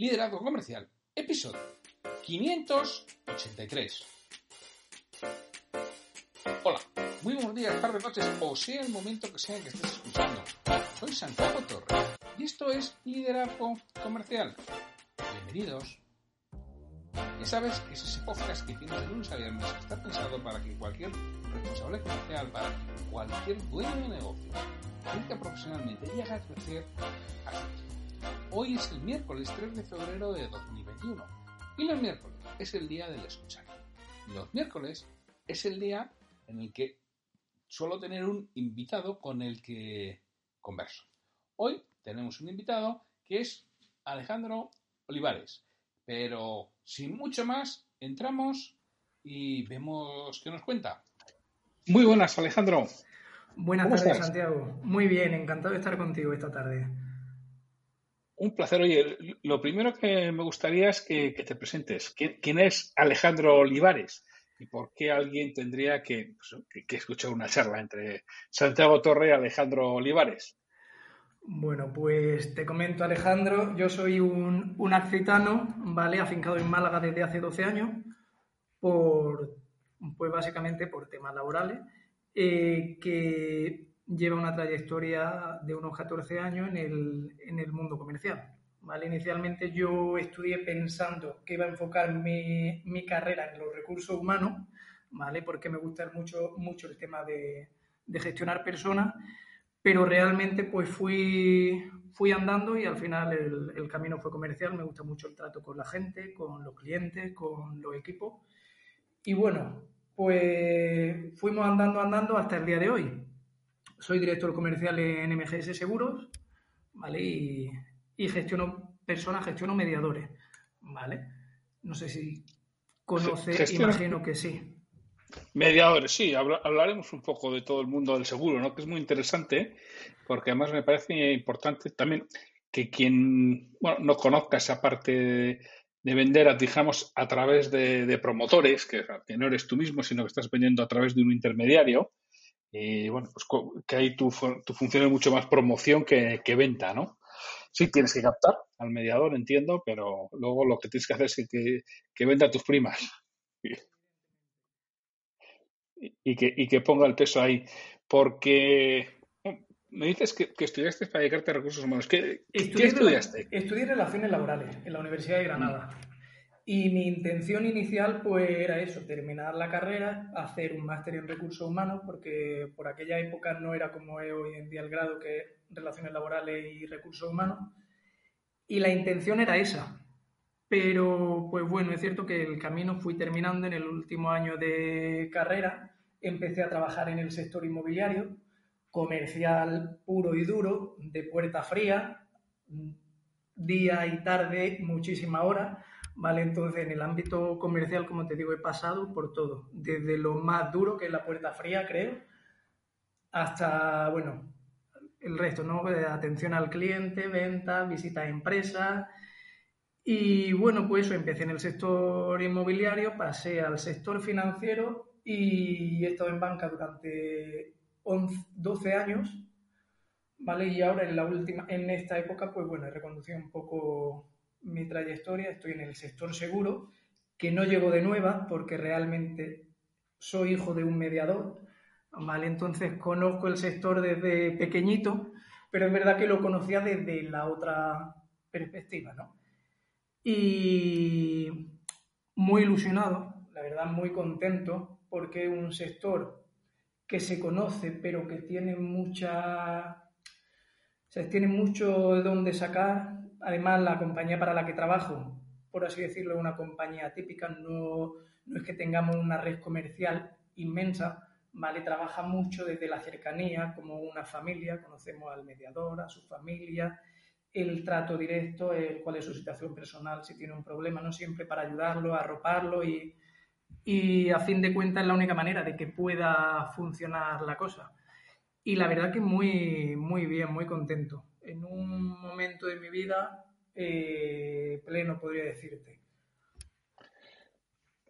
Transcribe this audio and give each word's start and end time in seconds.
Liderazgo 0.00 0.38
Comercial, 0.38 0.88
episodio 1.14 1.60
583. 2.22 4.02
Hola, 6.64 6.80
muy 7.20 7.34
buenos 7.34 7.54
días, 7.54 7.78
tardes, 7.82 8.02
noches, 8.02 8.26
o 8.40 8.56
sea 8.56 8.80
el 8.80 8.88
momento 8.88 9.30
que 9.30 9.38
sea 9.38 9.60
que 9.60 9.68
estés 9.68 9.92
escuchando. 9.92 10.42
Soy 10.98 11.12
Santiago 11.12 11.60
Torres 11.68 12.16
y 12.38 12.44
esto 12.44 12.70
es 12.70 12.96
Liderazgo 13.04 13.78
Comercial. 14.02 14.56
Bienvenidos. 15.34 15.98
Ya 17.12 17.44
sabes 17.44 17.78
que 17.80 17.92
es 17.92 18.02
ese 18.02 18.20
podcast 18.22 18.66
que 18.66 18.74
tienes 18.76 18.98
de 19.02 19.06
lunes 19.06 19.30
a 19.30 19.36
viernes 19.36 19.66
está 19.80 20.02
pensado 20.02 20.42
para 20.42 20.64
que 20.64 20.74
cualquier 20.78 21.12
responsable 21.52 22.00
comercial, 22.00 22.50
para 22.50 22.72
cualquier 23.10 23.68
dueño 23.68 23.96
de 23.96 24.08
negocio, 24.08 24.50
crezca 25.12 25.38
profesionalmente 25.38 26.10
y 26.16 26.20
haga 26.22 26.40
crecer 26.40 26.86
a 27.44 27.89
Hoy 28.50 28.74
es 28.74 28.90
el 28.92 29.00
miércoles 29.00 29.52
3 29.56 29.76
de 29.76 29.82
febrero 29.82 30.32
de 30.32 30.48
2021 30.48 31.24
y 31.78 31.84
los 31.84 32.00
miércoles 32.00 32.36
es 32.58 32.74
el 32.74 32.88
día 32.88 33.08
del 33.08 33.24
escuchar. 33.24 33.64
Los 34.28 34.52
miércoles 34.52 35.06
es 35.46 35.64
el 35.64 35.78
día 35.78 36.12
en 36.46 36.60
el 36.60 36.72
que 36.72 36.98
suelo 37.68 37.98
tener 38.00 38.24
un 38.24 38.50
invitado 38.54 39.20
con 39.20 39.42
el 39.42 39.62
que 39.62 40.22
converso. 40.60 41.04
Hoy 41.56 41.82
tenemos 42.02 42.40
un 42.40 42.48
invitado 42.48 43.04
que 43.24 43.40
es 43.40 43.66
Alejandro 44.04 44.70
Olivares, 45.06 45.64
pero 46.04 46.72
sin 46.84 47.16
mucho 47.16 47.44
más 47.44 47.86
entramos 48.00 48.76
y 49.22 49.62
vemos 49.66 50.40
qué 50.42 50.50
nos 50.50 50.62
cuenta. 50.62 51.04
Muy 51.86 52.04
buenas, 52.04 52.38
Alejandro. 52.38 52.86
Buenas 53.56 53.88
tardes, 53.88 54.18
Santiago. 54.18 54.80
Muy 54.82 55.08
bien, 55.08 55.34
encantado 55.34 55.72
de 55.72 55.80
estar 55.80 55.96
contigo 55.96 56.32
esta 56.32 56.50
tarde. 56.50 56.88
Un 58.40 58.54
placer. 58.54 58.80
Oye, 58.80 59.18
lo 59.42 59.60
primero 59.60 59.92
que 59.92 60.32
me 60.32 60.42
gustaría 60.42 60.88
es 60.88 61.02
que, 61.02 61.32
te 61.32 61.54
presentes. 61.56 62.14
¿Quién, 62.16 62.58
es 62.58 62.90
Alejandro 62.96 63.58
Olivares? 63.58 64.24
¿Y 64.58 64.64
por 64.64 64.92
qué 64.94 65.12
alguien 65.12 65.52
tendría 65.52 66.02
que, 66.02 66.36
pues, 66.38 66.64
escuchar 66.88 67.32
una 67.32 67.48
charla 67.48 67.80
entre 67.80 68.24
Santiago 68.48 69.02
Torre 69.02 69.28
y 69.28 69.32
Alejandro 69.32 69.92
Olivares? 69.92 70.56
Bueno, 71.42 71.92
pues 71.92 72.54
te 72.54 72.64
comento, 72.64 73.04
Alejandro. 73.04 73.76
Yo 73.76 73.90
soy 73.90 74.20
un, 74.20 74.74
un 74.78 74.94
accitano, 74.94 75.74
¿vale? 75.76 76.18
Afincado 76.18 76.56
en 76.56 76.70
Málaga 76.70 76.98
desde 76.98 77.22
hace 77.22 77.40
12 77.40 77.64
años, 77.64 77.90
por, 78.80 79.54
pues 80.16 80.32
básicamente 80.32 80.86
por 80.86 81.10
temas 81.10 81.34
laborales, 81.34 81.80
eh, 82.34 82.96
que 83.02 83.89
lleva 84.16 84.36
una 84.36 84.54
trayectoria 84.54 85.60
de 85.62 85.74
unos 85.74 85.96
14 85.96 86.40
años 86.40 86.68
en 86.68 86.76
el, 86.76 87.36
en 87.46 87.58
el 87.58 87.72
mundo 87.72 87.96
comercial. 87.96 88.54
¿vale? 88.82 89.06
Inicialmente 89.06 89.70
yo 89.72 90.18
estudié 90.18 90.58
pensando 90.58 91.42
que 91.44 91.54
iba 91.54 91.64
a 91.64 91.68
enfocar 91.68 92.12
mi, 92.14 92.82
mi 92.84 93.04
carrera 93.06 93.52
en 93.52 93.60
los 93.60 93.74
recursos 93.74 94.16
humanos, 94.16 94.66
¿vale? 95.10 95.42
porque 95.42 95.68
me 95.68 95.78
gusta 95.78 96.10
mucho, 96.12 96.54
mucho 96.56 96.88
el 96.88 96.96
tema 96.96 97.24
de, 97.24 97.68
de 98.06 98.20
gestionar 98.20 98.64
personas, 98.64 99.14
pero 99.82 100.04
realmente 100.04 100.64
pues 100.64 100.88
fui, 100.88 101.90
fui 102.12 102.32
andando 102.32 102.76
y 102.76 102.84
al 102.84 102.96
final 102.96 103.32
el, 103.32 103.72
el, 103.76 103.88
camino 103.88 104.18
fue 104.18 104.30
comercial, 104.30 104.74
me 104.74 104.82
gusta 104.82 105.04
mucho 105.04 105.28
el 105.28 105.36
trato 105.36 105.62
con 105.62 105.76
la 105.76 105.84
gente, 105.84 106.34
con 106.34 106.64
los 106.64 106.74
clientes, 106.74 107.32
con 107.32 107.80
los 107.80 107.94
equipos. 107.94 108.42
Y 109.24 109.34
bueno, 109.34 109.82
pues 110.14 111.38
fuimos 111.38 111.64
andando, 111.64 112.00
andando 112.00 112.36
hasta 112.36 112.56
el 112.56 112.66
día 112.66 112.78
de 112.78 112.90
hoy 112.90 113.29
soy 114.00 114.18
director 114.18 114.52
comercial 114.52 114.98
en 114.98 115.36
MGS 115.36 115.76
Seguros, 115.76 116.28
¿vale? 116.94 117.22
Y, 118.16 118.28
gestiono 118.28 118.98
personas, 119.06 119.44
gestiono 119.44 119.74
mediadores, 119.74 120.28
¿vale? 120.80 121.26
No 121.82 121.94
sé 121.94 122.08
si 122.08 122.44
conoce, 123.04 123.74
imagino 123.74 124.22
que 124.22 124.34
sí. 124.34 124.74
Mediadores, 125.54 126.12
sí, 126.12 126.34
hablaremos 126.34 127.12
un 127.12 127.22
poco 127.22 127.52
de 127.52 127.62
todo 127.62 127.80
el 127.80 127.86
mundo 127.86 128.14
del 128.14 128.26
seguro, 128.26 128.60
¿no? 128.60 128.74
Que 128.74 128.82
es 128.82 128.88
muy 128.88 129.00
interesante, 129.00 129.76
porque 130.26 130.50
además 130.50 130.72
me 130.72 130.82
parece 130.82 131.32
importante 131.32 131.90
también 131.90 132.26
que 132.70 132.90
quien 132.90 133.72
bueno, 133.80 133.98
no 134.00 134.16
conozca 134.16 134.58
esa 134.58 134.80
parte 134.80 135.60
de, 136.02 136.14
vender, 136.14 136.56
digamos, 136.58 137.12
a 137.14 137.26
través 137.26 137.70
de, 137.70 138.18
promotores, 138.18 138.86
que, 138.86 139.04
que, 139.26 139.36
no 139.36 139.46
eres 139.46 139.66
tú 139.66 139.76
mismo, 139.76 140.02
sino 140.02 140.24
que 140.24 140.28
estás 140.28 140.50
vendiendo 140.50 140.82
a 140.82 140.88
través 140.88 141.14
de 141.14 141.22
un 141.22 141.32
intermediario, 141.32 142.12
y 142.72 143.08
bueno, 143.08 143.28
pues 143.32 143.46
que 143.86 143.96
ahí 143.96 144.16
tu, 144.16 144.30
tu 144.64 144.74
función 144.74 145.04
es 145.04 145.10
mucho 145.10 145.32
más 145.32 145.46
promoción 145.46 146.04
que, 146.04 146.54
venta, 146.56 146.94
¿no? 146.94 147.18
Sí, 147.72 147.90
tienes 147.90 148.12
que 148.12 148.22
captar 148.22 148.54
al 148.78 148.90
mediador, 148.90 149.34
entiendo, 149.34 149.82
pero 149.84 150.28
luego 150.32 150.64
lo 150.64 150.78
que 150.78 150.88
tienes 150.88 151.06
que 151.06 151.14
hacer 151.14 151.26
es 151.26 151.48
que, 151.50 151.80
que 152.14 152.26
venda 152.26 152.46
a 152.46 152.50
tus 152.50 152.62
primas. 152.62 152.98
Y 156.24 156.34
que, 156.34 156.52
y 156.56 156.66
que 156.66 156.80
ponga 156.80 157.06
el 157.06 157.14
peso 157.14 157.42
ahí. 157.42 157.64
Porque 158.08 159.20
me 159.90 160.06
dices 160.06 160.32
que, 160.32 160.52
estudiaste 160.58 161.06
para 161.06 161.20
dedicarte 161.20 161.50
a 161.50 161.54
recursos 161.54 161.84
humanos. 161.84 162.06
¿Qué, 162.06 162.42
estudiaste? 162.52 163.48
estudié 163.50 163.86
Relaciones 163.86 164.30
Laborales 164.30 164.76
en 164.84 164.92
la 164.92 165.00
Universidad 165.00 165.38
de 165.38 165.44
Granada. 165.44 165.98
Y 166.72 166.88
mi 166.90 167.08
intención 167.08 167.66
inicial 167.66 168.22
pues 168.22 168.48
era 168.48 168.78
eso, 168.78 169.00
terminar 169.00 169.56
la 169.56 169.68
carrera, 169.68 170.30
hacer 170.36 170.72
un 170.74 170.86
máster 170.86 171.16
en 171.16 171.26
recursos 171.26 171.66
humanos, 171.68 172.02
porque 172.06 172.72
por 172.76 172.86
aquella 172.86 173.18
época 173.18 173.54
no 173.54 173.74
era 173.74 173.90
como 173.90 174.20
es 174.20 174.32
hoy 174.32 174.54
en 174.54 174.70
día 174.70 174.82
el 174.82 174.88
grado 174.88 175.18
que 175.18 175.36
es 175.36 175.44
relaciones 175.70 176.12
laborales 176.12 176.72
y 176.72 176.86
recursos 176.86 177.28
humanos. 177.28 177.58
Y 178.68 178.78
la 178.78 178.88
intención 178.88 179.40
era 179.40 179.56
esa. 179.56 180.00
Pero 180.68 181.48
pues 181.50 181.68
bueno, 181.68 181.90
es 181.90 182.00
cierto 182.00 182.24
que 182.24 182.40
el 182.40 182.60
camino 182.60 183.00
fui 183.00 183.18
terminando 183.18 183.66
en 183.66 183.72
el 183.72 183.82
último 183.82 184.30
año 184.30 184.56
de 184.56 185.28
carrera. 185.32 185.90
Empecé 186.20 186.62
a 186.62 186.68
trabajar 186.68 187.08
en 187.08 187.18
el 187.18 187.32
sector 187.32 187.64
inmobiliario, 187.64 188.36
comercial 188.92 189.98
puro 190.06 190.36
y 190.36 190.44
duro, 190.44 190.94
de 191.00 191.24
puerta 191.24 191.64
fría, 191.64 192.28
día 193.56 194.06
y 194.06 194.22
tarde, 194.22 194.78
muchísima 194.82 195.42
hora 195.42 195.84
¿vale? 196.14 196.42
Entonces, 196.42 196.84
en 196.86 196.92
el 196.92 197.02
ámbito 197.02 197.58
comercial, 197.58 198.06
como 198.06 198.26
te 198.26 198.36
digo, 198.36 198.52
he 198.52 198.58
pasado 198.58 199.12
por 199.12 199.32
todo, 199.32 199.68
desde 199.72 200.18
lo 200.18 200.34
más 200.34 200.72
duro, 200.72 200.96
que 200.96 201.06
es 201.06 201.12
la 201.12 201.24
puerta 201.24 201.52
fría, 201.52 201.86
creo, 201.86 202.18
hasta, 203.32 204.08
bueno, 204.10 204.52
el 205.20 205.38
resto, 205.38 205.62
¿no? 205.62 205.86
Atención 205.86 206.54
al 206.54 206.70
cliente, 206.70 207.28
venta, 207.28 207.84
visita 207.84 208.22
a 208.22 208.28
empresas. 208.28 209.06
Y 210.02 210.52
bueno, 210.54 210.88
pues 210.88 211.06
eso, 211.06 211.14
empecé 211.14 211.42
en 211.44 211.50
el 211.50 211.60
sector 211.60 212.40
inmobiliario, 212.42 213.16
pasé 213.16 213.60
al 213.60 213.78
sector 213.78 214.20
financiero 214.20 215.12
y 215.22 216.04
he 216.04 216.12
estado 216.12 216.30
en 216.30 216.40
banca 216.40 216.68
durante 216.68 217.76
12 218.02 218.94
años, 218.94 219.30
¿vale? 220.38 220.68
Y 220.68 220.82
ahora 220.82 221.08
en 221.08 221.16
la 221.16 221.26
última, 221.26 221.66
en 221.68 221.90
esta 221.90 222.18
época, 222.18 222.52
pues 222.52 222.66
bueno, 222.66 222.86
he 222.86 222.90
reconducido 222.90 223.38
un 223.38 223.50
poco 223.50 224.30
mi 224.62 224.88
trayectoria, 224.88 225.50
estoy 225.50 225.72
en 225.72 225.80
el 225.80 225.94
sector 225.94 226.34
seguro, 226.34 226.90
que 227.36 227.50
no 227.50 227.64
llego 227.64 227.90
de 227.90 228.02
nueva 228.02 228.46
porque 228.48 228.76
realmente 228.76 229.66
soy 230.18 230.52
hijo 230.52 230.74
de 230.74 230.84
un 230.84 230.98
mediador, 230.98 231.60
¿vale? 232.12 232.46
Entonces 232.46 232.98
conozco 232.98 233.48
el 233.48 233.56
sector 233.56 234.00
desde 234.00 234.52
pequeñito, 234.52 235.32
pero 235.70 235.86
es 235.86 235.92
verdad 235.92 236.18
que 236.18 236.26
lo 236.26 236.40
conocía 236.40 236.80
desde 236.80 237.22
la 237.22 237.46
otra 237.46 238.14
perspectiva, 238.50 239.14
¿no? 239.14 239.36
Y 240.22 241.70
muy 242.34 242.62
ilusionado, 242.62 243.34
la 243.52 243.62
verdad 243.62 243.86
muy 243.86 244.12
contento, 244.12 245.00
porque 245.08 245.44
es 245.44 245.50
un 245.50 245.72
sector 245.72 246.44
que 247.06 247.20
se 247.20 247.40
conoce, 247.40 247.90
pero 247.90 248.26
que 248.28 248.36
tiene 248.36 248.76
mucha... 248.76 250.04
O 251.16 251.20
tiene 251.28 251.48
mucho 251.48 252.14
de 252.14 252.22
dónde 252.22 252.52
sacar, 252.52 253.19
Además, 253.42 253.80
la 253.80 253.98
compañía 253.98 254.38
para 254.38 254.54
la 254.54 254.66
que 254.66 254.72
trabajo, 254.72 255.36
por 255.70 255.84
así 255.84 256.02
decirlo, 256.02 256.34
es 256.34 256.40
una 256.40 256.56
compañía 256.56 257.12
típica, 257.14 257.48
no, 257.48 258.12
no 258.46 258.56
es 258.56 258.62
que 258.62 258.74
tengamos 258.74 259.16
una 259.16 259.38
red 259.38 259.60
comercial 259.60 260.36
inmensa, 260.56 261.28
¿vale? 261.52 261.80
Trabaja 261.80 262.22
mucho 262.22 262.64
desde 262.64 262.88
la 262.88 263.00
cercanía, 263.00 263.72
como 263.74 264.00
una 264.00 264.24
familia, 264.24 264.82
conocemos 264.82 265.32
al 265.32 265.44
mediador, 265.44 266.00
a 266.00 266.08
su 266.08 266.22
familia, 266.22 267.00
el 267.52 267.84
trato 267.84 268.16
directo, 268.16 268.72
el, 268.72 269.00
cuál 269.02 269.16
es 269.16 269.24
su 269.24 269.34
situación 269.34 269.74
personal, 269.74 270.24
si 270.24 270.36
tiene 270.36 270.52
un 270.52 270.62
problema, 270.62 271.00
no 271.00 271.12
siempre 271.12 271.46
para 271.46 271.62
ayudarlo, 271.62 272.14
arroparlo 272.14 272.84
y, 272.84 273.14
y 273.84 274.30
a 274.30 274.38
fin 274.38 274.62
de 274.62 274.72
cuentas 274.72 275.02
es 275.02 275.08
la 275.08 275.14
única 275.14 275.34
manera 275.34 275.62
de 275.62 275.76
que 275.76 275.86
pueda 275.86 276.66
funcionar 276.76 277.42
la 277.42 277.56
cosa. 277.56 277.92
Y 278.62 278.76
la 278.76 278.86
verdad 278.86 279.12
que 279.12 279.20
muy, 279.20 279.96
muy 279.96 280.26
bien, 280.26 280.52
muy 280.52 280.66
contento. 280.66 281.24
En 281.42 281.64
un 281.64 282.20
momento 282.20 282.66
de 282.66 282.76
mi 282.76 282.90
vida 282.90 283.44
eh, 283.74 284.82
pleno, 284.84 285.18
podría 285.20 285.44
decirte. 285.44 286.00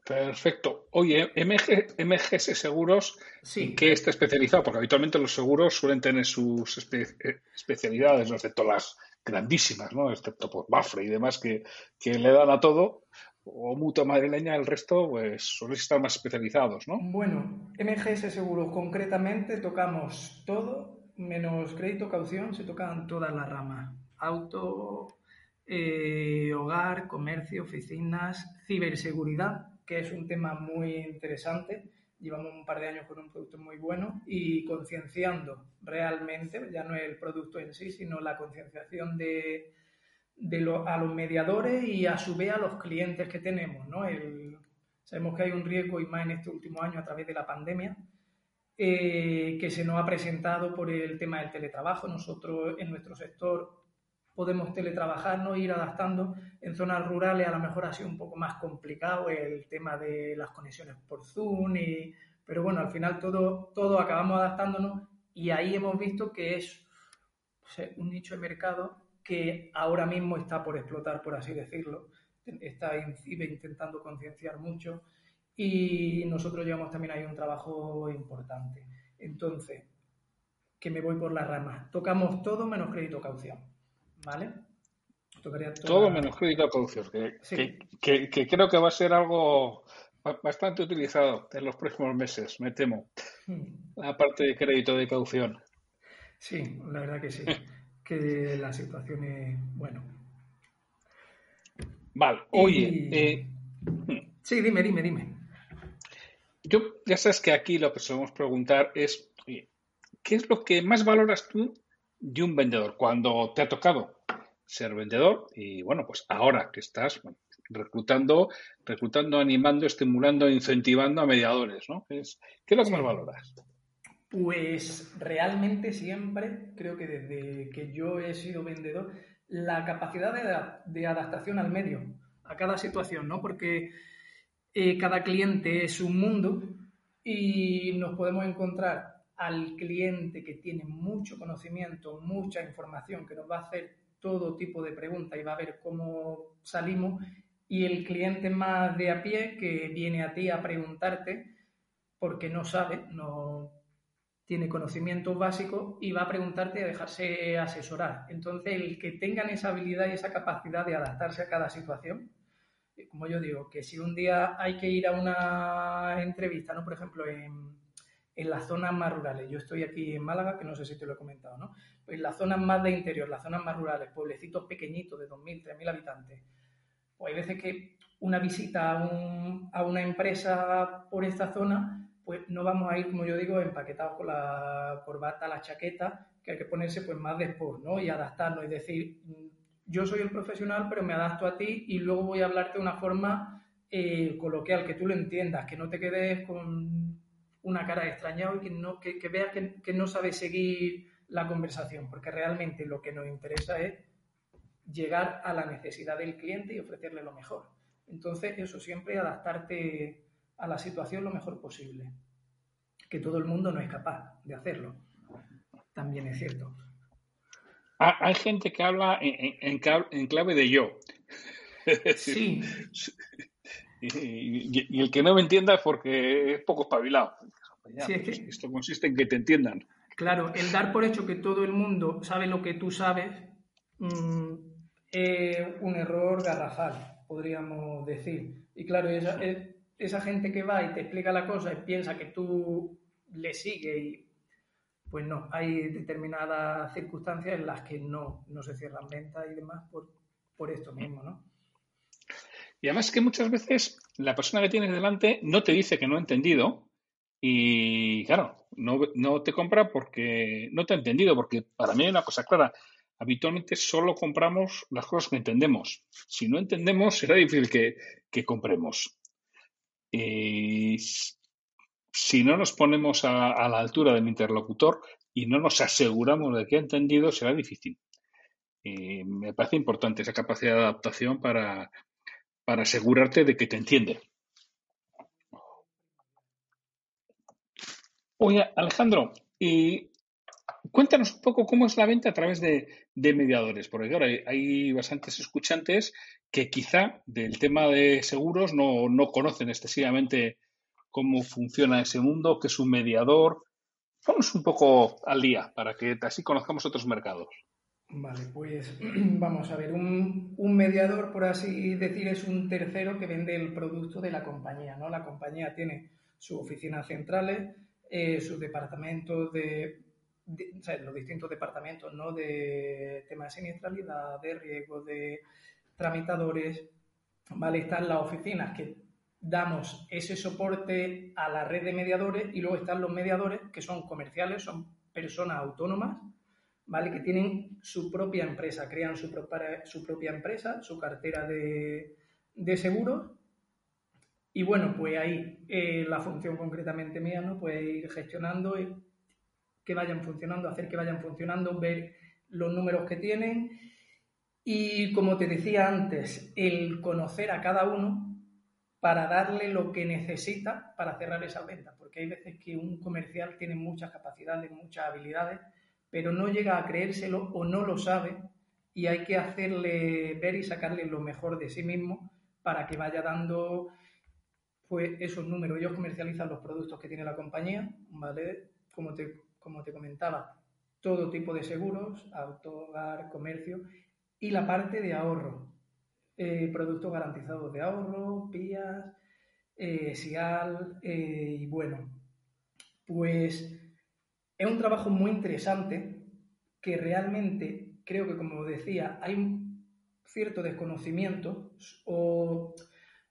Perfecto. 0.04 0.88
Oye, 0.90 1.30
MG, 1.36 1.94
MGS 2.04 2.58
Seguros, 2.58 3.16
sí. 3.42 3.76
qué 3.76 3.92
está 3.92 4.10
especializado? 4.10 4.64
Porque 4.64 4.78
habitualmente 4.78 5.18
los 5.20 5.32
seguros 5.32 5.74
suelen 5.74 6.00
tener 6.00 6.24
sus 6.24 6.78
especialidades, 6.78 8.28
no 8.28 8.34
excepto 8.34 8.64
las 8.64 8.96
grandísimas, 9.24 9.92
¿no? 9.92 10.10
Excepto 10.10 10.50
por 10.50 10.66
Bafre 10.68 11.04
y 11.04 11.08
demás, 11.08 11.38
que, 11.38 11.62
que 11.98 12.14
le 12.14 12.32
dan 12.32 12.50
a 12.50 12.58
todo 12.58 13.04
o 13.44 13.74
mutua 13.76 14.04
madrileña, 14.04 14.56
el 14.56 14.66
resto 14.66 15.08
pues 15.08 15.42
suelen 15.44 15.76
estar 15.76 16.00
más 16.00 16.16
especializados, 16.16 16.86
¿no? 16.88 16.98
Bueno, 17.00 17.70
MGS 17.78 18.32
Seguros 18.32 18.72
concretamente 18.72 19.58
tocamos 19.58 20.42
todo, 20.46 20.99
menos 21.20 21.74
crédito, 21.74 22.08
caución, 22.08 22.54
se 22.54 22.64
tocan 22.64 23.06
todas 23.06 23.32
las 23.34 23.48
ramas. 23.48 23.94
Auto, 24.18 25.18
eh, 25.66 26.52
hogar, 26.54 27.06
comercio, 27.06 27.62
oficinas, 27.62 28.52
ciberseguridad, 28.66 29.68
que 29.86 30.00
es 30.00 30.12
un 30.12 30.26
tema 30.26 30.54
muy 30.54 30.96
interesante. 30.96 31.90
Llevamos 32.18 32.52
un 32.52 32.66
par 32.66 32.80
de 32.80 32.88
años 32.88 33.06
con 33.06 33.18
un 33.18 33.30
producto 33.30 33.56
muy 33.58 33.78
bueno 33.78 34.22
y 34.26 34.64
concienciando 34.64 35.64
realmente, 35.82 36.68
ya 36.72 36.84
no 36.84 36.94
el 36.94 37.16
producto 37.18 37.58
en 37.58 37.72
sí, 37.72 37.90
sino 37.90 38.20
la 38.20 38.36
concienciación 38.36 39.16
de, 39.16 39.72
a 40.86 40.98
los 40.98 41.14
mediadores 41.14 41.84
y 41.84 42.06
a 42.06 42.18
su 42.18 42.36
vez 42.36 42.50
a 42.52 42.58
los 42.58 42.82
clientes 42.82 43.28
que 43.28 43.38
tenemos. 43.38 43.88
¿no? 43.88 44.02
sabemos 45.04 45.36
que 45.36 45.44
hay 45.44 45.52
un 45.52 45.64
riesgo, 45.64 46.00
y 46.00 46.06
más 46.06 46.24
en 46.24 46.32
este 46.32 46.50
último 46.50 46.82
año 46.82 46.98
a 46.98 47.04
través 47.04 47.26
de 47.26 47.34
la 47.34 47.46
pandemia, 47.46 47.96
eh, 48.82 49.58
que 49.60 49.68
se 49.68 49.84
nos 49.84 50.00
ha 50.00 50.06
presentado 50.06 50.74
por 50.74 50.90
el 50.90 51.18
tema 51.18 51.40
del 51.40 51.50
teletrabajo. 51.50 52.08
Nosotros 52.08 52.76
en 52.78 52.88
nuestro 52.88 53.14
sector 53.14 53.84
podemos 54.34 54.72
teletrabajar, 54.72 55.40
¿no? 55.40 55.54
ir 55.54 55.70
adaptando. 55.70 56.34
En 56.62 56.74
zonas 56.74 57.06
rurales 57.06 57.46
a 57.46 57.50
lo 57.50 57.58
mejor 57.58 57.84
ha 57.84 57.92
sido 57.92 58.08
un 58.08 58.16
poco 58.16 58.36
más 58.36 58.54
complicado 58.54 59.28
el 59.28 59.66
tema 59.68 59.98
de 59.98 60.34
las 60.34 60.48
conexiones 60.52 60.96
por 61.06 61.26
Zoom, 61.26 61.76
y, 61.76 62.14
pero 62.46 62.62
bueno, 62.62 62.80
al 62.80 62.90
final 62.90 63.18
todo, 63.18 63.70
todo 63.74 64.00
acabamos 64.00 64.38
adaptándonos 64.38 65.02
y 65.34 65.50
ahí 65.50 65.74
hemos 65.74 65.98
visto 65.98 66.32
que 66.32 66.54
es 66.56 66.88
un 67.98 68.08
nicho 68.08 68.34
de 68.34 68.40
mercado 68.40 68.96
que 69.22 69.70
ahora 69.74 70.06
mismo 70.06 70.38
está 70.38 70.64
por 70.64 70.78
explotar, 70.78 71.20
por 71.20 71.34
así 71.34 71.52
decirlo. 71.52 72.08
Está 72.46 72.92
intentando 73.26 74.02
concienciar 74.02 74.58
mucho 74.58 75.02
y 75.62 76.24
nosotros 76.24 76.64
llevamos 76.64 76.90
también 76.90 77.12
ahí 77.12 77.22
un 77.22 77.36
trabajo 77.36 78.08
importante. 78.08 78.86
Entonces, 79.18 79.84
que 80.78 80.88
me 80.88 81.02
voy 81.02 81.16
por 81.16 81.34
las 81.34 81.46
ramas. 81.46 81.90
Tocamos 81.90 82.42
todo 82.42 82.64
menos 82.64 82.90
crédito 82.90 83.20
caución, 83.20 83.58
¿vale? 84.24 84.54
Todo 85.42 86.08
menos 86.08 86.34
crédito 86.34 86.66
caución, 86.70 87.10
que, 87.10 88.28
que, 88.30 88.46
creo 88.48 88.70
que 88.70 88.78
va 88.78 88.88
a 88.88 88.90
ser 88.90 89.12
algo 89.12 89.84
bastante 90.42 90.82
utilizado 90.82 91.50
en 91.52 91.66
los 91.66 91.76
próximos 91.76 92.16
meses, 92.16 92.58
me 92.58 92.70
temo. 92.70 93.10
Hmm. 93.46 93.92
La 93.96 94.16
parte 94.16 94.44
de 94.44 94.56
crédito 94.56 94.96
de 94.96 95.06
caución. 95.06 95.58
Sí, 96.38 96.80
la 96.90 97.00
verdad 97.00 97.20
que 97.20 97.30
sí. 97.30 97.44
que 98.04 98.56
la 98.58 98.72
situación 98.72 99.24
es, 99.24 99.58
bueno. 99.76 100.02
Vale, 102.14 102.40
oye. 102.52 103.08
Eh, 103.12 103.46
sí, 104.42 104.62
dime, 104.62 104.82
dime, 104.82 105.02
dime. 105.02 105.39
Yo, 106.62 106.80
ya 107.06 107.16
sabes 107.16 107.40
que 107.40 107.52
aquí 107.52 107.78
lo 107.78 107.92
que 107.92 108.00
solemos 108.00 108.32
preguntar 108.32 108.92
es, 108.94 109.30
¿qué 109.44 110.34
es 110.34 110.48
lo 110.48 110.64
que 110.64 110.82
más 110.82 111.04
valoras 111.04 111.48
tú 111.48 111.74
de 112.18 112.42
un 112.42 112.54
vendedor 112.54 112.96
cuando 112.96 113.52
te 113.54 113.62
ha 113.62 113.68
tocado 113.68 114.22
ser 114.66 114.94
vendedor? 114.94 115.46
Y 115.54 115.82
bueno, 115.82 116.06
pues 116.06 116.26
ahora 116.28 116.70
que 116.72 116.80
estás 116.80 117.20
reclutando, 117.70 118.50
reclutando, 118.84 119.38
animando, 119.38 119.86
estimulando, 119.86 120.48
incentivando 120.48 121.22
a 121.22 121.26
mediadores, 121.26 121.88
¿no? 121.88 122.04
¿Qué 122.08 122.20
es, 122.20 122.38
¿qué 122.66 122.74
es 122.74 122.78
lo 122.78 122.84
que 122.84 122.90
más 122.90 123.02
valoras? 123.02 123.54
Pues 124.28 125.12
realmente 125.18 125.92
siempre, 125.92 126.72
creo 126.76 126.96
que 126.96 127.06
desde 127.06 127.70
que 127.70 127.92
yo 127.92 128.20
he 128.20 128.34
sido 128.34 128.62
vendedor, 128.62 129.12
la 129.48 129.84
capacidad 129.84 130.32
de, 130.86 131.06
adaptación 131.06 131.58
al 131.58 131.70
medio, 131.70 132.02
a 132.44 132.56
cada 132.56 132.78
situación, 132.78 133.26
¿no? 133.26 133.40
Porque 133.40 133.90
eh, 134.72 134.96
cada 134.98 135.22
cliente 135.22 135.84
es 135.84 136.00
un 136.00 136.18
mundo 136.18 136.62
y 137.24 137.92
nos 137.98 138.16
podemos 138.16 138.44
encontrar 138.44 139.24
al 139.36 139.74
cliente 139.74 140.44
que 140.44 140.54
tiene 140.54 140.84
mucho 140.84 141.38
conocimiento, 141.38 142.20
mucha 142.20 142.62
información, 142.62 143.26
que 143.26 143.34
nos 143.34 143.50
va 143.50 143.58
a 143.58 143.62
hacer 143.62 143.96
todo 144.20 144.56
tipo 144.56 144.82
de 144.82 144.92
preguntas 144.92 145.38
y 145.38 145.42
va 145.42 145.54
a 145.54 145.56
ver 145.56 145.80
cómo 145.82 146.58
salimos, 146.62 147.22
y 147.66 147.84
el 147.84 148.04
cliente 148.04 148.50
más 148.50 148.98
de 148.98 149.10
a 149.10 149.22
pie 149.22 149.56
que 149.56 149.88
viene 149.88 150.22
a 150.22 150.34
ti 150.34 150.50
a 150.50 150.60
preguntarte 150.60 151.54
porque 152.18 152.50
no 152.50 152.64
sabe, 152.64 153.06
no 153.12 153.70
tiene 154.44 154.68
conocimientos 154.68 155.38
básicos 155.38 155.96
y 156.00 156.12
va 156.12 156.22
a 156.22 156.28
preguntarte 156.28 156.82
a 156.82 156.88
dejarse 156.88 157.56
asesorar. 157.56 158.26
Entonces, 158.28 158.74
el 158.74 158.98
que 158.98 159.12
tengan 159.12 159.48
esa 159.48 159.68
habilidad 159.68 160.08
y 160.08 160.12
esa 160.12 160.32
capacidad 160.32 160.84
de 160.84 160.96
adaptarse 160.96 161.42
a 161.42 161.48
cada 161.48 161.70
situación, 161.70 162.30
como 163.08 163.26
yo 163.26 163.40
digo, 163.40 163.68
que 163.68 163.82
si 163.82 163.98
un 163.98 164.14
día 164.14 164.56
hay 164.58 164.76
que 164.76 164.88
ir 164.88 165.06
a 165.06 165.12
una 165.12 166.22
entrevista, 166.22 166.74
¿no? 166.74 166.84
Por 166.84 166.94
ejemplo, 166.94 167.26
en, 167.26 167.78
en 168.36 168.50
las 168.50 168.66
zonas 168.66 168.92
más 168.92 169.12
rurales, 169.12 169.50
yo 169.50 169.58
estoy 169.58 169.82
aquí 169.82 170.14
en 170.14 170.22
Málaga, 170.22 170.58
que 170.58 170.64
no 170.64 170.74
sé 170.74 170.84
si 170.84 170.98
te 170.98 171.06
lo 171.06 171.14
he 171.14 171.18
comentado, 171.18 171.58
¿no? 171.58 171.74
Pues 172.04 172.16
en 172.16 172.22
las 172.22 172.36
zonas 172.36 172.58
más 172.58 172.82
de 172.82 172.90
interior, 172.90 173.28
las 173.28 173.42
zonas 173.42 173.64
más 173.64 173.76
rurales, 173.76 174.10
pueblecitos 174.14 174.64
pequeñitos 174.66 175.18
de 175.18 175.28
2.000, 175.28 175.64
3.000 175.64 175.88
habitantes, 175.88 176.42
pues 177.16 177.34
hay 177.34 177.40
veces 177.40 177.62
que 177.62 177.96
una 178.20 178.38
visita 178.38 178.92
a, 178.92 179.08
un, 179.08 179.70
a 179.72 179.84
una 179.84 180.02
empresa 180.02 181.08
por 181.10 181.24
esta 181.24 181.52
zona 181.52 182.00
pues 182.30 182.48
no 182.48 182.62
vamos 182.62 182.92
a 182.92 182.96
ir, 182.96 183.10
como 183.10 183.24
yo 183.24 183.36
digo, 183.36 183.60
empaquetados 183.60 184.16
con 184.16 184.28
la 184.28 185.02
corbata, 185.04 185.48
la 185.48 185.62
chaqueta, 185.62 186.28
que 186.44 186.52
hay 186.52 186.58
que 186.58 186.64
ponerse 186.64 187.02
pues 187.02 187.18
más 187.18 187.36
después, 187.36 187.82
¿no? 187.82 187.98
Y 187.98 188.08
adaptarnos 188.08 188.64
y 188.64 188.68
decir, 188.68 189.20
yo 189.90 190.06
soy 190.06 190.20
el 190.20 190.30
profesional, 190.30 190.86
pero 190.88 191.02
me 191.02 191.14
adapto 191.14 191.46
a 191.46 191.58
ti 191.58 191.84
y 191.88 191.98
luego 191.98 192.22
voy 192.22 192.42
a 192.42 192.46
hablarte 192.46 192.74
de 192.78 192.82
una 192.82 192.98
forma 192.98 193.66
eh, 193.90 194.38
coloquial, 194.38 194.86
que 194.86 194.94
tú 194.94 195.06
lo 195.06 195.14
entiendas, 195.14 195.66
que 195.66 195.76
no 195.76 195.88
te 195.88 195.98
quedes 195.98 196.46
con 196.46 197.20
una 197.62 197.86
cara 197.86 198.04
de 198.04 198.10
extrañado 198.10 198.56
y 198.56 198.60
que, 198.60 198.70
no, 198.70 199.00
que, 199.00 199.18
veas 199.28 199.52
que, 199.52 199.82
que 199.82 199.92
no 199.92 200.06
sabes 200.06 200.36
seguir 200.36 201.10
la 201.26 201.48
conversación, 201.48 202.08
porque 202.08 202.30
realmente 202.30 202.86
lo 202.86 203.02
que 203.02 203.12
nos 203.12 203.26
interesa 203.26 203.80
es 203.80 203.98
llegar 204.90 205.40
a 205.44 205.52
la 205.52 205.66
necesidad 205.66 206.18
del 206.18 206.36
cliente 206.36 206.74
y 206.74 206.78
ofrecerle 206.78 207.24
lo 207.24 207.32
mejor. 207.32 207.68
Entonces, 208.06 208.58
eso 208.58 208.78
siempre 208.78 209.18
adaptarte 209.18 210.24
a 210.56 210.68
la 210.68 210.78
situación 210.78 211.24
lo 211.24 211.30
mejor 211.30 211.60
posible. 211.60 212.12
Que 213.08 213.18
todo 213.18 213.38
el 213.38 213.44
mundo 213.44 213.72
no 213.72 213.80
es 213.80 213.88
capaz 213.88 214.40
de 214.44 214.54
hacerlo. 214.54 214.94
También 215.92 216.28
es 216.28 216.38
cierto. 216.38 216.76
Hay 218.02 218.34
gente 218.34 218.72
que 218.72 218.82
habla 218.82 219.18
en, 219.20 220.26
clave 220.26 220.54
de 220.54 220.68
yo. 220.68 220.98
Sí. 222.16 222.62
Y, 224.02 224.98
el 224.98 225.10
que 225.10 225.22
no 225.22 225.34
me 225.34 225.42
entienda 225.42 225.74
es 225.74 225.82
porque 225.82 226.54
es 226.54 226.64
poco 226.64 226.84
espabilado. 226.84 227.34
Esto 228.08 228.72
consiste 228.72 229.08
en 229.08 229.14
que 229.14 229.26
te 229.26 229.36
entiendan. 229.36 229.86
Claro, 230.16 230.54
el 230.54 230.72
dar 230.72 230.90
por 230.90 231.04
hecho 231.04 231.26
que 231.26 231.34
todo 231.34 231.64
el 231.64 231.72
mundo 231.72 232.22
sabe 232.22 232.46
lo 232.46 232.62
que 232.62 232.72
tú 232.72 232.90
sabes 232.90 233.30
mm, 233.98 234.54
es 235.12 235.58
un 235.82 235.96
error 235.96 236.42
garrafal, 236.42 237.24
podríamos 237.28 238.06
decir. 238.06 238.64
Y 238.74 238.86
claro, 238.86 239.10
esa, 239.10 239.44
es, 239.44 239.68
esa 239.98 240.22
gente 240.22 240.50
que 240.50 240.62
va 240.62 240.82
y 240.82 240.94
te 240.94 241.02
explica 241.02 241.30
la 241.30 241.46
cosa 241.46 241.70
y 241.70 241.84
piensa 241.84 242.16
que 242.16 242.24
tú 242.24 242.98
le 243.34 243.52
sigues 243.52 243.96
y 243.98 244.29
pues 245.10 245.26
no, 245.26 245.48
hay 245.50 245.88
determinadas 245.88 246.94
circunstancias 246.94 247.58
en 247.58 247.66
las 247.66 247.82
que 247.82 247.98
no, 247.98 248.44
no 248.48 248.62
se 248.62 248.76
cierran 248.76 249.08
ventas 249.08 249.46
y 249.50 249.54
demás 249.54 249.82
por, 249.90 250.12
por 250.56 250.70
esto 250.70 250.92
mismo, 250.92 251.22
¿no? 251.22 251.44
Y 252.80 252.88
además 252.88 253.10
que 253.10 253.20
muchas 253.20 253.50
veces 253.50 253.98
la 254.16 254.34
persona 254.34 254.62
que 254.62 254.70
tienes 254.70 254.90
delante 254.90 255.40
no 255.42 255.62
te 255.62 255.72
dice 255.72 255.98
que 255.98 256.06
no 256.06 256.16
ha 256.16 256.20
entendido 256.20 256.88
y 257.40 258.24
claro, 258.24 258.66
no, 258.76 259.00
no 259.14 259.42
te 259.42 259.52
compra 259.52 259.90
porque 259.90 260.68
no 260.72 260.86
te 260.86 260.94
ha 260.94 260.98
entendido, 260.98 261.34
porque 261.34 261.62
para 261.62 261.94
mí 261.94 262.04
hay 262.04 262.10
una 262.10 262.24
cosa 262.24 262.44
clara, 262.44 262.72
habitualmente 263.18 263.76
solo 263.76 264.14
compramos 264.14 264.86
las 264.90 265.06
cosas 265.06 265.30
que 265.30 265.36
entendemos. 265.36 266.04
Si 266.10 266.48
no 266.48 266.58
entendemos, 266.58 267.18
será 267.18 267.34
difícil 267.34 267.68
que, 267.68 267.96
que 268.30 268.44
compremos. 268.44 269.18
Y 270.10 270.96
si 272.12 272.44
no 272.44 272.56
nos 272.56 272.72
ponemos 272.72 273.24
a, 273.24 273.68
la 273.68 273.78
altura 273.78 274.12
del 274.12 274.28
interlocutor 274.28 275.00
y 275.32 275.46
no 275.46 275.60
nos 275.60 275.80
aseguramos 275.80 276.56
de 276.56 276.66
que 276.66 276.76
ha 276.76 276.80
entendido, 276.80 277.30
será 277.32 277.54
difícil. 277.54 277.98
Y 278.82 279.24
me 279.24 279.52
parece 279.52 279.76
importante 279.76 280.22
esa 280.22 280.32
capacidad 280.32 280.74
de 280.74 280.80
adaptación 280.80 281.40
para, 281.40 281.90
para 282.64 282.82
asegurarte 282.82 283.44
de 283.44 283.56
que 283.56 283.66
te 283.66 283.76
entiende. 283.76 284.20
Oye, 288.38 288.64
Alejandro, 288.74 289.34
y 289.58 290.10
cuéntanos 290.90 291.34
un 291.34 291.40
poco 291.42 291.66
cómo 291.66 291.86
es 291.86 291.96
la 291.98 292.06
venta 292.06 292.30
a 292.30 292.34
través 292.34 292.60
de, 292.60 292.88
mediadores, 293.14 293.88
porque 293.88 294.08
claro, 294.08 294.24
hay, 294.24 294.92
bastantes 294.92 295.38
escuchantes 295.40 296.14
que 296.50 296.70
quizá 296.70 297.22
del 297.26 297.58
tema 297.58 297.86
de 297.88 298.22
seguros 298.22 298.72
no, 298.72 299.10
no 299.10 299.26
conocen 299.26 299.68
excesivamente 299.68 300.58
cómo 301.10 301.42
funciona 301.42 302.00
ese 302.00 302.20
mundo, 302.20 302.58
qué 302.60 302.68
es 302.68 302.78
un 302.78 302.90
mediador. 302.90 303.64
Vamos 304.26 304.54
un 304.54 304.62
poco 304.62 305.16
al 305.26 305.40
día 305.40 305.72
para 305.74 305.94
que 305.94 306.18
así 306.22 306.42
conozcamos 306.42 306.84
otros 306.86 307.06
mercados. 307.06 307.48
Vale, 308.12 308.40
pues 308.52 308.98
vamos 309.38 309.70
a 309.70 309.76
ver, 309.76 309.92
un, 309.92 310.76
mediador, 310.76 311.32
por 311.32 311.44
así 311.44 311.94
decir, 311.94 312.28
es 312.28 312.44
un 312.44 312.68
tercero 312.68 313.18
que 313.18 313.26
vende 313.26 313.54
el 313.54 313.72
producto 313.72 314.20
de 314.20 314.32
la 314.32 314.42
compañía, 314.42 314.96
¿no? 314.96 315.08
La 315.08 315.24
compañía 315.24 315.74
tiene 315.74 316.10
sus 316.38 316.60
oficinas 316.60 317.06
centrales, 317.06 317.76
eh, 318.10 318.40
sus 318.40 318.58
departamentos 318.58 319.52
de, 319.52 320.00
los 321.04 321.14
distintos 321.14 321.48
departamentos, 321.48 322.12
¿no? 322.12 322.32
De 322.32 323.24
tema 323.28 323.44
de 323.44 323.50
siniestralidad, 323.50 324.40
de 324.40 324.54
riesgo, 324.54 325.02
de 325.02 325.40
tramitadores, 325.96 326.82
¿vale? 327.50 327.78
Están 327.78 328.08
las 328.08 328.22
oficinas 328.22 328.76
que 328.76 328.96
damos 329.40 330.06
ese 330.10 330.36
soporte 330.36 331.32
a 331.34 331.48
la 331.48 331.64
red 331.64 331.84
de 331.84 331.92
mediadores 331.92 332.54
y 332.54 332.60
luego 332.60 332.76
están 332.76 333.00
los 333.00 333.10
mediadores 333.10 333.60
que 333.72 333.80
son 333.80 334.06
comerciales, 334.06 334.62
son 334.62 334.86
personas 335.12 335.58
autónomas, 335.58 336.18
¿vale? 336.86 337.10
Que 337.10 337.20
tienen 337.20 337.78
su 337.80 338.10
propia 338.12 338.44
empresa, 338.44 338.88
crean 338.88 339.16
su, 339.16 339.28
su 339.84 340.06
propia 340.06 340.30
empresa, 340.30 340.82
su 340.82 340.98
cartera 340.98 341.46
de, 341.46 342.16
de, 342.54 342.76
seguros. 342.76 343.30
Y 344.52 344.62
bueno, 344.62 344.94
pues 344.96 345.18
ahí 345.18 345.64
eh, 345.68 346.04
la 346.06 346.20
función 346.20 346.56
concretamente 346.56 347.18
mía, 347.18 347.40
¿no? 347.40 347.58
Pues 347.58 347.82
ir 347.82 348.10
gestionando 348.10 348.78
y 348.78 348.94
que 349.84 349.94
vayan 349.94 350.22
funcionando, 350.22 350.68
hacer 350.68 350.88
que 350.88 350.96
vayan 350.96 351.20
funcionando, 351.20 351.78
ver 351.78 352.14
los 352.50 352.72
números 352.74 353.08
que 353.08 353.16
tienen. 353.16 353.80
Y 354.62 355.12
como 355.14 355.38
te 355.38 355.46
decía 355.46 355.88
antes, 355.88 356.52
el 356.56 357.00
conocer 357.00 357.50
a 357.50 357.62
cada 357.62 357.84
uno 357.84 358.29
para 359.00 359.26
darle 359.26 359.68
lo 359.68 359.92
que 359.92 360.04
necesita 360.04 360.94
para 360.96 361.18
cerrar 361.18 361.42
esa 361.42 361.62
venta, 361.62 361.94
porque 361.98 362.20
hay 362.20 362.28
veces 362.28 362.58
que 362.58 362.76
un 362.76 363.00
comercial 363.00 363.56
tiene 363.58 363.74
muchas 363.74 364.10
capacidades, 364.10 364.70
muchas 364.70 365.06
habilidades, 365.06 365.58
pero 366.10 366.32
no 366.32 366.48
llega 366.48 366.78
a 366.78 366.84
creérselo 366.84 367.50
o 367.54 367.64
no 367.64 367.84
lo 367.86 367.96
sabe 367.96 368.36
y 368.92 369.06
hay 369.06 369.24
que 369.24 369.36
hacerle 369.36 370.34
ver 370.34 370.54
y 370.54 370.62
sacarle 370.62 371.06
lo 371.06 371.20
mejor 371.20 371.58
de 371.58 371.70
sí 371.70 371.82
mismo 371.82 372.30
para 372.62 372.86
que 372.86 372.96
vaya 372.96 373.22
dando 373.22 373.88
pues 374.88 375.20
esos 375.20 375.46
números. 375.46 375.78
Ellos 375.78 375.94
comercializan 375.94 376.48
los 376.48 376.58
productos 376.58 376.98
que 376.98 377.08
tiene 377.08 377.24
la 377.24 377.36
compañía, 377.36 377.88
¿vale? 378.10 378.70
Como 378.90 379.14
te, 379.14 379.36
como 379.58 379.82
te 379.84 379.92
comentaba, 379.92 380.56
todo 381.00 381.30
tipo 381.30 381.54
de 381.54 381.62
seguros, 381.62 382.26
auto, 382.34 382.92
comercio 383.32 383.80
y 384.38 384.50
la 384.50 384.66
parte 384.66 385.00
de 385.00 385.14
ahorro. 385.14 385.68
Eh, 386.42 386.70
productos 386.72 387.12
garantizados 387.12 387.70
de 387.70 387.82
ahorro, 387.82 388.48
PIAs, 388.50 389.12
eh, 389.76 390.14
SIAL, 390.14 390.96
eh, 391.02 391.58
y 391.60 391.66
bueno, 391.66 391.98
pues 393.04 393.78
es 394.56 394.66
un 394.66 394.78
trabajo 394.78 395.10
muy 395.10 395.32
interesante 395.32 396.24
que 396.80 396.96
realmente 396.96 397.98
creo 398.06 398.26
que, 398.26 398.38
como 398.38 398.64
decía, 398.64 399.18
hay 399.20 399.34
un 399.34 399.84
cierto 400.24 400.62
desconocimiento 400.62 401.72
o 402.06 402.74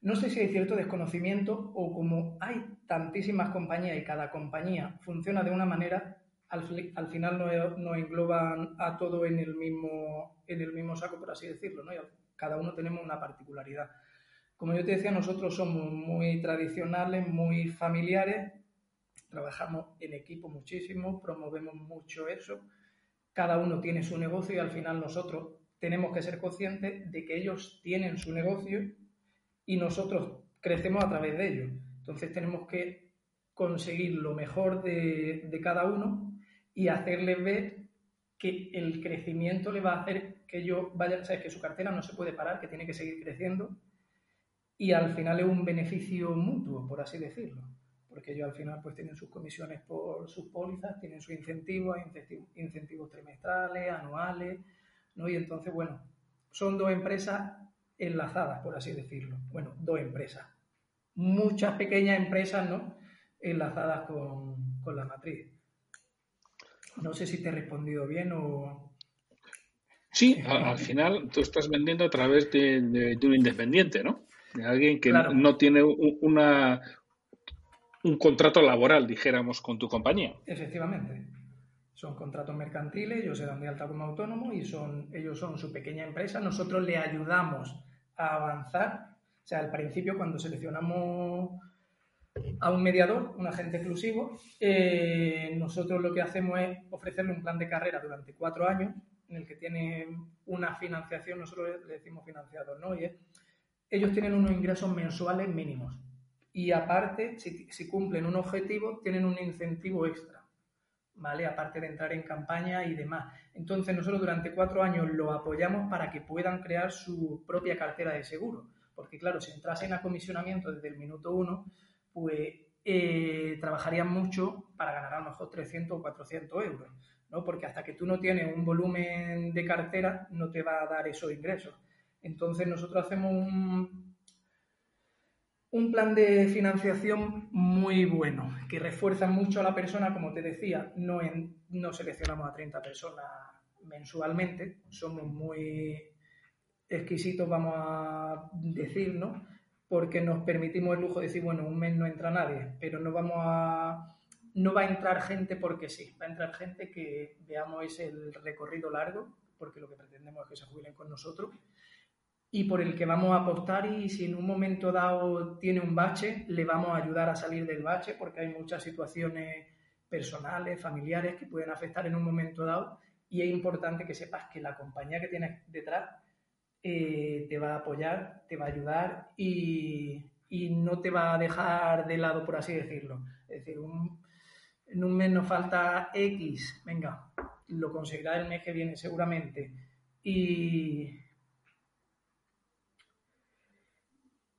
no 0.02 0.16
sé 0.16 0.30
si 0.30 0.42
hay 0.42 0.50
cierto 0.50 0.76
desconocimiento 0.76 1.72
o 1.74 1.92
como 1.92 2.38
hay 2.40 2.64
tantísimas 2.86 3.50
compañías 3.50 3.98
y 3.98 4.04
cada 4.04 4.30
compañía 4.30 5.00
funciona 5.02 5.42
de 5.42 5.50
una 5.50 5.66
manera, 5.66 6.22
al, 6.50 6.92
al 6.94 7.08
final 7.08 7.40
no 7.80 7.96
engloban 7.96 8.76
a 8.78 9.00
todo 9.00 9.26
en 9.26 9.40
el 9.40 9.56
mismo 9.56 10.44
en 10.46 10.62
el 10.62 10.74
mismo 10.74 10.96
saco, 10.96 11.20
por 11.20 11.32
así 11.32 11.48
decirlo, 11.48 11.84
¿no? 11.84 11.92
Cada 12.40 12.58
uno 12.58 12.74
tenemos 12.74 13.04
una 13.04 13.20
particularidad. 13.20 13.92
Como 14.56 14.74
yo 14.74 14.86
te 14.86 14.92
decía, 14.92 15.12
nosotros 15.12 15.56
somos 15.56 15.92
muy 15.92 16.42
tradicionales, 16.42 17.28
muy 17.28 17.68
familiares, 17.68 18.54
trabajamos 19.30 19.88
en 20.00 20.14
equipo 20.14 20.48
muchísimo, 20.48 21.22
promovemos 21.22 21.76
mucho 21.76 22.30
eso, 22.30 22.62
cada 23.34 23.58
uno 23.58 23.82
tiene 23.82 24.04
su 24.04 24.18
negocio 24.18 24.56
y 24.56 24.60
al 24.60 24.72
final 24.72 25.00
nosotros 25.00 25.56
tenemos 25.80 26.14
que 26.14 26.22
ser 26.22 26.40
conscientes 26.40 27.12
de 27.12 27.26
que 27.26 27.38
ellos 27.38 27.82
tienen 27.84 28.18
su 28.18 28.34
negocio 28.34 28.90
y 29.66 29.78
nosotros 29.78 30.44
crecemos 30.62 31.04
a 31.04 31.10
través 31.10 31.38
de 31.38 31.48
ellos. 31.48 31.72
Entonces 32.00 32.34
tenemos 32.34 32.68
que 32.68 33.12
conseguir 33.54 34.16
lo 34.16 34.34
mejor 34.34 34.82
de, 34.82 35.48
de 35.50 35.62
cada 35.62 35.86
uno 35.86 36.34
y 36.74 36.88
hacerles 36.88 37.44
ver 37.44 37.80
que 38.38 38.72
el 38.74 39.02
crecimiento 39.02 39.72
le 39.72 39.82
va 39.82 39.94
a 39.94 40.02
hacer 40.02 40.39
que 40.50 40.64
yo 40.64 40.92
vaya, 40.96 41.24
sabes 41.24 41.44
que 41.44 41.50
su 41.50 41.62
cartera 41.62 41.92
no 41.92 42.02
se 42.02 42.16
puede 42.16 42.34
parar, 42.34 42.60
que 42.60 42.68
tiene 42.68 42.86
que 42.86 42.94
seguir 42.94 43.24
creciendo 43.24 43.78
y 44.80 44.94
al 44.94 45.14
final 45.14 45.40
es 45.40 45.46
un 45.46 45.66
beneficio 45.66 46.32
mutuo, 46.32 46.88
por 46.88 47.02
así 47.02 47.18
decirlo, 47.18 47.62
porque 48.08 48.32
ellos 48.32 48.50
al 48.50 48.56
final 48.56 48.80
pues 48.82 48.96
tienen 48.96 49.16
sus 49.16 49.30
comisiones 49.30 49.82
por 49.82 50.30
sus 50.30 50.46
pólizas, 50.46 50.98
tienen 51.02 51.22
sus 51.22 51.36
incentivos, 51.36 51.98
incentivos, 52.56 53.12
trimestrales, 53.12 53.92
anuales, 53.92 54.62
¿no? 55.16 55.28
Y 55.28 55.36
entonces, 55.36 55.74
bueno, 55.74 56.02
son 56.50 56.78
dos 56.78 56.92
empresas 56.92 57.58
enlazadas, 57.98 58.62
por 58.64 58.76
así 58.78 58.94
decirlo. 58.94 59.38
Bueno, 59.52 59.76
dos 59.80 60.00
empresas. 60.00 60.48
Muchas 61.16 61.76
pequeñas 61.76 62.18
empresas, 62.18 62.70
¿no? 62.70 62.96
Enlazadas 63.42 64.08
con, 64.08 64.82
con 64.82 64.96
la 64.96 65.04
matriz. 65.04 65.52
No 67.02 67.14
sé 67.14 67.28
si 67.28 67.44
te 67.44 67.50
he 67.50 67.52
respondido 67.52 68.08
bien 68.08 68.32
o... 68.32 68.89
Sí, 70.20 70.38
al, 70.46 70.78
final 70.78 71.30
tú 71.32 71.40
estás 71.40 71.70
vendiendo 71.70 72.04
a 72.04 72.10
través 72.10 72.52
de, 72.52 73.18
un 73.24 73.34
independiente, 73.34 74.04
¿no? 74.04 74.20
De 74.54 74.66
alguien 74.66 75.00
que 75.00 75.14
no 75.14 75.56
tiene 75.56 75.82
una, 75.82 76.82
un 78.04 78.18
contrato 78.18 78.62
laboral, 78.62 79.08
dijéramos, 79.08 79.62
con 79.62 79.80
tu 79.80 79.88
compañía. 79.88 80.36
Efectivamente. 80.46 81.26
Son 81.94 82.18
contratos 82.18 82.54
mercantiles, 82.54 83.24
ellos 83.24 83.38
se 83.38 83.46
dan 83.46 83.62
de 83.62 83.70
alta 83.70 83.88
como 83.88 84.04
autónomo 84.04 84.52
y 84.52 84.66
son, 84.66 85.08
ellos 85.14 85.40
son 85.40 85.58
su 85.58 85.72
pequeña 85.72 86.04
empresa. 86.04 86.42
Nosotros 86.42 86.84
le 86.84 86.98
ayudamos 86.98 87.82
a 88.18 88.36
avanzar. 88.36 89.16
O 89.42 89.48
sea, 89.48 89.60
al 89.60 89.72
principio 89.72 90.18
cuando 90.18 90.38
seleccionamos 90.38 91.52
a 92.60 92.72
un 92.74 92.84
mediador, 92.84 93.36
un 93.38 93.48
agente 93.48 93.78
exclusivo. 93.78 94.38
Eh, 94.60 95.56
nosotros 95.56 96.02
lo 96.02 96.14
que 96.14 96.22
hacemos 96.22 96.60
es 96.60 96.78
ofrecerle 96.90 97.32
un 97.32 97.42
plan 97.42 97.58
de 97.58 97.70
carrera 97.70 98.02
durante 98.02 98.34
cuatro 98.34 98.68
años 98.68 98.94
en 99.30 99.38
el 99.38 99.46
que 99.46 99.56
tiene 99.56 100.08
una 100.46 100.76
financiación, 100.76 101.40
nosotros 101.40 101.86
le 101.86 101.94
decimos 101.94 102.26
financiador, 102.26 102.80
¿no? 102.80 102.96
Y 102.96 103.10
ellos 103.90 104.12
tienen 104.12 104.34
unos 104.34 104.52
ingresos 104.52 104.94
mensuales 104.94 105.48
mínimos 105.48 105.96
y 106.52 106.72
aparte, 106.72 107.40
si, 107.40 107.68
si, 107.72 107.88
cumplen 107.88 108.26
un 108.26 108.36
objetivo, 108.36 109.00
tienen 109.04 109.26
un 109.26 109.38
incentivo 109.40 110.06
extra, 110.06 110.44
¿vale? 111.16 111.46
Aparte 111.46 111.80
de 111.80 111.88
entrar 111.88 112.12
en 112.12 112.24
campaña 112.24 112.86
y 112.86 112.96
demás. 112.96 113.34
Entonces 113.54 113.96
nosotros 113.96 114.20
durante 114.20 114.54
cuatro 114.54 114.82
años 114.82 115.10
lo 115.12 115.32
apoyamos 115.32 115.90
para 115.90 116.12
que 116.12 116.22
puedan 116.22 116.62
crear 116.62 116.92
su 116.92 117.44
propia 117.46 117.78
cartera 117.78 118.14
de 118.14 118.24
seguro, 118.24 118.68
porque 118.96 119.20
claro, 119.20 119.40
si 119.40 119.52
entrasen 119.52 119.94
a 119.94 120.02
comisionamiento 120.02 120.72
desde 120.72 120.88
el 120.88 120.98
minuto 120.98 121.32
uno, 121.32 121.66
pues 122.12 122.56
eh, 122.84 123.58
trabajarían 123.62 124.10
mucho 124.10 124.72
para 124.76 124.94
ganar 124.94 125.14
a 125.14 125.20
lo 125.20 125.30
mejor 125.30 125.50
300 125.50 126.00
o 126.00 126.02
400 126.02 126.66
euros, 126.66 126.90
¿no? 127.30 127.44
Porque 127.44 127.66
hasta 127.66 127.84
que 127.84 127.94
tú 127.94 128.06
no 128.06 128.20
tienes 128.20 128.56
un 128.56 128.66
volumen 128.66 129.54
de 129.54 129.66
cartera, 129.66 130.28
no 130.32 130.52
te 130.52 130.64
va 130.64 130.82
a 130.84 130.88
dar 130.88 131.08
esos 131.08 131.32
ingresos. 131.32 131.76
Entonces 132.22 132.68
nosotros 132.68 133.06
hacemos 133.06 133.32
un, 133.32 134.16
un 135.72 135.92
plan 135.92 136.16
de 136.16 136.48
financiación 136.48 137.50
muy 137.52 138.06
bueno, 138.06 138.58
que 138.70 138.80
refuerza 138.80 139.28
mucho 139.28 139.60
a 139.60 139.64
la 139.64 139.76
persona, 139.76 140.14
como 140.14 140.34
te 140.34 140.42
decía, 140.42 140.92
no, 140.96 141.20
no 141.70 141.94
seleccionamos 141.94 142.50
a 142.50 142.54
30 142.54 142.82
personas 142.82 143.26
mensualmente, 143.84 144.82
somos 144.90 145.26
muy 145.26 145.98
exquisitos, 146.90 147.48
vamos 147.48 147.74
a 147.78 148.50
decir, 148.54 149.16
¿no? 149.16 149.48
porque 149.90 150.22
nos 150.22 150.44
permitimos 150.44 150.96
el 150.96 151.02
lujo 151.02 151.20
de 151.20 151.26
decir, 151.26 151.44
bueno, 151.44 151.66
un 151.66 151.78
mes 151.78 151.98
no 151.98 152.06
entra 152.06 152.30
nadie, 152.30 152.76
pero 152.80 153.00
no 153.00 153.12
vamos 153.12 153.38
a 153.38 154.16
no 154.62 154.74
va 154.74 154.82
a 154.82 154.88
entrar 154.88 155.22
gente 155.22 155.56
porque 155.56 155.90
sí, 155.90 156.16
va 156.22 156.26
a 156.26 156.30
entrar 156.30 156.54
gente 156.54 156.92
que 156.92 157.38
veamos 157.48 158.00
el 158.00 158.34
recorrido 158.34 158.90
largo, 158.90 159.28
porque 159.58 159.80
lo 159.80 159.90
que 159.90 159.96
pretendemos 159.96 160.44
es 160.44 160.50
que 160.50 160.56
se 160.56 160.66
jubilen 160.66 160.94
con 160.94 161.10
nosotros, 161.10 161.52
y 162.52 162.64
por 162.64 162.82
el 162.82 162.96
que 162.96 163.06
vamos 163.06 163.32
a 163.32 163.42
apostar 163.42 163.86
y 163.86 164.10
si 164.10 164.26
en 164.26 164.36
un 164.36 164.46
momento 164.46 164.92
dado 164.92 165.58
tiene 165.60 165.80
un 165.80 165.94
bache, 165.94 166.46
le 166.48 166.66
vamos 166.66 166.90
a 166.90 166.98
ayudar 167.04 167.30
a 167.30 167.36
salir 167.36 167.66
del 167.66 167.84
bache, 167.84 168.16
porque 168.18 168.42
hay 168.42 168.50
muchas 168.50 168.82
situaciones 168.82 169.68
personales, 170.10 170.82
familiares 170.82 171.36
que 171.36 171.46
pueden 171.46 171.70
afectar 171.70 172.08
en 172.08 172.16
un 172.16 172.24
momento 172.24 172.66
dado 172.66 173.00
y 173.30 173.44
es 173.44 173.50
importante 173.50 174.06
que 174.06 174.16
sepas 174.16 174.50
que 174.52 174.60
la 174.60 174.76
compañía 174.76 175.22
que 175.22 175.28
tienes 175.28 175.62
detrás 175.68 176.10
eh, 176.82 177.46
te 177.48 177.60
va 177.60 177.74
a 177.74 177.78
apoyar, 177.78 178.44
te 178.50 178.58
va 178.58 178.66
a 178.66 178.70
ayudar 178.70 179.30
y, 179.38 180.26
no 180.72 181.00
te 181.00 181.12
va 181.12 181.36
a 181.36 181.38
dejar 181.38 182.08
de 182.08 182.18
lado, 182.18 182.44
por 182.44 182.56
así 182.56 182.74
decirlo. 182.74 183.22
Es 183.48 183.64
decir, 183.64 183.78
en 184.92 185.04
un 185.04 185.16
mes 185.16 185.32
nos 185.32 185.48
falta 185.48 186.10
X, 186.14 186.82
venga, 186.86 187.32
lo 187.68 187.92
conseguirá 187.92 188.40
el 188.40 188.48
mes 188.48 188.64
que 188.64 188.74
viene 188.74 188.96
seguramente. 188.96 189.72
Y 190.24 191.20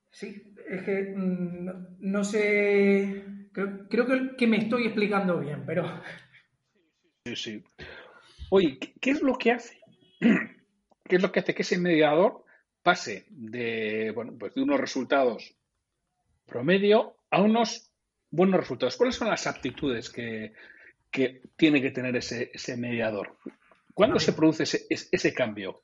sí, 0.09 0.53
es 0.67 0.83
que 0.83 1.13
mm, 1.15 1.97
no 1.99 2.23
sé, 2.23 3.23
creo, 3.51 4.35
que, 4.37 4.47
me 4.47 4.57
estoy 4.57 4.85
explicando 4.85 5.39
bien, 5.39 5.63
pero... 5.65 6.01
Sí, 7.25 7.35
sí. 7.35 7.63
Oye, 8.49 8.79
¿qué 8.79 9.11
es 9.11 9.21
lo 9.21 9.37
que 9.37 9.51
hace? 9.51 9.79
¿Qué 10.19 11.15
es 11.15 11.21
lo 11.21 11.31
que 11.31 11.39
hace 11.41 11.53
que 11.53 11.61
ese 11.61 11.77
mediador 11.77 12.45
pase 12.81 13.25
de, 13.29 14.11
bueno, 14.15 14.33
pues 14.37 14.55
de 14.55 14.63
unos 14.63 14.79
resultados 14.79 15.55
promedio 16.45 17.15
a 17.29 17.41
unos 17.41 17.90
buenos 18.31 18.59
resultados? 18.59 18.97
¿Cuáles 18.97 19.15
son 19.15 19.27
las 19.29 19.45
aptitudes 19.45 20.09
que, 20.09 20.53
tiene 21.57 21.81
que 21.81 21.91
tener 21.91 22.15
ese, 22.15 22.77
mediador? 22.77 23.37
¿Cuándo 23.93 24.19
se 24.19 24.33
produce 24.33 24.63
ese, 24.63 24.87
ese, 24.89 25.33
cambio? 25.33 25.83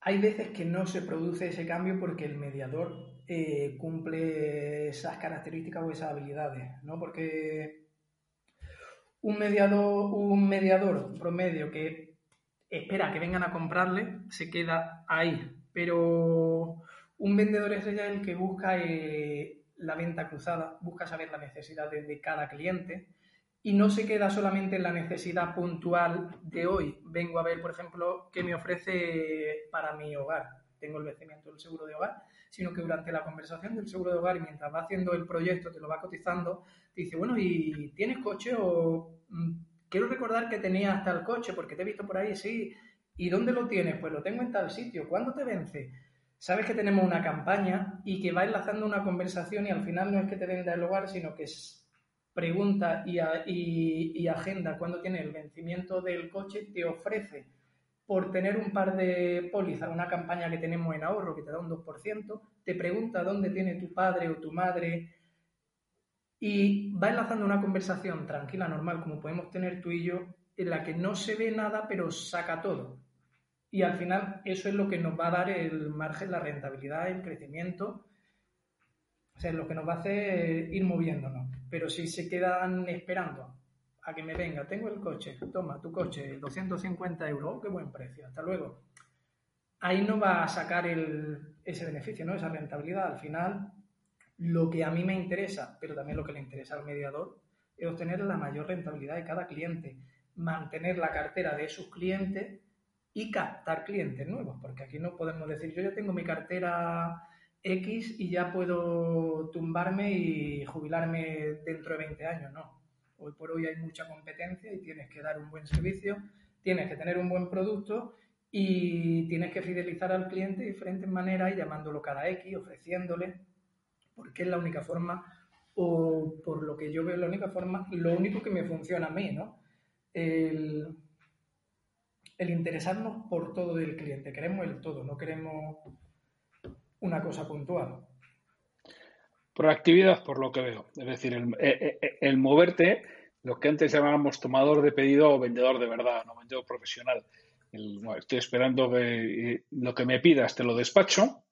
Hay 0.00 0.18
veces 0.18 0.50
que 0.50 0.64
no 0.64 0.86
se 0.86 1.02
produce 1.02 1.48
ese 1.48 1.66
cambio 1.66 1.98
porque 1.98 2.24
el 2.24 2.36
mediador 2.36 3.14
eh, 3.26 3.76
cumple 3.78 4.88
esas 4.88 5.18
características 5.18 5.82
o 5.82 5.90
esas 5.90 6.10
habilidades, 6.10 6.82
¿no? 6.82 6.98
Porque 6.98 7.86
un 9.22 9.38
mediador, 9.38 10.12
un 10.14 10.48
mediador 10.48 11.18
promedio 11.18 11.70
que 11.70 12.14
espera 12.70 13.12
que 13.12 13.18
vengan 13.18 13.42
a 13.42 13.52
comprarle, 13.52 14.20
se 14.30 14.50
queda 14.50 15.04
ahí. 15.08 15.54
Pero 15.72 16.82
un 17.18 17.36
vendedor 17.36 17.72
es 17.72 17.86
el 17.86 18.22
que 18.22 18.34
busca 18.34 18.78
eh, 18.78 19.57
la 19.78 19.94
venta 19.94 20.28
cruzada, 20.28 20.78
busca 20.80 21.06
saber 21.06 21.30
las 21.30 21.40
necesidades 21.40 22.06
de 22.06 22.20
cada 22.20 22.48
cliente 22.48 23.08
y 23.62 23.74
no 23.74 23.90
se 23.90 24.06
queda 24.06 24.30
solamente 24.30 24.76
en 24.76 24.82
la 24.82 24.92
necesidad 24.92 25.54
puntual 25.54 26.30
de 26.42 26.66
hoy. 26.66 26.98
Vengo 27.04 27.38
a 27.38 27.42
ver, 27.42 27.60
por 27.60 27.72
ejemplo, 27.72 28.30
qué 28.32 28.42
me 28.42 28.54
ofrece 28.54 29.68
para 29.70 29.94
mi 29.94 30.14
hogar. 30.16 30.48
Tengo 30.78 30.98
el 30.98 31.04
vencimiento 31.04 31.50
del 31.50 31.58
seguro 31.58 31.86
de 31.86 31.94
hogar, 31.94 32.22
sino 32.50 32.72
que 32.72 32.82
durante 32.82 33.12
la 33.12 33.24
conversación 33.24 33.74
del 33.74 33.88
seguro 33.88 34.12
de 34.12 34.18
hogar 34.18 34.36
y 34.36 34.40
mientras 34.40 34.72
va 34.72 34.82
haciendo 34.82 35.12
el 35.12 35.26
proyecto, 35.26 35.72
te 35.72 35.80
lo 35.80 35.88
va 35.88 36.00
cotizando, 36.00 36.64
te 36.94 37.02
dice, 37.02 37.16
bueno, 37.16 37.36
¿y 37.36 37.92
tienes 37.96 38.18
coche 38.18 38.54
o 38.56 39.18
mm, 39.28 39.52
quiero 39.88 40.08
recordar 40.08 40.48
que 40.48 40.58
tenía 40.58 40.94
hasta 40.94 41.10
el 41.10 41.24
coche, 41.24 41.52
porque 41.52 41.74
te 41.74 41.82
he 41.82 41.86
visto 41.86 42.06
por 42.06 42.16
ahí, 42.16 42.36
sí. 42.36 42.74
¿Y 43.16 43.30
dónde 43.30 43.52
lo 43.52 43.66
tienes? 43.66 43.98
Pues 43.98 44.12
lo 44.12 44.22
tengo 44.22 44.42
en 44.42 44.52
tal 44.52 44.70
sitio. 44.70 45.08
¿Cuándo 45.08 45.34
te 45.34 45.44
vence? 45.44 45.92
Sabes 46.38 46.66
que 46.66 46.74
tenemos 46.74 47.04
una 47.04 47.22
campaña 47.22 48.00
y 48.04 48.22
que 48.22 48.30
va 48.30 48.44
enlazando 48.44 48.86
una 48.86 49.02
conversación 49.02 49.66
y 49.66 49.70
al 49.70 49.84
final 49.84 50.12
no 50.12 50.20
es 50.20 50.28
que 50.28 50.36
te 50.36 50.46
venda 50.46 50.74
el 50.74 50.82
hogar, 50.82 51.08
sino 51.08 51.34
que 51.34 51.42
es 51.42 51.84
pregunta 52.32 53.02
y, 53.04 53.18
y, 54.14 54.28
agenda 54.28 54.78
cuándo 54.78 55.00
tiene 55.00 55.20
el 55.20 55.32
vencimiento 55.32 56.00
del 56.00 56.30
coche, 56.30 56.68
te 56.72 56.84
ofrece 56.84 57.48
por 58.06 58.30
tener 58.30 58.56
un 58.56 58.70
par 58.70 58.96
de 58.96 59.48
pólizas, 59.50 59.90
una 59.90 60.06
campaña 60.06 60.48
que 60.48 60.58
tenemos 60.58 60.94
en 60.94 61.02
ahorro 61.02 61.34
que 61.34 61.42
te 61.42 61.50
da 61.50 61.58
un 61.58 61.68
2%, 61.68 62.40
te 62.64 62.74
pregunta 62.76 63.24
dónde 63.24 63.50
tiene 63.50 63.74
tu 63.74 63.92
padre 63.92 64.28
o 64.28 64.36
tu 64.36 64.52
madre 64.52 65.16
y 66.38 66.92
va 66.92 67.10
enlazando 67.10 67.44
una 67.44 67.60
conversación 67.60 68.24
tranquila, 68.28 68.68
normal, 68.68 69.02
como 69.02 69.20
podemos 69.20 69.50
tener 69.50 69.82
tú 69.82 69.90
y 69.90 70.04
yo, 70.04 70.20
en 70.56 70.70
la 70.70 70.84
que 70.84 70.94
no 70.94 71.16
se 71.16 71.34
ve 71.34 71.50
nada, 71.50 71.86
pero 71.88 72.10
saca 72.12 72.62
todo. 72.62 73.00
Y 73.70 73.82
al 73.82 73.98
final 73.98 74.40
eso 74.44 74.68
es 74.68 74.74
lo 74.74 74.88
que 74.88 74.98
nos 74.98 75.18
va 75.18 75.28
a 75.28 75.30
dar 75.30 75.50
el 75.50 75.90
margen, 75.90 76.30
la 76.30 76.40
rentabilidad, 76.40 77.08
el 77.08 77.22
crecimiento. 77.22 78.06
O 79.34 79.40
sea, 79.40 79.52
lo 79.52 79.68
que 79.68 79.74
nos 79.74 79.86
va 79.86 79.94
a 79.94 79.98
hacer 79.98 80.72
ir 80.72 80.84
moviéndonos. 80.84 81.48
Pero 81.70 81.88
si 81.88 82.06
se 82.06 82.28
quedan 82.28 82.88
esperando 82.88 83.54
a 84.02 84.14
que 84.14 84.22
me 84.22 84.34
venga, 84.34 84.66
tengo 84.66 84.88
el 84.88 85.00
coche, 85.00 85.38
toma 85.52 85.80
tu 85.80 85.92
coche, 85.92 86.38
250 86.38 87.28
euros, 87.28 87.56
oh, 87.56 87.60
qué 87.60 87.68
buen 87.68 87.92
precio, 87.92 88.26
hasta 88.26 88.42
luego. 88.42 88.84
Ahí 89.80 90.02
no 90.02 90.18
va 90.18 90.42
a 90.42 90.48
sacar 90.48 90.86
ese 91.64 91.84
beneficio, 91.84 92.24
¿no? 92.24 92.34
Esa 92.34 92.48
rentabilidad. 92.48 93.12
Al 93.12 93.18
final 93.18 93.72
lo 94.38 94.70
que 94.70 94.82
a 94.84 94.90
mí 94.90 95.04
me 95.04 95.14
interesa, 95.14 95.76
pero 95.80 95.94
también 95.94 96.16
lo 96.16 96.24
que 96.24 96.32
le 96.32 96.40
interesa 96.40 96.76
al 96.76 96.84
mediador, 96.84 97.38
es 97.76 97.86
obtener 97.86 98.20
la 98.20 98.36
mayor 98.36 98.66
rentabilidad 98.66 99.16
de 99.16 99.24
cada 99.24 99.46
cliente, 99.46 99.98
mantener 100.36 100.98
la 100.98 101.10
cartera 101.10 101.54
de 101.56 101.68
sus 101.68 101.90
clientes 101.90 102.60
y 103.18 103.32
captar 103.32 103.84
clientes 103.84 104.28
nuevos, 104.28 104.58
porque 104.62 104.84
aquí 104.84 105.00
no 105.00 105.16
podemos 105.16 105.48
decir, 105.48 105.74
yo 105.74 105.82
ya 105.82 105.92
tengo 105.92 106.12
mi 106.12 106.22
cartera 106.22 107.20
X 107.64 108.14
y 108.16 108.30
ya 108.30 108.52
puedo 108.52 109.50
tumbarme 109.50 110.12
y 110.12 110.64
jubilarme 110.64 111.58
dentro 111.66 111.98
de 111.98 112.06
20 112.06 112.26
años, 112.26 112.52
no. 112.52 112.80
Hoy 113.18 113.32
por 113.32 113.50
hoy 113.50 113.66
hay 113.66 113.74
mucha 113.74 114.06
competencia 114.06 114.72
y 114.72 114.78
tienes 114.78 115.10
que 115.10 115.20
dar 115.20 115.36
un 115.36 115.50
buen 115.50 115.66
servicio, 115.66 116.16
tienes 116.62 116.88
que 116.88 116.94
tener 116.94 117.18
un 117.18 117.28
buen 117.28 117.50
producto 117.50 118.14
y 118.52 119.26
tienes 119.28 119.52
que 119.52 119.62
fidelizar 119.62 120.12
al 120.12 120.28
cliente 120.28 120.62
de 120.62 120.68
diferentes 120.68 121.10
maneras 121.10 121.52
y 121.52 121.56
llamándolo 121.56 122.00
cada 122.00 122.28
X, 122.28 122.54
ofreciéndole 122.54 123.40
porque 124.14 124.44
es 124.44 124.48
la 124.48 124.58
única 124.58 124.82
forma, 124.82 125.24
o 125.74 126.40
por 126.44 126.62
lo 126.62 126.76
que 126.76 126.92
yo 126.92 127.04
veo, 127.04 127.16
la 127.16 127.26
única 127.26 127.48
forma, 127.48 127.88
lo 127.90 128.16
único 128.16 128.42
que 128.42 128.50
me 128.50 128.62
funciona 128.62 129.08
a 129.08 129.10
mí, 129.10 129.32
¿no? 129.32 129.58
Interesarnos 132.38 133.26
por 133.28 133.52
todo 133.52 133.74
del 133.74 133.96
cliente. 133.96 134.32
Queremos 134.32 134.66
el 134.66 134.80
todo, 134.80 135.02
no 135.02 135.16
queremos 135.16 135.76
una 137.00 137.22
cosa 137.22 137.46
puntual. 137.46 138.06
Proactividad, 139.52 140.22
por 140.22 140.38
lo 140.38 140.52
que 140.52 140.60
veo. 140.60 140.86
Es 140.96 141.06
decir, 141.06 141.34
el, 141.34 141.54
eh, 141.58 141.98
eh, 142.00 142.18
el, 142.20 142.36
moverte, 142.36 143.02
lo 143.42 143.58
que 143.58 143.68
antes 143.68 143.92
llamábamos 143.92 144.40
tomador 144.40 144.82
de 144.82 144.92
pedido 144.92 145.30
o 145.30 145.38
vendedor 145.40 145.80
de 145.80 145.88
verdad, 145.88 146.24
no 146.24 146.36
vendedor 146.36 146.64
profesional. 146.64 147.24
estoy 148.16 148.38
esperando 148.38 148.90
que 148.90 149.52
eh, 149.52 149.64
lo 149.72 149.94
que 149.94 150.06
me 150.06 150.20
pidas 150.20 150.54
te 150.54 150.62
lo 150.62 150.76
despacho 150.76 151.42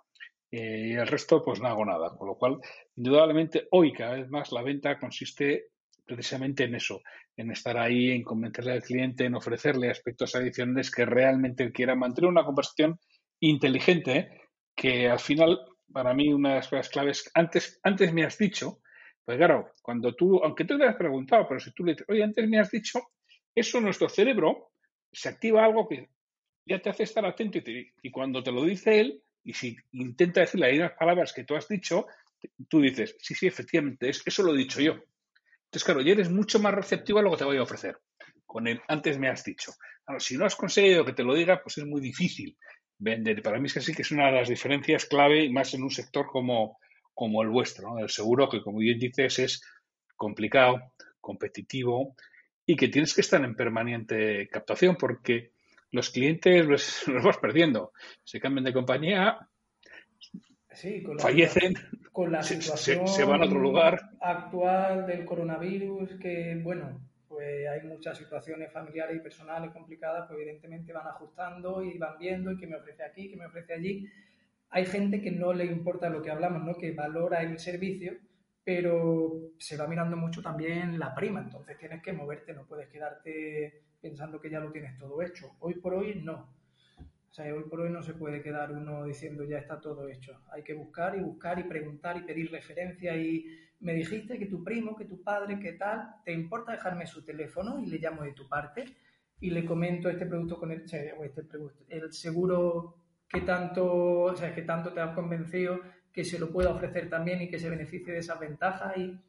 eh, 0.50 0.88
y 0.88 0.92
el 0.92 1.06
resto 1.06 1.42
pues 1.42 1.60
no 1.60 1.68
hago 1.68 1.84
nada. 1.84 2.16
Con 2.16 2.28
lo 2.28 2.36
cual, 2.36 2.58
indudablemente, 2.96 3.68
hoy 3.72 3.92
cada 3.92 4.14
vez 4.14 4.28
más 4.28 4.52
la 4.52 4.62
venta 4.62 4.98
consiste 4.98 5.70
precisamente 6.06 6.64
en 6.64 6.74
eso, 6.74 7.02
en 7.36 7.50
estar 7.50 7.76
ahí, 7.76 8.10
en 8.10 8.22
convencerle 8.22 8.72
al 8.72 8.82
cliente, 8.82 9.24
en 9.24 9.34
ofrecerle 9.34 9.90
aspectos 9.90 10.34
adicionales 10.34 10.90
que 10.90 11.04
realmente 11.04 11.72
quiera 11.72 11.94
mantener 11.94 12.30
una 12.30 12.44
conversación 12.44 12.98
inteligente, 13.40 14.30
que 14.74 15.08
al 15.08 15.20
final, 15.20 15.58
para 15.92 16.14
mí, 16.14 16.32
una 16.32 16.50
de 16.50 16.54
las 16.56 16.68
cosas 16.68 16.88
claves, 16.88 17.30
antes, 17.34 17.80
antes 17.82 18.12
me 18.12 18.24
has 18.24 18.38
dicho, 18.38 18.78
pues 19.24 19.36
claro, 19.38 19.72
cuando 19.82 20.14
tú, 20.14 20.40
aunque 20.42 20.64
tú 20.64 20.78
te 20.78 20.84
has 20.84 20.96
preguntado, 20.96 21.46
pero 21.48 21.60
si 21.60 21.72
tú 21.72 21.84
le 21.84 21.92
dices, 21.92 22.06
oye, 22.08 22.22
antes 22.22 22.48
me 22.48 22.60
has 22.60 22.70
dicho, 22.70 23.00
eso 23.54 23.80
nuestro 23.80 24.08
cerebro 24.08 24.70
se 25.12 25.28
activa 25.28 25.64
algo 25.64 25.88
que 25.88 26.08
ya 26.66 26.80
te 26.80 26.90
hace 26.90 27.04
estar 27.04 27.24
atento 27.24 27.58
y, 27.58 27.92
y 28.02 28.10
cuando 28.10 28.42
te 28.42 28.52
lo 28.52 28.64
dice 28.64 29.00
él, 29.00 29.22
y 29.44 29.52
si 29.54 29.76
intenta 29.92 30.40
decir 30.40 30.60
las 30.60 30.70
mismas 30.72 30.92
palabras 30.98 31.32
que 31.32 31.44
tú 31.44 31.54
has 31.54 31.68
dicho, 31.68 32.06
tú 32.68 32.80
dices, 32.80 33.16
sí, 33.20 33.34
sí, 33.34 33.46
efectivamente, 33.46 34.10
eso 34.10 34.42
lo 34.42 34.54
he 34.54 34.58
dicho 34.58 34.80
yo. 34.80 34.96
Entonces, 35.76 35.92
claro, 35.92 36.00
ya 36.00 36.12
eres 36.12 36.30
mucho 36.30 36.58
más 36.58 36.72
receptivo 36.72 37.18
a 37.18 37.22
lo 37.22 37.30
que 37.32 37.36
te 37.36 37.44
voy 37.44 37.58
a 37.58 37.62
ofrecer. 37.62 37.98
Con 38.46 38.66
el 38.66 38.80
antes 38.88 39.18
me 39.18 39.28
has 39.28 39.44
dicho. 39.44 39.72
si 40.18 40.38
no 40.38 40.46
has 40.46 40.56
conseguido 40.56 41.04
que 41.04 41.12
te 41.12 41.22
lo 41.22 41.34
diga, 41.34 41.60
pues 41.62 41.76
es 41.76 41.84
muy 41.84 42.00
difícil 42.00 42.56
vender. 42.96 43.42
Para 43.42 43.60
mí 43.60 43.66
es 43.66 43.74
que 43.74 43.82
sí 43.82 43.92
que 43.92 44.00
es 44.00 44.10
una 44.10 44.28
de 44.28 44.38
las 44.38 44.48
diferencias 44.48 45.04
clave, 45.04 45.50
más 45.50 45.74
en 45.74 45.82
un 45.82 45.90
sector 45.90 46.28
como, 46.28 46.78
el 47.42 47.50
vuestro, 47.50 47.90
¿no? 47.90 47.98
el 47.98 48.08
seguro, 48.08 48.48
que 48.48 48.62
como 48.62 48.78
bien 48.78 48.98
dices 48.98 49.38
es 49.38 49.62
complicado, 50.16 50.80
competitivo 51.20 52.16
y 52.64 52.74
que 52.74 52.88
tienes 52.88 53.12
que 53.12 53.20
estar 53.20 53.44
en 53.44 53.54
permanente 53.54 54.48
captación 54.48 54.96
porque 54.96 55.52
los 55.90 56.08
clientes 56.08 56.64
los, 56.64 57.02
vas 57.22 57.36
perdiendo. 57.36 57.92
Se 58.24 58.40
cambian 58.40 58.64
de 58.64 58.72
compañía, 58.72 59.46
fallecen, 61.18 61.74
con 62.12 62.32
la 62.32 62.42
situación 62.42 63.06
se, 63.08 63.24
van 63.24 63.42
a 63.42 63.46
otro 63.46 63.60
lugar. 63.60 64.10
actual 64.20 65.06
del 65.06 65.24
coronavirus, 65.24 66.18
que 66.20 66.58
bueno, 66.62 67.00
pues 67.28 67.68
hay 67.68 67.86
muchas 67.86 68.16
situaciones 68.16 68.72
familiares 68.72 69.16
y 69.16 69.20
personales 69.20 69.70
complicadas, 69.72 70.26
pues 70.26 70.40
evidentemente 70.40 70.92
van 70.92 71.06
ajustando 71.06 71.82
y 71.82 71.98
van 71.98 72.18
viendo 72.18 72.52
y 72.52 72.56
que 72.56 72.66
me 72.66 72.76
ofrece 72.76 73.02
aquí, 73.04 73.28
que 73.28 73.36
me 73.36 73.46
ofrece 73.46 73.74
allí. 73.74 74.08
Hay 74.70 74.86
gente 74.86 75.20
que 75.20 75.30
no 75.30 75.52
le 75.52 75.64
importa 75.64 76.08
lo 76.08 76.22
que 76.22 76.30
hablamos, 76.30 76.62
¿no? 76.64 76.74
que 76.74 76.92
valora 76.92 77.42
el 77.42 77.58
servicio, 77.58 78.14
pero 78.64 79.52
se 79.58 79.76
va 79.76 79.86
mirando 79.86 80.16
mucho 80.16 80.42
también 80.42 80.98
la 80.98 81.14
prima, 81.14 81.40
entonces 81.40 81.78
tienes 81.78 82.02
que 82.02 82.12
moverte, 82.12 82.52
no 82.52 82.66
puedes 82.66 82.88
quedarte 82.88 83.84
pensando 84.00 84.40
que 84.40 84.50
ya 84.50 84.60
lo 84.60 84.72
tienes 84.72 84.98
todo 84.98 85.22
hecho. 85.22 85.52
Hoy 85.60 85.74
por 85.74 85.94
hoy 85.94 86.20
no. 86.24 86.55
Sea, 87.36 87.54
hoy 87.54 87.64
por 87.64 87.80
hoy 87.80 87.90
no 87.90 88.02
se 88.02 88.14
puede 88.14 88.42
quedar 88.42 88.72
uno 88.72 89.04
diciendo 89.04 89.44
ya 89.44 89.58
está 89.58 89.80
todo 89.80 90.08
hecho. 90.08 90.40
Hay 90.52 90.62
que 90.62 90.74
buscar 90.74 91.16
y 91.16 91.20
buscar 91.20 91.58
y 91.58 91.64
preguntar 91.64 92.16
y 92.16 92.22
pedir 92.22 92.50
referencia 92.50 93.16
y 93.16 93.44
me 93.80 93.94
dijiste 93.94 94.38
que 94.38 94.46
tu 94.46 94.64
primo, 94.64 94.96
que 94.96 95.04
tu 95.04 95.22
padre, 95.22 95.58
que 95.60 95.74
tal, 95.74 96.14
¿te 96.24 96.32
importa 96.32 96.72
dejarme 96.72 97.06
su 97.06 97.24
teléfono 97.24 97.78
y 97.78 97.86
le 97.86 97.98
llamo 97.98 98.22
de 98.22 98.32
tu 98.32 98.48
parte? 98.48 98.84
y 99.40 99.50
le 99.50 99.64
comento 99.64 100.08
este 100.08 100.26
producto 100.26 100.58
con 100.58 100.70
el, 100.70 100.82
este 100.82 101.44
producto, 101.44 101.84
el 101.88 102.12
seguro 102.12 102.96
que 103.28 103.42
tanto, 103.42 104.22
o 104.22 104.36
sea, 104.36 104.54
que 104.54 104.62
tanto 104.62 104.92
te 104.92 105.00
has 105.00 105.14
convencido 105.14 105.80
que 106.12 106.24
se 106.24 106.38
lo 106.38 106.50
pueda 106.50 106.70
ofrecer 106.70 107.10
también 107.10 107.42
y 107.42 107.50
que 107.50 107.58
se 107.58 107.68
beneficie 107.68 108.12
de 108.12 108.20
esas 108.20 108.40
ventajas 108.40 108.96
y 108.96 109.20